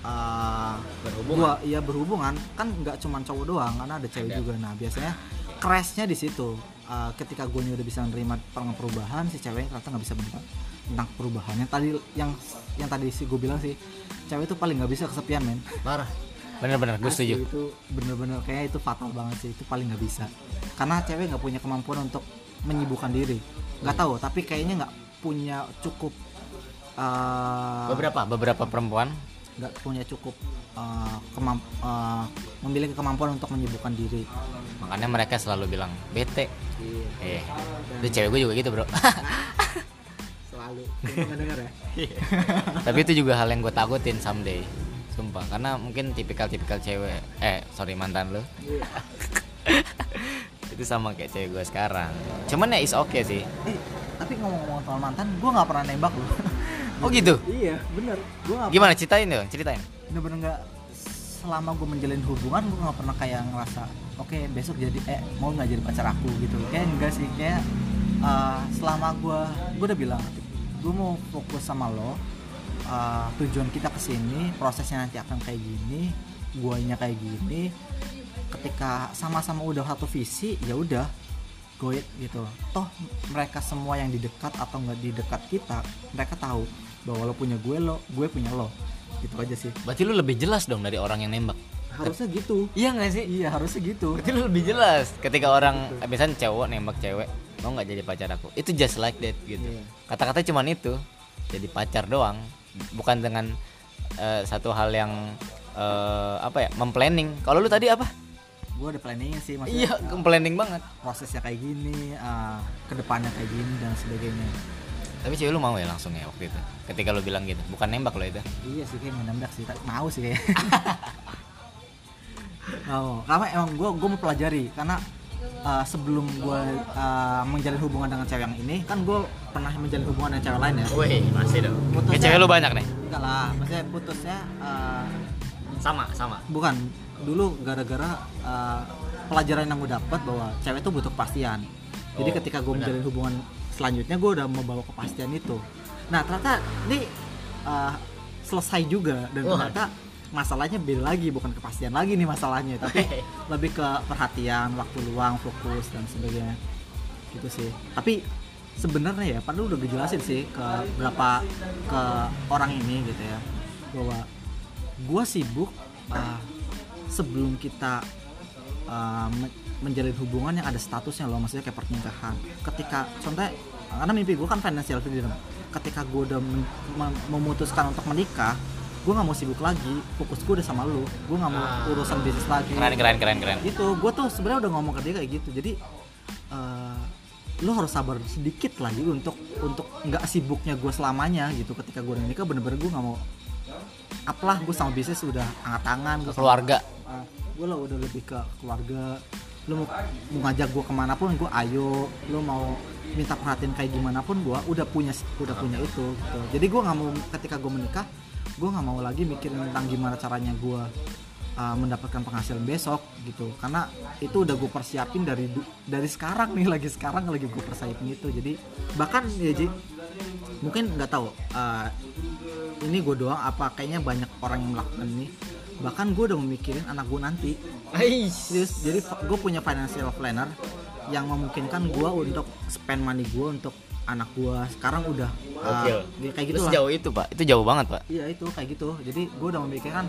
uh, 0.00 0.80
Berhubungan. 1.04 1.36
gua 1.36 1.52
iya 1.60 1.78
berhubungan 1.84 2.34
kan 2.56 2.72
nggak 2.72 2.96
cuma 3.04 3.20
cowok 3.20 3.44
doang 3.44 3.74
karena 3.76 3.94
ada 4.00 4.08
cewek 4.08 4.32
Ada. 4.32 4.38
juga. 4.40 4.52
Nah 4.56 4.72
biasanya 4.72 5.12
crashnya 5.60 6.04
di 6.08 6.16
situ. 6.16 6.56
Uh, 6.86 7.10
ketika 7.18 7.42
gue 7.50 7.66
udah 7.66 7.82
bisa 7.82 7.98
menerima 8.06 8.38
perubahan 8.78 9.26
si 9.26 9.42
cewek 9.42 9.66
ternyata 9.66 9.90
nggak 9.90 10.04
bisa 10.06 10.14
menerima 10.14 10.40
tentang 10.86 11.08
perubahan 11.18 11.54
yang 11.58 11.70
tadi 11.70 11.88
yang 12.14 12.30
yang 12.78 12.88
tadi 12.90 13.10
sih 13.10 13.26
gue 13.26 13.38
bilang 13.40 13.58
sih 13.58 13.74
cewek 14.30 14.46
itu 14.46 14.56
paling 14.58 14.78
nggak 14.78 14.90
bisa 14.90 15.04
kesepian 15.10 15.42
men. 15.42 15.58
Parah. 15.82 16.08
Bener-bener 16.56 16.96
gue 16.96 17.12
setuju. 17.12 17.44
itu 17.44 17.62
bener-bener 17.92 18.40
kayaknya 18.40 18.72
itu 18.72 18.78
fatal 18.80 19.12
banget 19.12 19.36
sih 19.44 19.50
itu 19.52 19.62
paling 19.68 19.92
nggak 19.92 20.02
bisa. 20.02 20.24
Karena 20.78 21.02
cewek 21.04 21.28
nggak 21.30 21.42
punya 21.42 21.58
kemampuan 21.60 22.08
untuk 22.08 22.22
menyibukkan 22.64 23.10
diri. 23.12 23.38
Nggak 23.84 23.96
tahu 23.96 24.12
tapi 24.16 24.40
kayaknya 24.46 24.84
nggak 24.84 24.92
punya 25.20 25.66
cukup 25.84 26.12
uh, 26.96 27.90
beberapa 27.92 28.24
beberapa 28.24 28.64
perempuan? 28.66 29.10
nggak 29.56 29.72
punya 29.80 30.04
cukup 30.04 30.36
uh, 30.76 31.16
kemamp 31.32 31.64
uh, 31.80 32.28
memiliki 32.60 32.92
kemampuan 32.92 33.40
untuk 33.40 33.48
menyibukkan 33.48 33.88
diri. 33.96 34.28
Makanya 34.84 35.08
mereka 35.08 35.40
selalu 35.40 35.64
bilang 35.80 35.88
bete. 36.12 36.52
Eh 37.24 37.40
itu 38.04 38.08
cewek 38.12 38.28
gue 38.36 38.40
juga 38.44 38.52
gitu 38.52 38.68
bro 38.68 38.84
nggak 40.74 41.38
dengar 41.38 41.58
ya. 41.62 41.70
Tapi 42.86 42.98
itu 43.04 43.12
juga 43.24 43.38
hal 43.38 43.48
yang 43.50 43.60
gue 43.62 43.74
takutin 43.74 44.18
someday 44.18 44.62
sumpah. 45.16 45.44
Karena 45.48 45.80
mungkin 45.80 46.12
tipikal-tipikal 46.12 46.78
cewek 46.78 47.20
eh 47.40 47.64
sorry 47.72 47.96
mantan 47.96 48.36
lo 48.36 48.42
itu 50.76 50.84
sama 50.84 51.16
kayak 51.16 51.32
cewek 51.32 51.48
gue 51.56 51.64
sekarang. 51.64 52.12
Cuman 52.52 52.76
ya 52.76 52.84
is 52.84 52.92
oke 52.92 53.16
sih. 53.24 53.40
Eh, 53.64 53.78
tapi 54.20 54.36
ngomong-ngomong 54.36 54.84
soal 54.84 55.00
mantan 55.00 55.26
gue 55.40 55.50
nggak 55.50 55.68
pernah 55.68 55.84
nembak 55.88 56.12
loh 56.12 56.28
oh 57.02 57.08
gitu? 57.08 57.34
Iya 57.48 57.80
bener. 57.96 58.18
Gue 58.44 58.56
gimana? 58.68 58.92
ceritain 58.92 59.24
dong 59.24 59.48
ceritain. 59.48 59.80
Bener-bener 60.12 60.36
nggak 60.44 60.58
selama 61.40 61.72
gue 61.78 61.88
menjalin 61.88 62.22
hubungan 62.28 62.62
gue 62.68 62.78
nggak 62.82 62.96
pernah 62.98 63.14
kayak 63.16 63.40
ngerasa 63.54 63.82
oke 64.18 64.38
besok 64.52 64.76
jadi 64.80 64.98
eh 65.08 65.20
mau 65.40 65.48
nggak 65.52 65.68
jadi 65.68 65.82
pacar 65.84 66.06
aku? 66.12 66.28
gitu. 66.44 66.56
Kayak 66.68 66.84
enggak 66.92 67.12
sih 67.16 67.26
kayak 67.40 67.64
uh, 68.20 68.60
selama 68.76 69.16
gue 69.16 69.40
gue 69.80 69.86
udah 69.88 69.98
bilang 69.98 70.22
gue 70.86 70.94
mau 70.94 71.18
fokus 71.34 71.66
sama 71.66 71.90
lo. 71.90 72.14
Uh, 72.86 73.26
tujuan 73.42 73.66
kita 73.74 73.90
ke 73.90 73.98
sini 73.98 74.54
prosesnya 74.62 75.02
nanti 75.02 75.18
akan 75.18 75.42
kayak 75.42 75.58
gini 75.58 76.14
guanya 76.62 76.94
kayak 76.94 77.18
gini. 77.18 77.74
Ketika 78.46 79.10
sama-sama 79.10 79.66
udah 79.66 79.82
satu 79.82 80.06
visi 80.06 80.54
ya 80.62 80.78
udah 80.78 81.02
go 81.82 81.90
it 81.90 82.06
gitu. 82.22 82.46
Toh 82.70 82.86
mereka 83.34 83.58
semua 83.58 83.98
yang 83.98 84.14
di 84.14 84.22
dekat 84.22 84.54
atau 84.54 84.78
nggak 84.78 84.98
di 85.02 85.10
dekat 85.10 85.42
kita 85.50 85.82
mereka 86.14 86.38
tahu 86.38 86.62
bahwa 87.02 87.26
lo 87.26 87.34
punya 87.34 87.58
gue 87.58 87.76
lo 87.82 87.98
gue 88.14 88.30
punya 88.30 88.54
lo. 88.54 88.70
Gitu 89.18 89.34
aja 89.34 89.56
sih. 89.58 89.74
Berarti 89.82 90.06
lu 90.06 90.14
lebih 90.14 90.38
jelas 90.38 90.70
dong 90.70 90.86
dari 90.86 91.02
orang 91.02 91.26
yang 91.26 91.34
nembak? 91.34 91.58
Harusnya 91.90 92.30
gitu. 92.30 92.70
Iya 92.78 92.94
nggak 92.94 93.10
sih? 93.10 93.24
Iya 93.26 93.50
harusnya 93.50 93.80
gitu. 93.82 94.14
Berarti 94.14 94.30
lu 94.30 94.46
lebih 94.46 94.62
jelas 94.62 95.10
ketika 95.18 95.50
orang 95.50 95.90
misalnya 96.06 96.38
cowok 96.38 96.70
nembak 96.70 97.02
cewek 97.02 97.26
mau 97.66 97.74
nggak 97.74 97.88
jadi 97.90 98.02
pacar 98.06 98.28
aku? 98.30 98.54
Itu 98.54 98.70
just 98.70 99.02
like 99.02 99.18
that 99.18 99.34
gitu. 99.42 99.66
Iya. 99.66 99.82
kata-kata 100.06 100.46
cuman 100.46 100.70
itu 100.70 100.94
jadi 101.50 101.66
pacar 101.66 102.06
doang. 102.06 102.38
Bukan 102.94 103.18
dengan 103.18 103.50
eh, 104.22 104.46
satu 104.46 104.70
hal 104.70 104.94
yang 104.94 105.10
eh, 105.74 106.36
apa 106.38 106.66
ya 106.66 106.70
memplanning. 106.78 107.34
Kalau 107.42 107.58
lu 107.58 107.66
tadi 107.66 107.90
apa? 107.90 108.06
Gue 108.76 108.92
ada 108.92 109.00
planningnya 109.00 109.40
sih 109.40 109.56
maksudnya 109.56 109.88
iya 109.88 110.20
planning 110.20 110.52
banget. 110.52 110.84
prosesnya 111.00 111.40
kayak 111.40 111.64
gini 111.64 112.12
uh, 112.20 112.60
ke 112.84 112.94
depannya 113.00 113.32
kayak 113.32 113.48
gini 113.48 113.72
dan 113.80 113.96
sebagainya. 113.96 114.48
Tapi 115.24 115.32
cewek 115.32 115.52
lu 115.56 115.60
mau 115.64 115.72
ya 115.80 115.88
langsung 115.88 116.12
ya 116.12 116.28
waktu 116.28 116.52
itu? 116.52 116.60
Ketika 116.92 117.08
lu 117.16 117.24
bilang 117.24 117.48
gitu 117.48 117.58
bukan 117.72 117.88
nembak 117.88 118.12
lo 118.20 118.28
itu? 118.28 118.44
Iya 118.68 118.84
sih 118.84 119.00
kayak 119.00 119.16
nembak 119.24 119.48
sih 119.56 119.64
mau 119.88 120.12
sih 120.12 120.28
kayak. 120.28 120.40
Mau. 122.90 123.22
Karena 123.26 123.46
emang 123.54 123.70
gue 123.78 123.88
gue 123.94 124.08
mau 124.10 124.20
pelajari 124.20 124.64
karena 124.74 124.98
uh, 125.62 125.82
sebelum 125.82 126.26
gue 126.36 126.60
uh, 126.92 127.42
menjalin 127.44 127.78
hubungan 127.78 128.08
dengan 128.08 128.24
cewek 128.24 128.42
yang 128.42 128.56
ini 128.56 128.76
kan 128.82 129.02
gue 129.02 129.18
pernah 129.50 129.72
menjalin 129.72 130.06
hubungan 130.06 130.30
dengan 130.32 130.44
cewek 130.44 130.60
lain 130.60 130.74
ya? 130.76 130.86
Wih 130.92 131.22
masih 131.32 131.58
dong. 131.62 131.76
Putusnya- 131.90 132.10
Kayak 132.12 132.22
cewek 132.22 132.38
lu 132.38 132.46
banyak 132.46 132.70
nih? 132.74 132.86
Enggak 133.06 133.20
lah 133.20 133.46
maksudnya 133.54 133.84
putusnya 133.88 134.38
uh, 134.58 135.04
sama 135.78 136.04
sama. 136.12 136.36
Bukan 136.46 136.74
dulu 137.22 137.56
gara-gara 137.60 138.10
uh, 138.42 138.80
pelajaran 139.26 139.64
yang 139.64 139.78
gue 139.78 139.90
dapat 139.90 140.20
bahwa 140.22 140.46
cewek 140.60 140.80
itu 140.80 140.90
butuh 140.90 141.10
kepastian. 141.10 141.60
Jadi 142.16 142.30
Oh, 142.30 142.34
ketika 142.34 142.58
gue 142.60 142.72
menjalin 142.72 143.02
hubungan 143.02 143.34
selanjutnya 143.70 144.16
gue 144.16 144.30
udah 144.36 144.46
membawa 144.46 144.82
kepastian 144.82 145.30
itu. 145.30 145.56
Nah 146.08 146.22
ternyata 146.22 146.60
ini 146.86 147.04
uh, 147.62 147.92
selesai 148.40 148.86
juga 148.86 149.26
dan 149.30 149.42
Wah. 149.44 149.58
ternyata 149.58 149.84
masalahnya 150.36 150.76
beda 150.76 151.00
lagi 151.00 151.32
bukan 151.32 151.56
kepastian 151.56 151.96
lagi 151.96 152.12
nih 152.12 152.28
masalahnya 152.28 152.76
tapi 152.76 153.00
lebih 153.52 153.72
ke 153.72 153.88
perhatian 154.04 154.76
waktu 154.76 154.98
luang 155.08 155.40
fokus 155.40 155.88
dan 155.88 156.04
sebagainya. 156.04 156.52
Gitu 157.32 157.48
sih. 157.48 157.68
Tapi 157.96 158.20
sebenarnya 158.76 159.24
ya 159.24 159.40
padahal 159.40 159.72
udah 159.72 159.80
dijelasin 159.80 160.20
sih 160.20 160.44
ke 160.52 160.66
berapa 161.00 161.40
ke 161.88 162.02
orang 162.52 162.76
ini 162.76 163.08
gitu 163.08 163.22
ya 163.24 163.38
bahwa 163.96 164.18
gue 164.96 165.22
sibuk 165.24 165.72
uh, 166.12 166.38
sebelum 167.08 167.56
kita 167.56 168.04
uh, 168.84 169.32
men- 169.32 169.56
menjalin 169.80 170.12
hubungan 170.20 170.60
yang 170.60 170.68
ada 170.68 170.76
statusnya 170.76 171.24
loh 171.28 171.40
maksudnya 171.40 171.64
kayak 171.64 171.80
pernikahan. 171.80 172.36
Ketika 172.64 173.08
contohnya 173.24 173.52
karena 173.96 174.12
mimpi 174.12 174.36
gue 174.36 174.48
kan 174.48 174.60
financial 174.60 175.00
freedom. 175.00 175.32
Ketika 175.72 176.04
gue 176.04 176.22
udah 176.28 176.40
mem- 176.40 177.20
memutuskan 177.32 177.92
untuk 177.92 178.04
menikah 178.08 178.56
gue 179.06 179.14
nggak 179.14 179.22
mau 179.22 179.38
sibuk 179.38 179.62
lagi 179.62 179.94
fokus 180.18 180.42
gue 180.42 180.58
udah 180.58 180.66
sama 180.66 180.82
lu. 180.82 181.06
Gue 181.30 181.38
nggak 181.38 181.52
mau 181.54 181.62
Ah. 181.62 181.86
urusan 181.86 182.18
bisnis 182.26 182.42
lagi. 182.50 182.74
Keren 182.74 182.98
keren 182.98 183.16
keren 183.16 183.38
keren. 183.38 183.58
Gitu. 183.62 183.86
Gue 183.94 184.10
tuh 184.10 184.26
sebenarnya 184.26 184.66
udah 184.66 184.72
ngomong 184.74 184.92
ke 184.98 185.00
dia 185.06 185.12
kayak 185.14 185.30
gitu. 185.38 185.48
Jadi 185.54 185.72
eh, 186.50 186.98
lo 187.62 187.70
harus 187.72 187.88
sabar 187.88 188.18
sedikit 188.26 188.82
lagi 188.82 189.06
untuk 189.06 189.38
untuk 189.62 189.86
nggak 190.02 190.26
sibuknya 190.26 190.74
gue 190.74 190.90
selamanya 190.90 191.54
gitu. 191.54 191.70
Ketika 191.72 192.02
gue 192.02 192.18
udah 192.18 192.26
nikah 192.26 192.42
bener-bener 192.42 192.82
gue 192.82 192.90
nggak 192.90 193.04
mau 193.06 193.14
apalah 194.26 194.58
gue 194.58 194.74
sama 194.74 194.90
bisnis 194.90 195.22
udah 195.22 195.46
angkat 195.62 195.82
tangan. 195.86 196.16
Gue 196.26 196.34
keluarga. 196.34 196.76
Gue 197.54 197.66
lah 197.70 197.78
udah 197.78 197.96
lebih 198.02 198.26
ke 198.26 198.38
keluarga. 198.58 199.22
Lo 199.66 199.82
mau, 199.82 199.86
mau 200.34 200.40
ngajak 200.50 200.68
gue 200.74 200.82
ke 200.82 200.92
mana 200.94 201.14
pun 201.14 201.30
gue 201.30 201.50
ayo. 201.62 202.10
Lo 202.26 202.42
mau 202.42 202.74
minta 203.14 203.38
perhatian 203.38 203.70
kayak 203.70 203.94
gimana 203.94 204.18
pun 204.18 204.42
gue 204.42 204.58
udah 204.66 204.82
punya 204.82 205.14
udah 205.38 205.54
punya 205.54 205.78
itu 205.78 206.04
gitu. 206.10 206.38
Jadi 206.58 206.66
gue 206.66 206.80
nggak 206.82 206.96
mau 206.98 207.08
ketika 207.38 207.54
gue 207.54 207.70
menikah 207.70 208.02
gue 208.56 208.68
nggak 208.68 208.84
mau 208.84 208.98
lagi 209.04 209.28
mikirin 209.28 209.68
tentang 209.68 209.84
gimana 209.88 210.16
caranya 210.16 210.52
gue 210.56 210.80
uh, 211.56 211.76
mendapatkan 211.76 212.22
penghasilan 212.24 212.64
besok 212.64 213.00
gitu. 213.24 213.52
Karena 213.60 213.88
itu 214.20 214.44
udah 214.44 214.56
gue 214.56 214.70
persiapin 214.70 215.24
dari 215.24 215.48
dari 215.84 216.08
sekarang 216.08 216.56
nih 216.56 216.66
lagi 216.74 216.88
sekarang 216.88 217.28
lagi 217.28 217.48
gue 217.48 217.62
persiapin 217.64 218.12
itu. 218.12 218.28
Jadi 218.32 218.56
bahkan 218.96 219.28
ya 219.36 219.52
Ji 219.52 219.68
mungkin 220.64 220.96
nggak 220.96 221.10
tahu 221.12 221.28
uh, 221.52 221.86
ini 222.88 223.04
gue 223.04 223.14
doang 223.20 223.36
apa 223.36 223.76
kayaknya 223.76 224.00
banyak 224.00 224.30
orang 224.40 224.58
yang 224.64 224.72
melakukan 224.76 225.08
ini. 225.08 225.26
Bahkan 225.76 226.06
gue 226.16 226.24
udah 226.32 226.38
memikirin 226.40 226.84
anak 226.88 227.04
gue 227.08 227.20
nanti. 227.20 227.52
Serius, 227.92 228.80
jadi 228.80 229.00
gue 229.04 229.38
punya 229.40 229.60
financial 229.60 230.08
planner 230.16 230.48
yang 231.12 231.28
memungkinkan 231.30 231.86
gue 231.92 232.08
untuk 232.08 232.48
spend 232.66 233.04
money 233.04 233.22
gue 233.30 233.46
untuk 233.60 233.74
anak 234.06 234.28
gue 234.38 234.56
sekarang 234.78 235.02
udah 235.04 235.30
uh, 235.58 236.02
kayak 236.30 236.46
gitu 236.54 236.62
lah 236.62 236.70
jauh 236.70 236.90
itu 236.90 237.08
pak 237.10 237.26
itu 237.34 237.42
jauh 237.42 237.66
banget 237.66 237.86
pak 237.90 238.02
Iya 238.06 238.24
itu 238.30 238.46
kayak 238.46 238.68
gitu. 238.78 238.94
Jadi 239.02 239.22
gue 239.26 239.48
udah 239.50 239.62
memikirkan. 239.66 240.06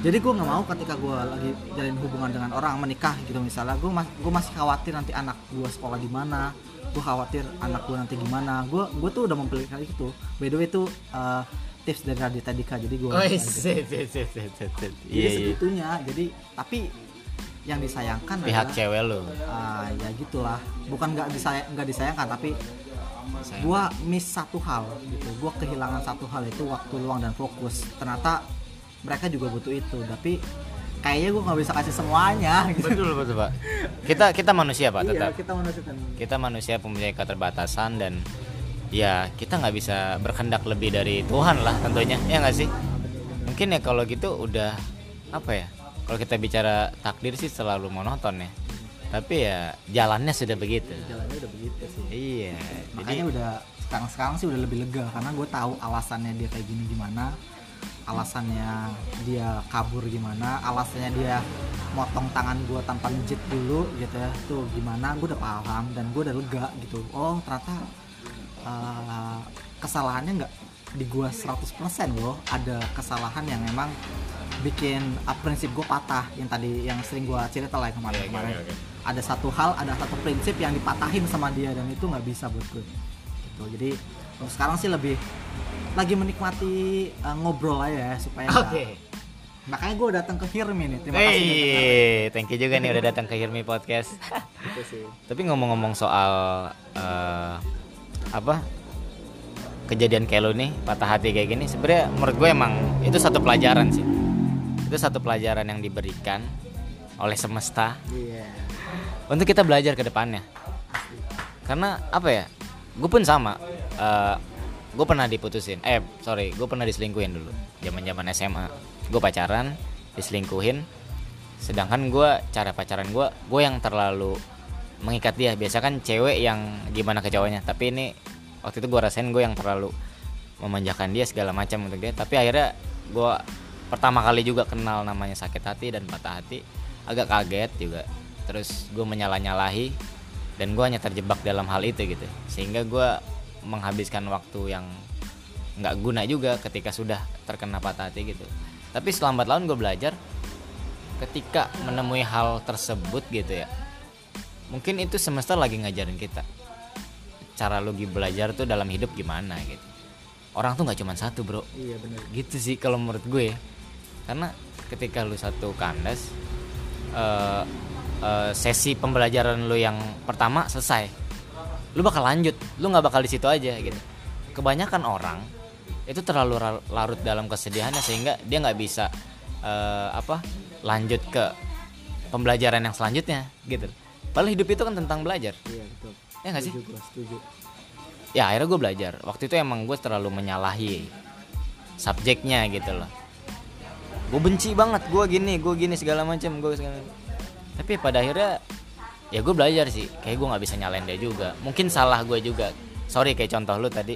Jadi 0.00 0.16
gue 0.22 0.32
nggak 0.32 0.48
mau 0.48 0.62
ketika 0.62 0.94
gue 0.94 1.16
lagi 1.18 1.50
jalin 1.74 1.96
hubungan 1.98 2.30
dengan 2.30 2.50
orang 2.54 2.78
menikah 2.78 3.18
gitu 3.26 3.42
misalnya. 3.42 3.74
Gue 3.82 3.90
mas 3.90 4.06
gue 4.06 4.32
masih 4.32 4.52
khawatir 4.54 4.94
nanti 4.94 5.10
anak 5.10 5.34
gue 5.50 5.66
sekolah 5.66 5.98
di 5.98 6.06
mana. 6.06 6.54
Gue 6.94 7.02
khawatir 7.02 7.42
anak 7.58 7.82
gue 7.90 7.96
nanti 7.98 8.14
gimana. 8.14 8.62
Gue 8.70 8.86
gue 8.86 9.10
tuh 9.10 9.26
udah 9.26 9.34
mempelajari 9.34 9.90
itu. 9.90 10.08
By 10.38 10.46
the 10.46 10.56
way 10.56 10.70
itu 10.70 10.86
uh, 11.10 11.42
tips 11.82 12.06
dari 12.06 12.18
Radita 12.22 12.54
Dika. 12.54 12.78
Jadi 12.78 12.94
gue. 12.94 13.10
Oh, 13.10 13.22
set, 13.42 13.90
set, 13.90 14.06
set, 14.06 14.28
set. 14.30 14.70
Jadi 14.78 14.94
Iya, 15.10 15.18
iya. 15.18 15.30
segitunya. 15.34 15.88
Jadi 16.06 16.24
tapi 16.54 16.78
yang 17.62 17.78
disayangkan 17.78 18.42
Pihak 18.42 18.66
adalah, 18.66 18.74
cewek 18.74 19.02
lu. 19.06 19.20
ah, 19.46 19.86
ya 19.90 20.08
gitulah. 20.14 20.58
Bukan 20.86 21.14
nggak 21.14 21.30
disayang 21.30 21.66
nggak 21.74 21.86
disayangkan 21.90 22.26
tapi 22.26 22.50
Gua 23.60 23.82
miss 24.02 24.26
satu 24.26 24.58
hal 24.58 24.84
gitu 25.04 25.28
gua 25.38 25.52
kehilangan 25.56 26.02
satu 26.02 26.26
hal 26.26 26.42
itu 26.44 26.62
waktu 26.64 26.94
luang 26.96 27.18
dan 27.18 27.32
fokus 27.32 27.86
ternyata 27.96 28.42
mereka 29.02 29.26
juga 29.26 29.46
butuh 29.48 29.72
itu 29.72 29.98
tapi 30.04 30.38
kayaknya 31.00 31.28
gua 31.30 31.42
nggak 31.46 31.58
bisa 31.60 31.72
kasih 31.74 31.94
semuanya 31.94 32.54
gitu 32.76 32.86
Betul 32.88 33.10
betul 33.14 33.34
pak. 33.36 33.50
Kita 34.04 34.26
kita 34.30 34.50
manusia 34.52 34.88
pak 34.88 35.02
iya 35.02 35.10
tetap. 35.10 35.30
kita 35.34 35.52
manusia 35.52 35.82
kan 35.82 35.96
Kita 36.14 36.36
manusia 36.38 36.74
mempunyai 36.78 37.12
keterbatasan 37.12 37.90
dan 37.98 38.12
ya 38.92 39.26
kita 39.34 39.56
nggak 39.56 39.74
bisa 39.74 39.96
berkehendak 40.20 40.62
lebih 40.62 40.92
dari 40.92 41.24
Tuhan 41.24 41.64
lah 41.64 41.74
tentunya 41.80 42.20
ya 42.26 42.38
nggak 42.38 42.54
sih. 42.54 42.68
Mungkin 43.42 43.74
ya 43.74 43.80
kalau 43.82 44.02
gitu 44.04 44.38
udah 44.38 44.72
apa 45.30 45.52
ya? 45.52 45.66
Kalau 46.02 46.18
kita 46.18 46.34
bicara 46.36 46.90
takdir 46.98 47.34
sih 47.34 47.46
selalu 47.46 47.86
monoton 47.86 48.42
ya. 48.42 48.50
Tapi 49.12 49.44
ya 49.44 49.76
jalannya 49.86 50.32
sudah 50.32 50.56
begitu. 50.56 50.88
jalannya 51.04 51.36
udah 51.36 51.50
begitu 51.52 51.82
sih 51.86 52.04
Iya. 52.08 52.56
makanya 52.92 53.22
Jadi 53.22 53.30
udah 53.30 53.50
sekarang 53.82 54.08
sekarang 54.08 54.34
sih 54.40 54.46
udah 54.48 54.60
lebih 54.64 54.78
lega 54.82 55.04
karena 55.12 55.30
gue 55.30 55.46
tahu 55.46 55.72
alasannya 55.76 56.32
dia 56.34 56.48
kayak 56.48 56.64
gini 56.64 56.84
gimana 56.88 57.36
alasannya 58.02 58.72
dia 59.22 59.60
kabur 59.68 60.02
gimana 60.08 60.58
alasannya 60.64 61.12
dia 61.12 61.44
motong 61.92 62.24
tangan 62.32 62.56
gue 62.64 62.80
tanpa 62.82 63.12
mijit 63.12 63.36
dulu 63.46 63.84
gitu 63.94 64.16
ya 64.16 64.32
tuh 64.48 64.64
gimana 64.72 65.12
gue 65.14 65.28
udah 65.28 65.36
paham 65.36 65.84
dan 65.92 66.08
gue 66.10 66.22
udah 66.24 66.34
lega 66.34 66.66
gitu 66.80 67.04
oh 67.12 67.36
ternyata 67.44 67.74
uh, 68.64 69.38
kesalahannya 69.78 70.40
nggak 70.40 70.52
di 70.92 71.04
gue 71.04 71.28
100% 71.28 71.52
loh 72.16 72.40
ada 72.48 72.80
kesalahan 72.92 73.44
yang 73.44 73.60
memang 73.60 73.88
bikin 74.62 74.98
uh, 75.22 75.36
prinsip 75.36 75.70
gue 75.70 75.82
patah 75.82 76.30
yang 76.34 76.46
tadi 76.46 76.70
yang 76.82 76.98
sering 77.02 77.22
gue 77.22 77.40
cerita 77.50 77.76
lah 77.76 77.90
kemarin 77.90 78.16
Oke, 78.16 78.22
oke, 78.22 78.30
kemarin 78.30 78.52
oke, 78.52 78.62
oke. 78.64 78.74
ada 79.04 79.20
satu 79.20 79.48
hal 79.50 79.70
ada 79.74 79.92
satu 79.92 80.14
prinsip 80.18 80.54
yang 80.56 80.70
dipatahin 80.70 81.26
sama 81.26 81.50
dia 81.50 81.70
dan 81.70 81.84
itu 81.86 82.02
nggak 82.02 82.22
bisa 82.22 82.46
buat 82.46 82.66
gue 82.70 82.82
gitu 83.44 83.62
jadi 83.68 83.90
untuk 84.36 84.48
sekarang 84.48 84.76
sih 84.76 84.86
lebih 84.86 85.14
lagi 85.92 86.14
menikmati 86.14 86.74
uh, 87.20 87.36
ngobrol 87.36 87.78
aja 87.78 88.14
ya 88.14 88.16
supaya 88.16 88.46
nggak- 88.48 88.64
Oke. 88.64 88.84
makanya 89.64 89.94
gue 89.94 90.08
datang 90.12 90.36
ke 90.36 90.46
Hirmi 90.48 90.84
nih 90.88 90.98
terima 91.00 91.16
kasih 91.16 91.38
Hey, 91.38 92.18
thank 92.30 92.48
you 92.48 92.56
juga 92.56 92.76
nih 92.76 92.90
udah 92.90 93.04
datang 93.04 93.26
ke 93.26 93.34
Hirmi 93.34 93.62
Podcast. 93.62 94.10
gitu 94.64 94.82
sih 94.84 95.04
Tapi 95.26 95.40
ngomong-ngomong 95.44 95.92
soal 95.92 96.32
eh, 96.94 97.54
apa 98.30 98.58
kejadian 99.84 100.24
kayak 100.24 100.42
lo 100.42 100.50
nih 100.52 100.72
patah 100.82 101.04
hati 101.06 101.30
kayak 101.30 101.52
gini, 101.52 101.64
sebenarnya 101.66 102.08
menurut 102.10 102.32
gue 102.34 102.48
emang 102.48 102.72
itu 103.02 103.14
satu 103.14 103.38
pelajaran 103.38 103.92
sih. 103.92 104.00
Itu 104.92 105.00
satu 105.00 105.24
pelajaran 105.24 105.64
yang 105.64 105.80
diberikan 105.80 106.44
oleh 107.16 107.36
semesta 107.36 107.96
iya 108.12 108.44
untuk 109.32 109.48
kita 109.48 109.64
belajar 109.64 109.96
ke 109.96 110.04
depannya. 110.04 110.44
Karena 111.64 111.96
apa 112.12 112.28
ya? 112.28 112.44
Gue 113.00 113.08
pun 113.08 113.24
sama. 113.24 113.56
Eh, 113.96 114.36
gue 114.92 115.06
pernah 115.08 115.24
diputusin. 115.24 115.80
Eh, 115.80 116.04
sorry, 116.20 116.52
gue 116.52 116.66
pernah 116.68 116.84
diselingkuhin 116.84 117.32
dulu. 117.32 117.48
Zaman-zaman 117.80 118.28
SMA. 118.36 118.68
Gue 119.08 119.16
pacaran, 119.22 119.72
diselingkuhin 120.16 120.84
sedangkan 121.62 122.10
gue 122.10 122.30
cara 122.50 122.74
pacaran 122.74 123.06
gue 123.14 123.26
gue 123.46 123.60
yang 123.62 123.78
terlalu 123.78 124.34
mengikat 125.06 125.38
dia 125.38 125.54
biasa 125.54 125.78
kan 125.78 126.02
cewek 126.02 126.42
yang 126.42 126.58
gimana 126.90 127.22
ke 127.22 127.30
cowoknya 127.30 127.62
tapi 127.62 127.94
ini 127.94 128.10
waktu 128.66 128.82
itu 128.82 128.90
gue 128.90 128.98
rasain 128.98 129.30
gue 129.30 129.42
yang 129.46 129.54
terlalu 129.54 129.94
memanjakan 130.58 131.14
dia 131.14 131.22
segala 131.22 131.54
macam 131.54 131.86
untuk 131.86 132.02
dia 132.02 132.10
tapi 132.10 132.34
akhirnya 132.34 132.74
gue 133.14 133.32
pertama 133.92 134.24
kali 134.24 134.40
juga 134.40 134.64
kenal 134.64 135.04
namanya 135.04 135.36
sakit 135.36 135.60
hati 135.60 135.92
dan 135.92 136.08
patah 136.08 136.40
hati 136.40 136.64
agak 137.04 137.28
kaget 137.28 137.70
juga. 137.76 138.02
Terus 138.48 138.88
gue 138.88 139.04
menyalah-nyalahi 139.04 139.92
dan 140.56 140.72
gue 140.72 140.80
hanya 140.80 140.96
terjebak 140.96 141.44
dalam 141.44 141.68
hal 141.68 141.84
itu 141.84 142.08
gitu. 142.08 142.24
Sehingga 142.48 142.88
gue 142.88 143.08
menghabiskan 143.68 144.24
waktu 144.32 144.72
yang 144.72 144.88
nggak 145.76 145.94
guna 146.00 146.24
juga 146.24 146.56
ketika 146.56 146.88
sudah 146.88 147.20
terkena 147.44 147.84
patah 147.84 148.08
hati 148.08 148.32
gitu. 148.32 148.48
Tapi 148.96 149.12
selambat 149.12 149.44
laun 149.44 149.68
gue 149.68 149.76
belajar 149.76 150.16
ketika 151.28 151.68
menemui 151.84 152.24
hal 152.24 152.64
tersebut 152.64 153.28
gitu 153.28 153.60
ya. 153.60 153.68
Mungkin 154.72 155.04
itu 155.04 155.20
semesta 155.20 155.52
lagi 155.52 155.76
ngajarin 155.76 156.16
kita. 156.16 156.40
Cara 157.60 157.76
lu 157.76 157.92
belajar 157.92 158.56
tuh 158.56 158.64
dalam 158.64 158.88
hidup 158.88 159.12
gimana 159.12 159.60
gitu. 159.68 159.84
Orang 160.56 160.80
tuh 160.80 160.88
nggak 160.88 160.96
cuma 160.96 161.12
satu 161.12 161.44
bro. 161.44 161.60
Iya 161.76 162.00
benar 162.00 162.24
gitu 162.32 162.56
sih 162.56 162.80
kalau 162.80 162.96
menurut 162.96 163.24
gue 163.28 163.52
karena 164.28 164.54
ketika 164.92 165.24
lu 165.24 165.34
satu 165.34 165.72
kandas 165.74 166.28
uh, 167.16 167.64
uh, 168.22 168.50
sesi 168.52 168.94
pembelajaran 168.94 169.66
lu 169.66 169.76
yang 169.76 169.96
pertama 170.28 170.68
selesai 170.68 171.22
lu 171.92 172.00
bakal 172.00 172.24
lanjut. 172.24 172.56
Lu 172.80 172.88
nggak 172.88 173.04
bakal 173.04 173.20
di 173.20 173.30
situ 173.30 173.44
aja 173.44 173.76
gitu. 173.76 174.00
Kebanyakan 174.52 175.02
orang 175.04 175.38
itu 176.08 176.18
terlalu 176.24 176.58
larut 176.90 177.20
dalam 177.22 177.46
kesedihannya 177.46 178.02
sehingga 178.02 178.36
dia 178.42 178.58
nggak 178.58 178.78
bisa 178.80 179.08
uh, 179.62 180.08
apa 180.12 180.42
lanjut 180.82 181.22
ke 181.30 181.44
pembelajaran 182.32 182.82
yang 182.82 182.96
selanjutnya 182.96 183.48
gitu. 183.68 183.88
Padahal 184.32 184.56
hidup 184.56 184.68
itu 184.72 184.82
kan 184.82 184.94
tentang 184.96 185.20
belajar. 185.20 185.52
Iya 185.68 185.84
betul. 185.84 186.12
Ya 186.42 186.48
nggak 186.50 186.64
sih? 186.64 186.72
Setuju, 186.74 187.36
ya 188.34 188.42
akhirnya 188.50 188.66
gue 188.66 188.80
belajar. 188.80 189.12
Waktu 189.22 189.42
itu 189.46 189.54
emang 189.60 189.84
gue 189.84 189.94
terlalu 190.00 190.28
menyalahi 190.32 191.06
subjeknya 192.00 192.66
gitu 192.72 192.98
loh 192.98 193.21
gue 194.32 194.40
benci 194.40 194.72
banget 194.72 195.04
gue 195.12 195.24
gini 195.28 195.60
gue 195.60 195.74
gini 195.76 195.92
segala 195.92 196.24
macam 196.24 196.56
gue 196.56 196.72
segala 196.72 196.96
tapi 197.76 198.00
pada 198.00 198.24
akhirnya 198.24 198.60
ya 199.32 199.40
gue 199.40 199.54
belajar 199.56 199.88
sih. 199.88 200.06
Kayak 200.20 200.36
gue 200.38 200.46
nggak 200.52 200.62
bisa 200.62 200.74
nyalain 200.76 201.04
dia 201.08 201.18
juga. 201.18 201.56
Mungkin 201.64 201.88
salah 201.88 202.20
gue 202.22 202.38
juga. 202.44 202.70
Sorry 203.08 203.32
kayak 203.32 203.50
contoh 203.56 203.80
lu 203.80 203.88
tadi 203.88 204.14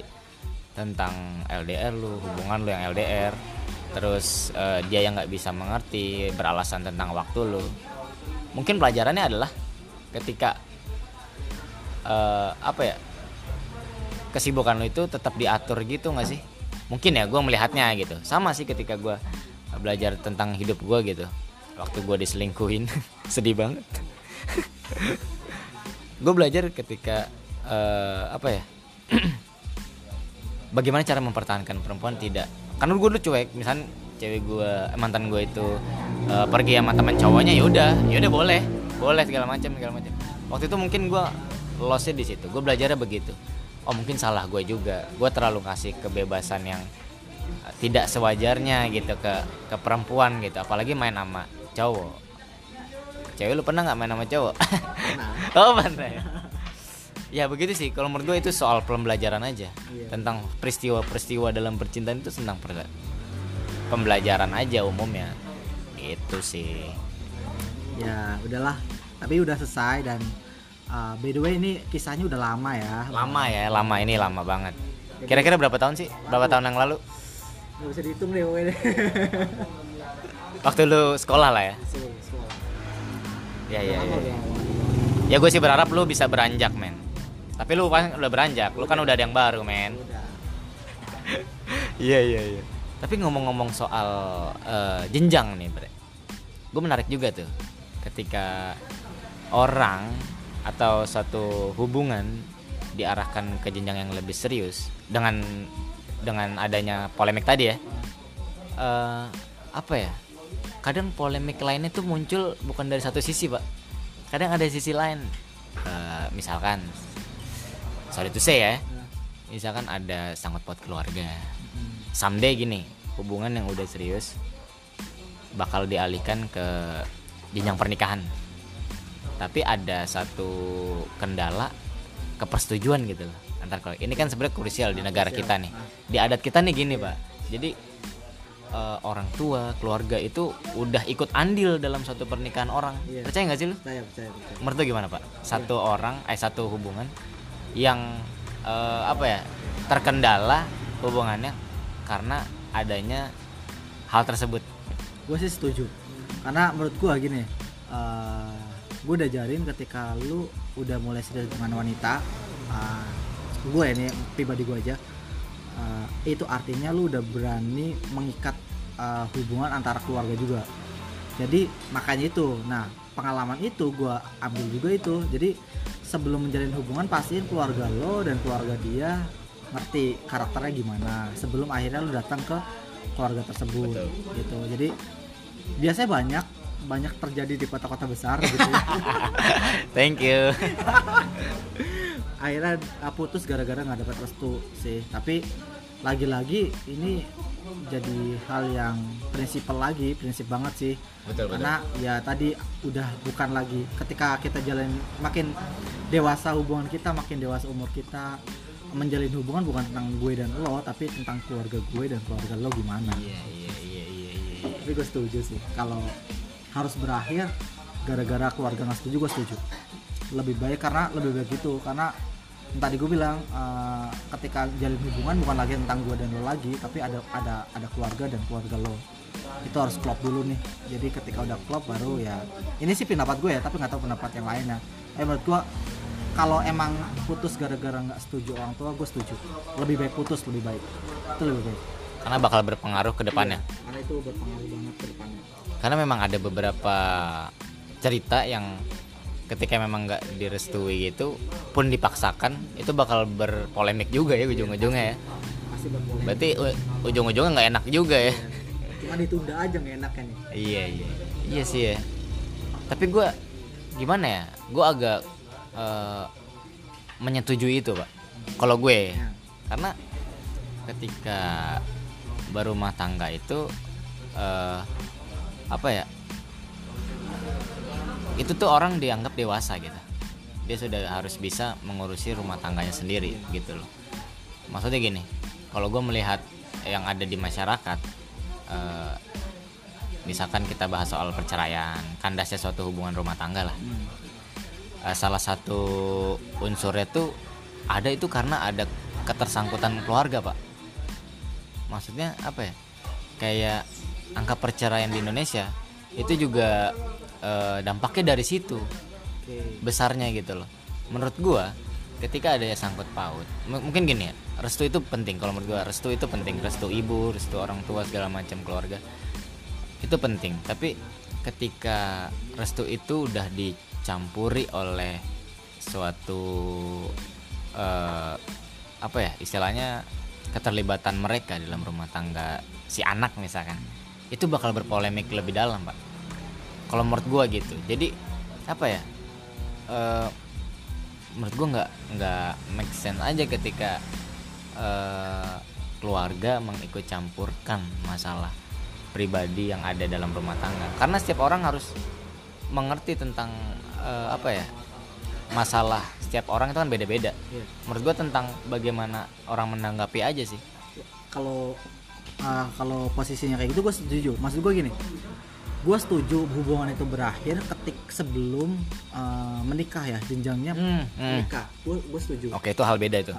tentang 0.77 1.41
LDR 1.49 1.89
lu 1.97 2.21
hubungan 2.21 2.61
lu 2.61 2.69
yang 2.69 2.93
LDR 2.93 3.33
terus 3.97 4.53
uh, 4.53 4.77
dia 4.85 5.01
yang 5.01 5.17
nggak 5.17 5.31
bisa 5.31 5.49
mengerti 5.49 6.29
beralasan 6.37 6.85
tentang 6.85 7.17
waktu 7.17 7.39
lu. 7.43 7.63
Mungkin 8.53 8.77
pelajarannya 8.77 9.25
adalah 9.25 9.49
ketika 10.13 10.53
uh, 12.05 12.53
apa 12.61 12.81
ya 12.85 12.95
kesibukan 14.29 14.77
lu 14.77 14.85
itu 14.85 15.09
tetap 15.09 15.33
diatur 15.33 15.81
gitu 15.81 16.13
nggak 16.13 16.29
sih? 16.29 16.39
Mungkin 16.93 17.17
ya 17.17 17.25
gue 17.25 17.41
melihatnya 17.41 17.89
gitu. 17.97 18.21
Sama 18.21 18.53
sih 18.53 18.69
ketika 18.69 18.93
gue 19.01 19.17
belajar 19.79 20.17
tentang 20.19 20.57
hidup 20.57 20.81
gue 20.81 21.13
gitu. 21.13 21.25
Waktu 21.77 21.97
gue 22.03 22.17
diselingkuhin 22.25 22.89
sedih 23.33 23.55
banget. 23.55 23.85
Gue 26.17 26.33
belajar 26.33 26.73
ketika 26.73 27.29
uh, 27.69 28.33
apa 28.33 28.57
ya 28.57 28.63
bagaimana 30.77 31.05
cara 31.05 31.21
mempertahankan 31.21 31.77
perempuan 31.85 32.17
tidak. 32.17 32.49
Karena 32.81 32.97
gue 32.97 33.09
dulu 33.13 33.21
cuek 33.21 33.53
misalnya 33.53 33.85
cewek 34.17 34.41
gue 34.49 34.71
mantan 34.97 35.29
gue 35.29 35.45
itu 35.45 35.77
uh, 36.33 36.49
pergi 36.49 36.81
sama 36.81 36.97
teman 36.97 37.21
cowoknya 37.21 37.53
ya 37.53 37.63
udah 37.69 37.89
ya 38.09 38.17
udah 38.17 38.31
boleh 38.33 38.61
boleh 38.97 39.23
segala 39.29 39.45
macam 39.45 39.69
segala 39.77 39.93
macam. 39.93 40.09
Waktu 40.49 40.65
itu 40.65 40.77
mungkin 40.81 41.01
gue 41.13 41.23
lossnya 41.77 42.17
di 42.17 42.25
situ 42.25 42.49
gue 42.49 42.61
belajarnya 42.65 42.97
begitu. 42.97 43.29
Oh 43.85 43.93
mungkin 43.93 44.17
salah 44.17 44.49
gue 44.49 44.65
juga. 44.65 45.05
Gue 45.21 45.29
terlalu 45.29 45.61
kasih 45.61 45.93
kebebasan 46.01 46.65
yang 46.65 46.81
tidak 47.77 48.09
sewajarnya 48.09 48.89
gitu 48.89 49.13
ke 49.19 49.33
ke 49.69 49.75
perempuan 49.77 50.41
gitu. 50.41 50.61
Apalagi 50.61 50.97
main 50.97 51.13
sama 51.13 51.45
cowok. 51.77 52.27
Cewek 53.37 53.53
lu 53.53 53.61
pernah 53.61 53.85
nggak 53.85 53.97
main 53.97 54.11
sama 54.11 54.25
cowok? 54.25 54.55
Oh 55.57 55.73
pernah 55.73 56.05
ya? 56.05 56.21
Ya 57.33 57.43
begitu 57.49 57.73
sih. 57.73 57.89
Kalau 57.89 58.07
menurut 58.09 58.29
gue 58.29 58.37
itu 58.39 58.51
soal 58.53 58.85
pembelajaran 58.85 59.41
aja. 59.41 59.69
Iya. 59.89 60.07
tentang 60.13 60.45
peristiwa-peristiwa 60.61 61.51
dalam 61.51 61.75
percintaan 61.75 62.21
itu 62.21 62.29
tentang 62.31 62.61
pembelajaran 63.89 64.53
aja 64.53 64.85
umumnya. 64.85 65.33
Itu 65.97 66.39
sih. 66.39 66.87
Ya 67.97 68.37
udahlah. 68.45 68.77
Tapi 69.17 69.41
udah 69.41 69.57
selesai 69.57 70.05
dan 70.05 70.19
uh, 70.93 71.17
by 71.17 71.33
the 71.33 71.41
way 71.41 71.57
ini 71.57 71.81
kisahnya 71.89 72.29
udah 72.29 72.39
lama 72.39 72.71
ya. 72.77 72.95
Lama 73.09 73.43
ya 73.49 73.65
lama. 73.73 73.95
Ini 73.97 74.13
lama 74.21 74.41
banget. 74.45 74.73
Kira-kira 75.25 75.57
berapa 75.57 75.75
tahun 75.81 75.97
sih? 75.97 76.07
Berapa 76.29 76.45
tahun 76.45 76.69
yang 76.69 76.77
lalu 76.77 76.95
nggak 77.77 77.89
bisa 77.93 78.01
dihitung 78.01 78.33
deh 78.33 78.43
waktu 80.65 80.83
lu 80.89 81.13
sekolah 81.15 81.49
lah 81.53 81.63
ya? 81.63 81.75
Ya 83.67 83.81
ya 83.83 83.99
ya, 83.99 84.35
ya 85.27 85.35
gue 85.37 85.49
sih 85.51 85.59
berharap 85.59 85.91
lu 85.91 86.07
bisa 86.07 86.25
beranjak 86.25 86.71
men. 86.73 86.95
Tapi 87.57 87.71
lu 87.75 87.91
kan 87.91 88.15
udah 88.15 88.29
beranjak. 88.31 88.71
Lu 88.79 88.87
kan 88.87 88.99
udah. 88.99 89.13
ada 89.13 89.21
yang 89.23 89.35
baru 89.35 89.61
men. 89.63 89.95
Iya 91.97 92.21
iya 92.21 92.41
iya. 92.55 92.63
Tapi 93.01 93.17
ngomong-ngomong 93.19 93.73
soal 93.73 94.09
uh, 94.53 95.03
jenjang 95.09 95.57
nih 95.57 95.67
bre. 95.67 95.89
Gue 96.69 96.79
menarik 96.79 97.09
juga 97.09 97.33
tuh. 97.33 97.49
Ketika 98.05 98.77
orang 99.49 100.13
atau 100.61 101.09
satu 101.09 101.73
hubungan 101.73 102.23
diarahkan 102.93 103.59
ke 103.65 103.73
jenjang 103.73 104.05
yang 104.07 104.11
lebih 104.13 104.31
serius 104.31 104.93
dengan 105.09 105.41
dengan 106.21 106.57
adanya 106.57 107.11
polemik 107.13 107.45
tadi 107.45 107.69
ya. 107.71 107.75
Uh, 108.77 109.25
apa 109.73 109.93
ya? 109.97 110.11
Kadang 110.81 111.11
polemik 111.13 111.59
lainnya 111.59 111.91
tuh 111.91 112.05
muncul 112.05 112.55
bukan 112.63 112.87
dari 112.87 113.01
satu 113.03 113.19
sisi 113.19 113.51
pak. 113.51 113.61
Kadang 114.31 114.53
ada 114.55 114.65
sisi 114.67 114.93
lain. 114.95 115.21
Uh, 115.85 116.25
misalkan 116.33 116.81
sorry 118.09 118.33
to 118.33 118.41
say 118.41 118.57
ya 118.65 118.81
misalkan 119.53 119.85
ada 119.87 120.33
sangat 120.33 120.63
pot 120.65 120.79
keluarga. 120.81 121.27
Someday 122.11 122.57
gini 122.57 122.81
hubungan 123.15 123.53
yang 123.53 123.69
udah 123.69 123.85
serius 123.85 124.33
bakal 125.53 125.85
dialihkan 125.85 126.49
ke 126.49 126.65
jenjang 127.53 127.77
pernikahan. 127.77 128.21
Tapi 129.37 129.61
ada 129.61 130.03
satu 130.09 130.49
kendala 131.21 131.69
kepersetujuan 132.41 133.05
gitu 133.05 133.29
loh. 133.29 133.37
Antar 133.61 133.81
keluarga 133.81 134.01
ini 134.01 134.13
kan 134.17 134.27
sebenarnya 134.29 134.55
krusial 134.55 134.91
di 134.93 135.01
negara 135.05 135.29
kita 135.29 135.57
nih 135.61 135.96
di 136.07 136.17
adat 136.17 136.39
kita 136.39 136.63
nih 136.63 136.73
gini 136.73 136.95
pak 136.95 137.15
jadi 137.51 137.75
uh, 138.71 138.97
orang 139.03 139.27
tua 139.35 139.75
keluarga 139.79 140.19
itu 140.19 140.51
udah 140.75 141.03
ikut 141.07 141.31
andil 141.35 141.79
dalam 141.79 142.03
suatu 142.03 142.27
pernikahan 142.27 142.71
orang 142.71 142.95
yeah. 143.07 143.23
percaya 143.23 143.47
nggak 143.47 143.59
sih 143.59 143.67
lu? 143.71 143.75
Percaya 143.79 144.01
percaya. 144.03 144.29
percaya. 144.31 144.57
Menurut 144.59 144.77
gimana 144.83 145.07
pak? 145.07 145.21
Satu 145.43 145.75
yeah. 145.79 145.91
orang, 145.95 146.15
eh 146.27 146.39
satu 146.39 146.67
hubungan 146.67 147.07
yang 147.75 147.99
uh, 148.67 149.03
apa 149.07 149.23
ya 149.23 149.39
terkendala 149.87 150.67
hubungannya 150.99 151.55
karena 152.03 152.43
adanya 152.75 153.31
hal 154.11 154.23
tersebut 154.23 154.63
gue 155.27 155.37
sih 155.39 155.51
setuju 155.51 155.85
karena 156.43 156.71
menurut 156.71 156.95
gue 156.95 157.11
gini 157.19 157.41
uh, 157.91 158.47
eh, 158.47 158.59
gue 159.03 159.13
udah 159.19 159.29
jarin 159.31 159.63
ketika 159.75 160.15
lu 160.15 160.47
udah 160.79 160.95
mulai 161.03 161.19
serius 161.19 161.51
dengan 161.51 161.83
wanita 161.83 162.23
uh, 162.71 163.07
gue 163.67 163.85
ini 163.91 164.07
pribadi 164.35 164.63
gue 164.63 164.77
aja 164.79 164.95
uh, 165.77 166.05
itu 166.25 166.43
artinya 166.49 166.89
lu 166.91 167.07
udah 167.07 167.21
berani 167.21 167.93
mengikat 168.11 168.57
uh, 168.97 169.29
hubungan 169.37 169.71
antara 169.71 170.01
keluarga 170.03 170.33
juga. 170.35 170.61
Jadi 171.37 171.69
makanya 171.93 172.27
itu. 172.27 172.57
Nah 172.65 172.89
pengalaman 173.13 173.57
itu 173.61 173.93
gue 173.93 174.15
ambil 174.41 174.65
juga 174.73 174.89
itu. 174.93 175.15
Jadi 175.29 175.49
sebelum 176.01 176.49
menjalin 176.49 176.73
hubungan 176.73 177.05
pastiin 177.05 177.45
keluarga 177.45 177.87
lo 177.87 178.25
dan 178.25 178.41
keluarga 178.41 178.75
dia 178.81 179.21
ngerti 179.67 180.15
karakternya 180.23 180.71
gimana 180.71 181.13
sebelum 181.35 181.67
akhirnya 181.67 181.99
lo 181.99 182.11
datang 182.15 182.39
ke 182.47 182.57
keluarga 183.13 183.41
tersebut 183.45 183.93
Betul. 183.93 184.09
gitu. 184.39 184.57
Jadi 184.75 184.87
biasanya 185.77 186.09
banyak 186.09 186.45
banyak 186.87 187.13
terjadi 187.19 187.53
di 187.59 187.65
kota-kota 187.67 188.07
besar 188.07 188.39
gitu 188.39 188.63
thank 189.97 190.23
you 190.23 190.55
akhirnya 192.37 192.77
ah, 193.01 193.13
putus 193.13 193.43
gara-gara 193.49 193.81
nggak 193.81 194.05
dapat 194.05 194.17
restu 194.21 194.61
sih 194.77 195.01
tapi 195.09 195.41
lagi-lagi 196.05 196.69
ini 196.85 197.25
jadi 197.89 198.19
hal 198.45 198.63
yang 198.69 198.95
prinsipal 199.33 199.79
lagi 199.81 200.13
prinsip 200.13 200.45
banget 200.45 200.73
sih 200.77 200.93
betul, 201.25 201.49
karena 201.49 201.81
betul. 201.81 202.05
ya 202.05 202.13
tadi 202.21 202.53
udah 202.85 203.07
bukan 203.25 203.49
lagi 203.55 203.81
ketika 204.05 204.37
kita 204.37 204.61
jalan 204.61 204.91
makin 205.23 205.51
dewasa 206.13 206.53
hubungan 206.53 206.85
kita 206.87 207.11
makin 207.15 207.41
dewasa 207.41 207.65
umur 207.65 207.89
kita 207.91 208.37
menjalin 208.93 209.33
hubungan 209.35 209.63
bukan 209.67 209.83
tentang 209.89 210.07
gue 210.21 210.33
dan 210.37 210.49
lo 210.63 210.79
tapi 210.85 211.11
tentang 211.11 211.41
keluarga 211.49 211.79
gue 211.81 212.05
dan 212.07 212.19
keluarga 212.23 212.53
lo 212.55 212.69
gimana 212.71 213.11
iya 213.19 213.39
iya 213.51 213.71
iya 213.83 214.03
iya, 214.05 214.31
iya. 214.63 214.69
tapi 214.83 214.91
gue 214.95 215.05
setuju 215.05 215.39
sih 215.43 215.59
kalau 215.75 215.99
harus 216.71 216.93
berakhir 217.01 217.49
gara-gara 218.07 218.47
keluarga 218.55 218.87
nggak 218.87 218.99
setuju 219.03 219.15
gue 219.27 219.31
setuju 219.33 219.55
lebih 220.35 220.55
baik 220.59 220.79
karena 220.83 221.07
lebih 221.15 221.31
baik 221.39 221.49
itu 221.55 221.79
karena 221.83 222.11
tadi 222.75 222.99
gue 222.99 223.09
bilang 223.09 223.39
eh, 223.47 224.07
ketika 224.35 224.67
jalin 224.77 224.99
hubungan 224.99 225.35
bukan 225.43 225.55
lagi 225.55 225.73
tentang 225.79 225.99
gue 226.03 226.15
dan 226.19 226.27
lo 226.35 226.41
lagi 226.43 226.71
tapi 226.75 226.99
ada 226.99 227.19
ada 227.31 227.63
ada 227.71 227.87
keluarga 227.95 228.27
dan 228.27 228.41
keluarga 228.51 228.75
lo. 228.75 228.95
Itu 229.63 229.77
harus 229.79 229.95
klop 230.03 230.19
dulu 230.19 230.43
nih. 230.43 230.59
Jadi 230.91 231.07
ketika 231.13 231.47
udah 231.47 231.57
klop 231.65 231.87
baru 231.87 232.19
ya 232.19 232.35
ini 232.83 232.91
sih 232.91 233.07
pendapat 233.07 233.39
gue 233.39 233.51
ya 233.55 233.61
tapi 233.63 233.79
nggak 233.79 233.91
tahu 233.91 234.03
pendapat 234.03 234.29
yang 234.35 234.45
lainnya. 234.47 234.77
Eh 235.15 235.23
menurut 235.23 235.43
gue 235.47 235.59
kalau 236.37 236.61
emang 236.61 236.93
putus 237.25 237.57
gara-gara 237.57 237.97
nggak 237.97 238.19
setuju 238.21 238.53
orang 238.59 238.75
tua 238.75 238.91
gue 238.91 239.07
setuju. 239.07 239.35
Lebih 239.79 239.95
baik 240.03 240.13
putus 240.13 240.43
lebih 240.45 240.61
baik. 240.67 240.83
Itu 241.39 241.43
lebih 241.47 241.63
baik. 241.71 241.81
Karena 242.27 242.37
bakal 242.43 242.59
berpengaruh 242.67 243.13
ke 243.15 243.23
depannya. 243.23 243.63
Iya, 243.63 243.79
karena 243.87 243.99
itu 244.03 244.15
berpengaruh 244.19 244.67
banget 244.67 244.95
ke 244.99 245.05
depannya. 245.15 245.41
Karena 245.77 245.95
memang 245.95 246.19
ada 246.19 246.37
beberapa 246.41 246.97
cerita 248.03 248.43
yang 248.43 248.75
ketika 249.47 249.79
memang 249.79 250.11
nggak 250.11 250.23
direstui 250.35 251.07
gitu 251.07 251.39
pun 251.71 251.87
dipaksakan 251.87 252.59
itu 252.75 252.91
bakal 252.91 253.23
berpolemik 253.23 254.11
juga 254.11 254.35
ya 254.35 254.43
ujung-ujungnya 254.45 255.15
ya. 255.15 255.15
Berarti 256.27 256.59
ujung-ujungnya 257.07 257.51
nggak 257.55 257.67
enak 257.71 257.83
juga 257.87 258.17
ya. 258.19 258.33
Cuma 258.99 259.15
ditunda 259.15 259.53
aja 259.55 259.75
nggak 259.79 259.95
enaknya 260.03 260.23
nih. 260.27 260.37
Iya 260.51 260.83
iya. 260.91 261.07
Iya 261.47 261.63
sih 261.63 261.81
ya. 261.93 261.97
Tapi 262.91 263.07
gue 263.07 263.27
gimana 263.95 264.25
ya? 264.27 264.43
Gue 264.67 264.83
agak 264.83 265.19
eh, 265.79 266.25
menyetujui 267.23 267.79
itu 267.79 267.95
pak. 267.95 268.09
Kalau 268.59 268.75
gue 268.75 269.15
Ya. 269.15 269.31
karena 269.67 269.91
ketika 270.87 271.39
berumah 272.51 272.91
tangga 272.95 273.31
itu 273.31 273.67
eh, 274.35 274.79
apa 275.67 275.87
ya 275.91 276.03
itu 278.37 278.53
tuh 278.53 278.69
orang 278.69 279.01
dianggap 279.01 279.33
dewasa 279.33 279.81
gitu. 279.81 279.97
Dia 280.69 280.77
sudah 280.77 281.01
harus 281.09 281.41
bisa 281.41 281.75
mengurusi 281.81 282.37
rumah 282.37 282.61
tangganya 282.61 282.93
sendiri 282.93 283.33
gitu 283.49 283.75
loh. 283.75 283.89
Maksudnya 284.69 285.01
gini 285.01 285.21
kalau 285.73 285.89
gue 285.89 286.01
melihat 286.01 286.39
yang 286.85 287.03
ada 287.03 287.25
di 287.25 287.35
masyarakat 287.35 287.99
eh, 288.71 289.13
misalkan 290.29 290.67
kita 290.67 290.91
bahas 290.91 291.11
soal 291.11 291.31
perceraian 291.31 291.97
kandasnya 292.19 292.59
suatu 292.59 292.87
hubungan 292.91 293.15
rumah 293.15 293.33
tangga 293.33 293.67
lah. 293.67 293.77
Eh, 295.07 295.15
salah 295.17 295.41
satu 295.41 295.81
unsurnya 296.61 297.07
tuh 297.09 297.33
ada 297.87 298.11
itu 298.11 298.27
karena 298.27 298.61
ada 298.67 298.83
ketersangkutan 299.23 300.03
keluarga 300.03 300.43
pak. 300.43 300.57
Maksudnya 301.87 302.35
apa 302.43 302.67
ya? 302.67 302.73
Kayak 303.37 303.81
angka 304.35 304.55
perceraian 304.59 305.07
di 305.07 305.23
Indonesia 305.23 305.71
itu 306.17 306.47
juga 306.47 306.91
eh, 307.41 307.79
dampaknya 307.85 308.33
dari 308.35 308.45
situ 308.45 308.77
oke. 308.77 309.83
besarnya 309.83 310.29
gitu 310.33 310.57
loh. 310.59 310.69
Menurut 311.13 311.35
gua 311.39 311.65
ketika 312.17 312.57
ada 312.57 312.65
yang 312.65 312.79
sangkut 312.79 313.05
paut 313.13 313.45
m- 313.69 313.83
mungkin 313.85 314.09
gini 314.09 314.29
ya 314.29 314.33
restu 314.61 314.85
itu 314.85 314.97
penting. 315.01 315.37
Kalau 315.37 315.53
menurut 315.53 315.69
gua 315.77 315.81
restu 315.85 316.09
itu 316.09 316.25
penting. 316.25 316.57
Restu 316.59 316.89
ibu 316.89 317.31
restu 317.31 317.57
orang 317.61 317.81
tua 317.85 318.03
segala 318.03 318.27
macam 318.27 318.61
keluarga 318.65 318.97
itu 320.01 320.15
penting. 320.17 320.57
Tapi 320.65 320.93
ketika 321.45 322.27
restu 322.59 322.83
itu 322.83 323.29
udah 323.29 323.47
dicampuri 323.53 324.67
oleh 324.75 325.17
suatu 325.79 326.43
eh, 327.77 328.35
apa 328.97 329.17
ya 329.21 329.31
istilahnya 329.37 330.03
keterlibatan 330.51 331.21
mereka 331.21 331.55
dalam 331.61 331.85
rumah 331.85 332.09
tangga 332.09 332.59
si 332.87 333.05
anak 333.05 333.35
misalkan 333.37 333.77
itu 334.33 334.47
bakal 334.49 334.73
berpolemik 334.75 335.29
lebih 335.31 335.55
dalam 335.55 335.83
pak 335.85 335.95
kalau 336.87 337.03
menurut 337.03 337.25
gua 337.27 337.43
gitu. 337.47 337.75
Jadi 337.87 338.11
apa 338.67 338.85
ya? 338.87 339.01
Eh, 339.87 340.27
menurut 341.35 341.53
gua 341.55 341.67
nggak 341.77 341.89
nggak 342.17 342.51
make 342.75 342.93
sense 342.95 343.21
aja 343.21 343.43
ketika 343.45 343.99
eh, 344.79 345.55
keluarga 345.99 346.63
mengikut 346.63 347.03
campurkan 347.05 347.83
masalah 348.07 348.51
pribadi 349.11 349.71
yang 349.71 349.83
ada 349.83 350.07
dalam 350.07 350.31
rumah 350.31 350.55
tangga. 350.59 350.87
Karena 350.99 351.17
setiap 351.19 351.43
orang 351.43 351.67
harus 351.67 351.91
mengerti 352.71 353.19
tentang 353.19 353.51
eh, 354.01 354.27
apa 354.31 354.49
ya? 354.51 354.65
Masalah 355.55 356.03
setiap 356.19 356.51
orang 356.51 356.75
itu 356.75 356.79
kan 356.83 356.91
beda-beda. 356.91 357.31
Iya. 357.31 357.63
menurut 357.87 358.01
gua 358.03 358.15
tentang 358.15 358.45
bagaimana 358.67 359.31
orang 359.47 359.75
menanggapi 359.75 360.19
aja 360.23 360.43
sih. 360.43 360.59
Kalau 361.31 361.75
uh, 362.41 362.65
kalau 362.75 363.07
posisinya 363.13 363.55
kayak 363.59 363.71
gitu 363.75 363.81
gue 363.83 363.93
setuju. 363.93 364.31
Maksud 364.41 364.59
gue 364.63 364.73
gini 364.83 364.91
gue 365.85 365.97
setuju 365.97 366.49
hubungan 366.57 366.89
itu 366.89 367.05
berakhir 367.05 367.61
ketik 367.61 367.97
sebelum 368.09 368.73
uh, 369.13 369.61
menikah 369.61 370.03
ya 370.09 370.17
jenjangnya 370.25 370.73
Hmm, 370.73 371.03
hmm. 371.05 371.33
menikah. 371.45 371.65
Gue 371.85 372.01
gue 372.01 372.21
setuju. 372.21 372.47
Oke 372.57 372.73
itu 372.73 372.81
hal 372.81 372.97
beda 372.97 373.17
itu. 373.21 373.33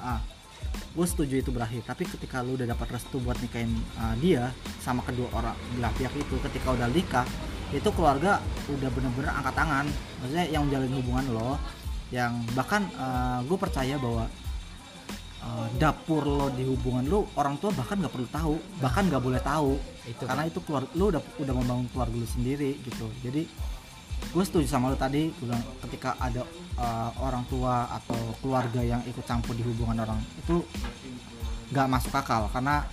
Gue 0.95 1.07
setuju 1.07 1.35
itu 1.43 1.51
berakhir 1.51 1.83
tapi 1.83 2.07
ketika 2.07 2.43
lu 2.43 2.55
udah 2.55 2.71
dapat 2.71 2.95
restu 2.95 3.19
buat 3.23 3.39
nikahin 3.43 3.71
uh, 3.99 4.15
dia 4.23 4.55
sama 4.79 5.03
kedua 5.03 5.27
orang 5.35 5.55
belah 5.75 5.93
pihak 5.99 6.15
itu 6.15 6.35
ketika 6.51 6.75
udah 6.75 6.89
nikah 6.91 7.27
itu 7.69 7.89
keluarga 7.93 8.41
udah 8.71 8.89
bener-bener 8.95 9.29
angkat 9.35 9.55
tangan. 9.59 9.87
Maksudnya 10.23 10.47
yang 10.49 10.63
menjalin 10.71 10.93
hubungan 10.95 11.27
lo 11.35 11.51
yang 12.09 12.41
bahkan 12.57 12.89
gue 13.45 13.59
percaya 13.61 14.01
bahwa 14.01 14.25
uh, 15.49 15.67
dapur 15.81 16.29
lo 16.29 16.53
di 16.53 16.69
hubungan 16.69 17.09
lo 17.09 17.33
orang 17.41 17.57
tua 17.57 17.73
bahkan 17.73 17.97
nggak 17.97 18.13
perlu 18.13 18.29
tahu 18.29 18.55
bahkan 18.85 19.09
nggak 19.09 19.23
boleh 19.25 19.41
tahu. 19.41 19.81
Itu 20.05 20.29
karena 20.29 20.45
itu 20.45 20.61
keluar 20.61 20.85
lo 20.93 21.05
udah 21.09 21.23
udah 21.41 21.55
membangun 21.57 21.89
keluarga 21.89 22.17
lo 22.21 22.29
sendiri 22.29 22.77
gitu. 22.85 23.09
Jadi 23.25 23.49
gue 24.19 24.45
setuju 24.45 24.69
sama 24.69 24.93
lo 24.93 24.97
tadi 25.01 25.33
gue 25.33 25.47
bilang 25.49 25.65
ketika 25.89 26.21
ada 26.21 26.45
uh, 26.77 27.11
orang 27.25 27.49
tua 27.49 27.89
atau 27.97 28.19
keluarga 28.45 28.85
yang 28.85 29.01
ikut 29.09 29.25
campur 29.25 29.57
di 29.57 29.65
hubungan 29.65 30.05
orang 30.05 30.21
itu 30.37 30.61
nggak 31.73 31.87
masuk 31.89 32.13
akal. 32.13 32.45
Karena 32.53 32.85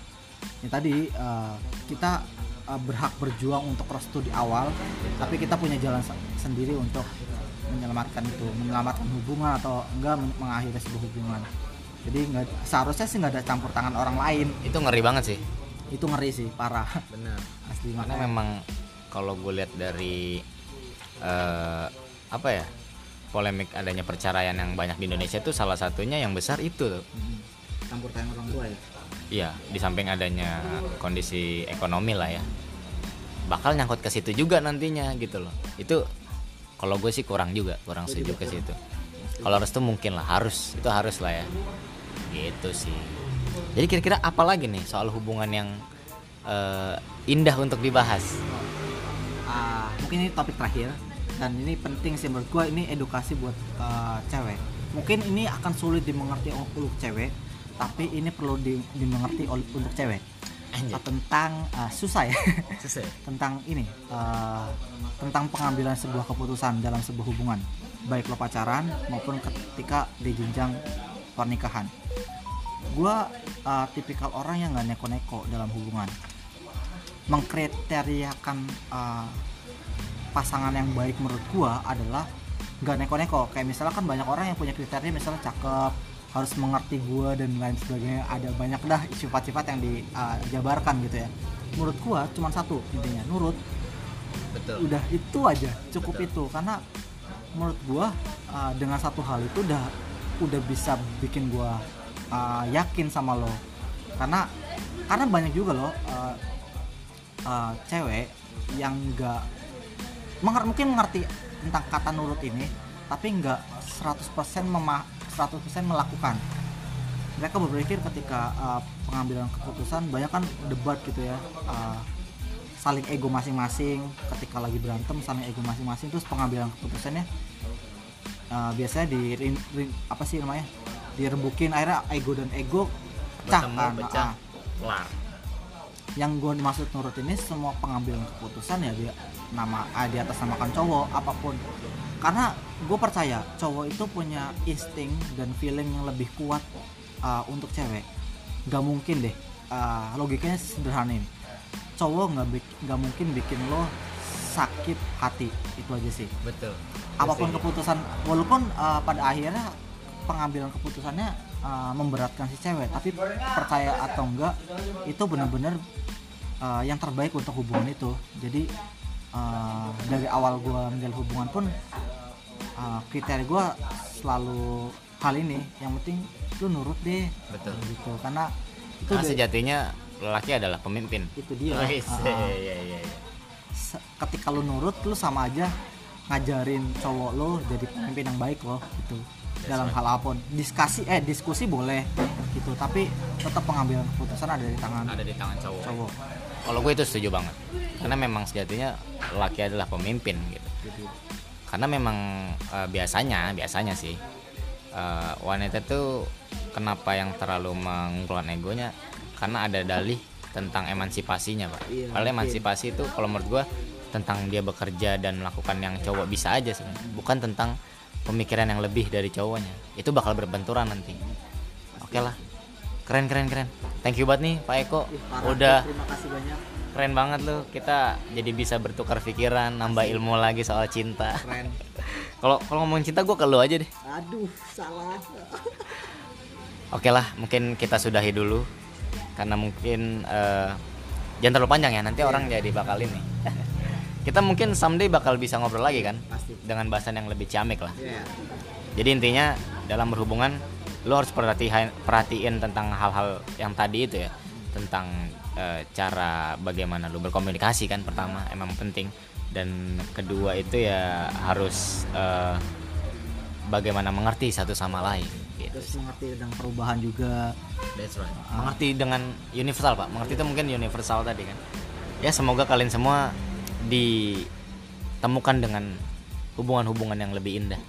ya 0.63 0.69
tadi 0.71 1.11
uh, 1.17 1.57
kita 1.91 2.23
uh, 2.69 2.79
berhak 2.81 3.11
berjuang 3.17 3.75
untuk 3.75 3.89
restu 3.89 4.21
di 4.21 4.31
awal 4.33 4.69
tapi 5.17 5.41
kita 5.41 5.57
punya 5.57 5.77
jalan 5.81 6.01
se- 6.05 6.17
sendiri 6.37 6.77
untuk 6.77 7.05
menyelamatkan 7.65 8.21
itu 8.21 8.45
menyelamatkan 8.61 9.09
hubungan 9.09 9.57
atau 9.57 9.81
enggak 9.97 10.21
men- 10.21 10.37
mengakhiri 10.37 10.77
sebuah 10.77 11.01
hubungan 11.01 11.41
jadi 12.05 12.19
nggak 12.29 12.45
seharusnya 12.69 13.05
sih 13.09 13.17
nggak 13.17 13.33
ada 13.33 13.41
campur 13.41 13.73
tangan 13.73 13.97
orang 13.97 14.17
lain. 14.21 14.47
Itu 14.61 14.77
ngeri 14.77 15.01
banget 15.01 15.23
sih. 15.33 15.37
Itu 15.89 16.05
ngeri 16.05 16.29
sih 16.29 16.47
parah. 16.53 16.85
Benar 17.09 17.39
asli 17.65 17.89
karena 17.97 18.13
makanya. 18.13 18.25
memang 18.29 18.47
kalau 19.09 19.33
gue 19.33 19.53
lihat 19.57 19.71
dari 19.73 20.37
eh, 21.21 21.85
apa 22.29 22.49
ya 22.49 22.65
polemik 23.33 23.73
adanya 23.73 24.05
perceraian 24.05 24.55
yang 24.55 24.77
banyak 24.77 25.01
di 25.01 25.05
Indonesia 25.09 25.41
itu 25.41 25.51
salah 25.51 25.75
satunya 25.75 26.21
yang 26.21 26.37
besar 26.37 26.61
itu 26.61 27.01
tuh. 27.01 27.05
Hmm. 27.17 27.41
campur 27.85 28.09
tangan 28.09 28.33
orang 28.33 28.47
tua 28.49 28.65
ya? 28.65 28.77
Iya 29.25 29.49
di 29.69 29.77
samping 29.77 30.09
adanya 30.09 30.61
kondisi 31.01 31.65
ekonomi 31.65 32.13
lah 32.17 32.29
ya. 32.33 32.43
Bakal 33.45 33.77
nyangkut 33.77 34.01
ke 34.01 34.09
situ 34.09 34.33
juga 34.33 34.57
nantinya 34.57 35.13
gitu 35.17 35.41
loh. 35.41 35.53
Itu 35.77 36.05
kalau 36.81 36.97
gue 36.97 37.13
sih 37.13 37.21
kurang 37.21 37.53
juga 37.53 37.77
kurang 37.85 38.09
setuju 38.09 38.33
ke 38.37 38.45
situ. 38.49 38.73
Kalau 39.41 39.57
restu 39.61 39.81
mungkin 39.85 40.17
lah 40.17 40.25
harus. 40.25 40.73
Itu 40.73 40.89
harus 40.89 41.21
lah 41.21 41.43
ya 41.43 41.45
gitu 42.35 42.69
sih. 42.75 42.99
Jadi 43.71 43.85
kira-kira 43.87 44.17
apa 44.19 44.43
lagi 44.43 44.67
nih 44.67 44.83
soal 44.83 45.07
hubungan 45.07 45.47
yang 45.47 45.69
eh, 46.43 46.95
indah 47.31 47.55
untuk 47.55 47.79
dibahas? 47.79 48.35
Ah, 49.47 49.87
mungkin 50.03 50.27
ini 50.27 50.29
topik 50.35 50.59
terakhir. 50.59 50.91
Dan 51.35 51.51
ini 51.59 51.75
penting 51.75 52.15
sih 52.15 52.31
menurut 52.31 52.47
gue 52.47 52.63
ini 52.71 52.87
edukasi 52.87 53.35
buat 53.35 53.51
uh, 53.75 54.23
cewek. 54.31 54.55
Mungkin 54.95 55.19
ini 55.27 55.43
akan 55.51 55.75
sulit 55.75 56.07
dimengerti 56.07 56.55
untuk 56.55 56.87
cewek 56.95 57.27
tapi 57.75 58.07
ini 58.07 58.31
perlu 58.31 58.55
di- 58.55 58.79
dimengerti 58.95 59.43
ol- 59.51 59.67
untuk 59.75 59.91
cewek. 59.91 60.23
Anjay. 60.71 60.95
Uh, 60.95 61.03
tentang 61.03 61.51
uh, 61.75 61.91
susah 61.91 62.31
ya. 62.31 62.35
Susah. 62.83 63.03
tentang 63.27 63.59
ini 63.67 63.83
uh, 64.07 64.71
tentang 65.19 65.51
pengambilan 65.51 65.95
sebuah 65.99 66.23
keputusan 66.23 66.79
dalam 66.79 67.03
sebuah 67.03 67.27
hubungan. 67.27 67.59
Baik 68.07 68.31
lo 68.31 68.39
pacaran 68.39 68.87
maupun 69.11 69.35
ketika 69.43 70.07
di 70.23 70.31
jenjang 70.31 70.71
pernikahan. 71.35 71.85
Gue 72.95 73.15
uh, 73.67 73.85
tipikal 73.91 74.31
orang 74.31 74.63
yang 74.63 74.69
nggak 74.71 74.95
neko-neko 74.95 75.43
dalam 75.51 75.67
hubungan. 75.75 76.07
Mengkriteriakan 77.27 78.57
uh, 78.93 79.27
pasangan 80.35 80.75
yang 80.75 80.91
baik 80.91 81.15
menurut 81.23 81.39
gua 81.55 81.79
adalah 81.87 82.27
nggak 82.83 83.07
neko-neko. 83.07 83.47
Kayak 83.55 83.71
misalnya 83.71 83.95
kan 83.95 84.03
banyak 84.03 84.27
orang 84.27 84.51
yang 84.51 84.57
punya 84.59 84.75
kriteria 84.75 85.15
misalnya 85.15 85.39
cakep 85.47 85.91
harus 86.35 86.51
mengerti 86.59 86.99
gua 87.07 87.39
dan 87.39 87.55
lain 87.55 87.79
sebagainya. 87.79 88.27
Ada 88.27 88.51
banyak 88.59 88.81
dah 88.83 89.01
sifat-sifat 89.15 89.63
yang 89.71 89.79
dijabarkan 89.79 90.99
gitu 91.07 91.23
ya. 91.23 91.29
Menurut 91.79 91.97
gua 92.03 92.27
cuma 92.35 92.51
satu 92.51 92.83
intinya. 92.91 93.23
Nurut 93.31 93.55
betul. 94.51 94.91
udah 94.91 95.01
itu 95.09 95.39
aja. 95.47 95.71
Cukup 95.95 96.19
Betul. 96.19 96.27
itu. 96.27 96.43
Karena 96.51 96.83
menurut 97.55 97.79
gua 97.87 98.11
uh, 98.51 98.75
dengan 98.75 98.99
satu 98.99 99.23
hal 99.23 99.39
itu 99.39 99.63
udah 99.63 99.87
udah 100.41 100.59
bisa 100.67 100.99
bikin 101.23 101.47
gua 101.51 101.79
uh, 102.31 102.63
yakin 102.71 103.07
sama 103.11 103.35
lo. 103.37 103.51
Karena 104.15 104.47
karena 105.05 105.25
banyak 105.29 105.53
juga 105.53 105.71
loh 105.75 105.91
uh, 106.09 106.33
uh, 107.45 107.71
cewek 107.85 108.31
yang 108.79 108.95
nggak 109.13 109.41
menger- 110.41 110.65
mungkin 110.65 110.95
mengerti 110.95 111.21
tentang 111.61 111.85
kata 111.89 112.09
nurut 112.13 112.41
ini 112.41 112.65
tapi 113.05 113.37
nggak 113.37 113.59
100% 114.01 114.65
mema 114.65 115.05
100% 115.37 115.61
melakukan. 115.85 116.35
Mereka 117.35 117.55
berpikir 117.59 117.99
ketika 118.11 118.55
uh, 118.55 118.81
pengambilan 119.05 119.51
keputusan 119.51 120.07
banyak 120.07 120.31
kan 120.31 120.43
debat 120.71 120.97
gitu 121.03 121.27
ya 121.27 121.37
uh, 121.67 121.99
saling 122.79 123.05
ego 123.11 123.27
masing-masing. 123.29 124.01
Ketika 124.33 124.57
lagi 124.63 124.79
berantem 124.81 125.19
saling 125.21 125.45
ego 125.45 125.61
masing-masing 125.61 126.09
terus 126.09 126.25
pengambilan 126.25 126.71
keputusannya 126.79 127.27
uh, 128.51 128.71
biasanya 128.75 129.07
di 129.09 129.33
rin- 129.37 129.65
rin- 129.73 129.95
apa 130.09 130.23
sih 130.27 130.41
namanya? 130.41 130.65
Dirembukin 131.15 131.71
akhirnya 131.71 132.03
ego 132.11 132.31
dan 132.35 132.49
ego 132.51 132.91
pecah 133.45 133.61
kan? 133.63 133.93
pecah. 133.95 134.29
Ah. 134.29 134.33
kelar. 134.81 135.07
Yang 136.15 136.31
gue 136.39 136.53
maksud 136.63 136.87
nurut 136.95 137.15
ini 137.19 137.35
semua 137.35 137.75
pengambilan 137.79 138.23
keputusan 138.35 138.83
ya 138.83 138.91
dia 138.95 139.11
nama 139.51 139.87
ah, 139.91 140.07
di 140.07 140.17
atas 140.19 140.35
namakan 140.43 140.71
cowok 140.71 141.05
apa 141.11 141.31
pun. 141.39 141.55
Karena 142.19 142.55
gue 142.87 142.97
percaya 142.97 143.43
cowok 143.59 143.85
itu 143.91 144.03
punya 144.09 144.51
insting 144.67 145.11
dan 145.35 145.51
feeling 145.59 145.87
yang 145.91 146.07
lebih 146.07 146.27
kuat 146.39 146.63
uh, 147.23 147.43
untuk 147.51 147.67
cewek. 147.75 148.03
Nggak 148.67 148.83
mungkin 148.83 149.15
deh 149.27 149.35
uh, 149.71 150.15
logikanya 150.15 150.55
sederhana 150.59 151.15
ini. 151.15 151.27
Cowok 151.95 152.27
nggak 152.35 152.47
nggak 152.87 152.99
mungkin 152.99 153.27
bikin 153.35 153.59
lo 153.67 153.87
sakit 154.55 154.95
hati 155.19 155.51
itu 155.75 155.91
aja 155.91 156.11
sih. 156.11 156.27
Betul 156.47 156.75
apa 157.15 157.33
pun 157.35 157.47
Setuju. 157.47 157.57
keputusan 157.63 157.97
walaupun 158.27 158.61
uh, 158.75 158.99
pada 159.03 159.21
akhirnya 159.31 159.71
pengambilan 160.27 160.69
keputusannya 160.73 161.27
uh, 161.63 161.91
memberatkan 161.95 162.49
si 162.51 162.57
cewek 162.59 162.91
tapi 162.91 163.15
percaya 163.55 163.95
atau 164.03 164.27
enggak 164.27 164.53
itu 165.07 165.23
benar-benar 165.23 165.79
uh, 166.59 166.83
yang 166.83 166.99
terbaik 166.99 167.31
untuk 167.31 167.55
hubungan 167.55 167.87
itu 167.87 168.11
jadi 168.43 168.67
uh, 169.31 169.89
dari 170.11 170.27
awal 170.27 170.59
gua 170.59 170.91
menjalin 170.91 171.15
hubungan 171.15 171.47
pun 171.53 171.63
uh, 172.75 172.99
kriteria 173.13 173.45
gua 173.47 173.71
selalu 174.19 174.91
hal 175.23 175.33
ini 175.39 175.59
yang 175.79 175.95
penting 176.01 176.19
lu 176.59 176.67
nurut 176.71 176.99
deh 177.03 177.27
Betul. 177.51 177.75
gitu 177.87 178.11
karena 178.19 178.51
itu 178.99 179.11
karena 179.11 179.23
sejatinya 179.23 179.77
lelaki 180.19 180.51
adalah 180.55 180.79
pemimpin 180.79 181.27
itu 181.35 181.53
dia 181.55 181.75
Uh, 181.75 181.83
uh. 181.83 182.47
iya, 182.55 182.75
iya, 182.79 182.97
iya. 183.03 183.17
ketika 184.25 184.51
lu 184.51 184.63
nurut 184.63 184.95
lu 185.03 185.15
sama 185.15 185.47
aja 185.51 185.67
ngajarin 186.25 186.83
cowok 187.01 187.31
lo 187.37 187.61
jadi 187.69 187.85
pemimpin 187.85 188.25
yang 188.25 188.39
baik 188.41 188.59
loh 188.65 188.81
gitu. 189.03 189.17
Dalam 189.65 189.89
hal 189.89 190.05
apa 190.05 190.31
pun. 190.31 190.37
Diskusi 190.53 191.01
eh 191.05 191.21
diskusi 191.21 191.65
boleh 191.65 192.05
gitu. 192.53 192.71
Tapi 192.77 193.09
tetap 193.41 193.63
pengambilan 193.65 194.05
keputusan 194.15 194.49
ada 194.49 194.65
di 194.65 194.77
tangan 194.77 195.05
ada 195.09 195.23
di 195.23 195.33
tangan 195.33 195.57
cowok. 195.61 195.83
cowok. 195.85 196.11
Kalau 196.65 196.79
gue 196.81 196.91
itu 196.97 197.03
setuju 197.05 197.29
banget. 197.29 197.55
Karena 198.01 198.15
memang 198.17 198.43
sejatinya 198.49 198.89
lelaki 199.33 199.59
adalah 199.69 199.85
pemimpin 199.89 200.37
gitu. 200.49 200.69
Karena 201.69 201.85
memang 201.89 202.17
eh, 202.53 202.87
biasanya 202.89 203.53
biasanya 203.53 203.93
sih 203.93 204.17
eh, 204.93 205.33
wanita 205.41 205.81
tuh 205.85 206.25
kenapa 206.73 207.13
yang 207.13 207.33
terlalu 207.37 207.73
mengunggulkan 207.77 208.49
egonya? 208.53 208.89
Karena 209.37 209.69
ada 209.69 209.81
dalih 209.85 210.17
tentang 210.55 210.87
emansipasinya 210.87 211.67
pak. 211.67 211.83
Iya, 211.91 212.07
padahal 212.15 212.31
emansipasi 212.31 212.95
itu 212.95 213.03
kalau 213.11 213.27
menurut 213.27 213.47
gue 213.51 213.63
tentang 214.15 214.47
dia 214.47 214.63
bekerja 214.63 215.19
dan 215.19 215.43
melakukan 215.43 215.75
yang 215.83 215.99
cowok 215.99 216.25
bisa 216.31 216.55
aja 216.55 216.71
sebenarnya 216.71 217.11
bukan 217.11 217.37
tentang 217.43 217.75
pemikiran 218.23 218.65
yang 218.71 218.81
lebih 218.81 219.11
dari 219.11 219.27
cowoknya. 219.29 219.99
Itu 219.99 220.15
bakal 220.15 220.33
berbenturan 220.33 220.89
nanti. 220.89 221.13
Oke 222.01 222.19
lah. 222.23 222.33
Keren 223.05 223.29
keren 223.29 223.45
keren. 223.51 223.67
Thank 224.01 224.17
you 224.17 224.25
banget 224.25 224.41
nih 224.41 224.55
pak 224.65 224.75
Eko. 224.87 225.01
Parah. 225.29 225.45
udah 225.51 225.77
terima 225.85 226.05
kasih 226.09 226.29
banyak. 226.33 226.59
keren 226.95 227.11
banget 227.11 227.39
loh 227.43 227.67
kita 227.75 228.15
jadi 228.31 228.51
bisa 228.55 228.79
bertukar 228.79 229.19
pikiran 229.19 229.75
nambah 229.75 230.07
ilmu 230.09 230.39
lagi 230.39 230.63
soal 230.65 230.87
cinta. 230.89 231.37
Keren. 231.43 231.69
Kalau 232.41 232.61
kalau 232.61 232.85
ngomongin 232.85 233.09
cinta 233.09 233.25
gue 233.25 233.33
ke 233.33 233.45
lu 233.47 233.57
aja 233.57 233.81
deh. 233.81 233.89
Aduh 234.05 234.45
salah. 234.69 235.17
Oke 236.95 237.09
lah 237.09 237.25
mungkin 237.41 237.73
kita 237.73 237.97
sudahi 237.97 238.29
dulu. 238.29 238.61
Karena 239.33 239.57
mungkin 239.57 240.23
eh, 240.23 240.71
jangan 241.43 241.53
terlalu 241.59 241.71
panjang 241.71 241.93
ya 241.99 242.01
nanti 242.01 242.21
orang 242.23 242.47
jadi 242.47 242.69
bakal 242.71 242.97
ini 242.99 243.19
kita 244.25 244.41
mungkin 244.41 244.73
someday 244.73 245.05
bakal 245.07 245.37
bisa 245.37 245.61
ngobrol 245.61 245.85
lagi 245.85 246.01
kan 246.01 246.17
pasti 246.27 246.57
dengan 246.65 246.89
bahasan 246.89 247.15
yang 247.21 247.29
lebih 247.29 247.45
ciamik 247.45 247.79
lah 247.79 247.93
Iya. 248.01 248.21
jadi 248.97 249.09
intinya 249.13 249.45
dalam 249.85 250.09
berhubungan 250.09 250.57
lo 251.05 251.21
harus 251.21 251.29
perhatian 251.29 251.93
perhatiin 252.03 252.57
tentang 252.57 252.89
hal-hal 252.89 253.45
yang 253.61 253.77
tadi 253.77 254.09
itu 254.09 254.25
ya 254.25 254.33
tentang 254.73 255.05
eh, 255.53 255.85
cara 255.93 256.57
bagaimana 256.57 257.07
lo 257.07 257.21
berkomunikasi 257.21 257.85
kan 257.85 258.01
pertama 258.01 258.41
emang 258.49 258.73
penting 258.73 259.13
dan 259.53 259.95
kedua 260.17 260.57
itu 260.57 260.89
ya 260.89 261.29
harus 261.45 262.09
eh, 262.17 262.57
bagaimana 263.69 264.09
mengerti 264.09 264.49
satu 264.49 264.73
sama 264.73 265.05
lain 265.05 265.25
gitu. 265.61 265.69
terus 265.77 265.95
mengerti 266.01 266.25
tentang 266.33 266.51
perubahan 266.57 266.97
juga 266.99 267.53
That's 267.95 268.19
right. 268.19 268.27
Mengerti 268.51 268.91
dengan 268.91 269.21
universal 269.55 269.95
pak. 269.95 270.11
Mengerti 270.11 270.35
itu 270.35 270.43
mungkin 270.43 270.67
universal 270.67 271.23
tadi 271.23 271.47
kan. 271.47 271.55
Ya 272.19 272.35
semoga 272.35 272.67
kalian 272.67 272.91
semua 272.91 273.31
ditemukan 273.87 275.55
dengan 275.61 275.83
hubungan-hubungan 276.59 277.17
yang 277.19 277.31
lebih 277.31 277.61
indah, 277.61 277.81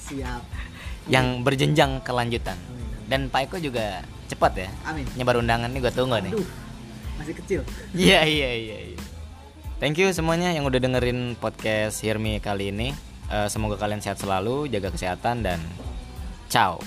siap 0.00 0.42
yang 1.08 1.44
berjenjang 1.44 2.00
kelanjutan. 2.00 2.56
Amin. 2.56 2.86
Dan 3.04 3.20
Pak 3.28 3.52
Eko 3.52 3.56
juga 3.60 4.00
cepat 4.24 4.52
ya 4.56 4.68
amin 4.88 5.04
nyebar 5.14 5.36
undangan 5.36 5.68
nih 5.68 5.80
gue 5.84 5.92
tunggu 5.92 6.16
nih. 6.20 6.32
masih 7.14 7.34
kecil 7.38 7.60
Iya 7.94 8.26
iya 8.26 8.50
iya. 8.56 8.78
iya. 8.92 9.00
Thank 9.78 10.00
you 10.00 10.10
semuanya 10.10 10.50
yang 10.50 10.64
udah 10.64 10.80
dengerin 10.80 11.36
podcast 11.36 12.00
Hirmi 12.00 12.40
kali 12.40 12.72
ini. 12.72 12.94
Eh, 13.28 13.48
semoga 13.50 13.76
kalian 13.76 14.00
sehat 14.00 14.22
selalu, 14.22 14.70
jaga 14.70 14.88
kesehatan 14.94 15.44
dan 15.44 15.60
ciao. 16.48 16.80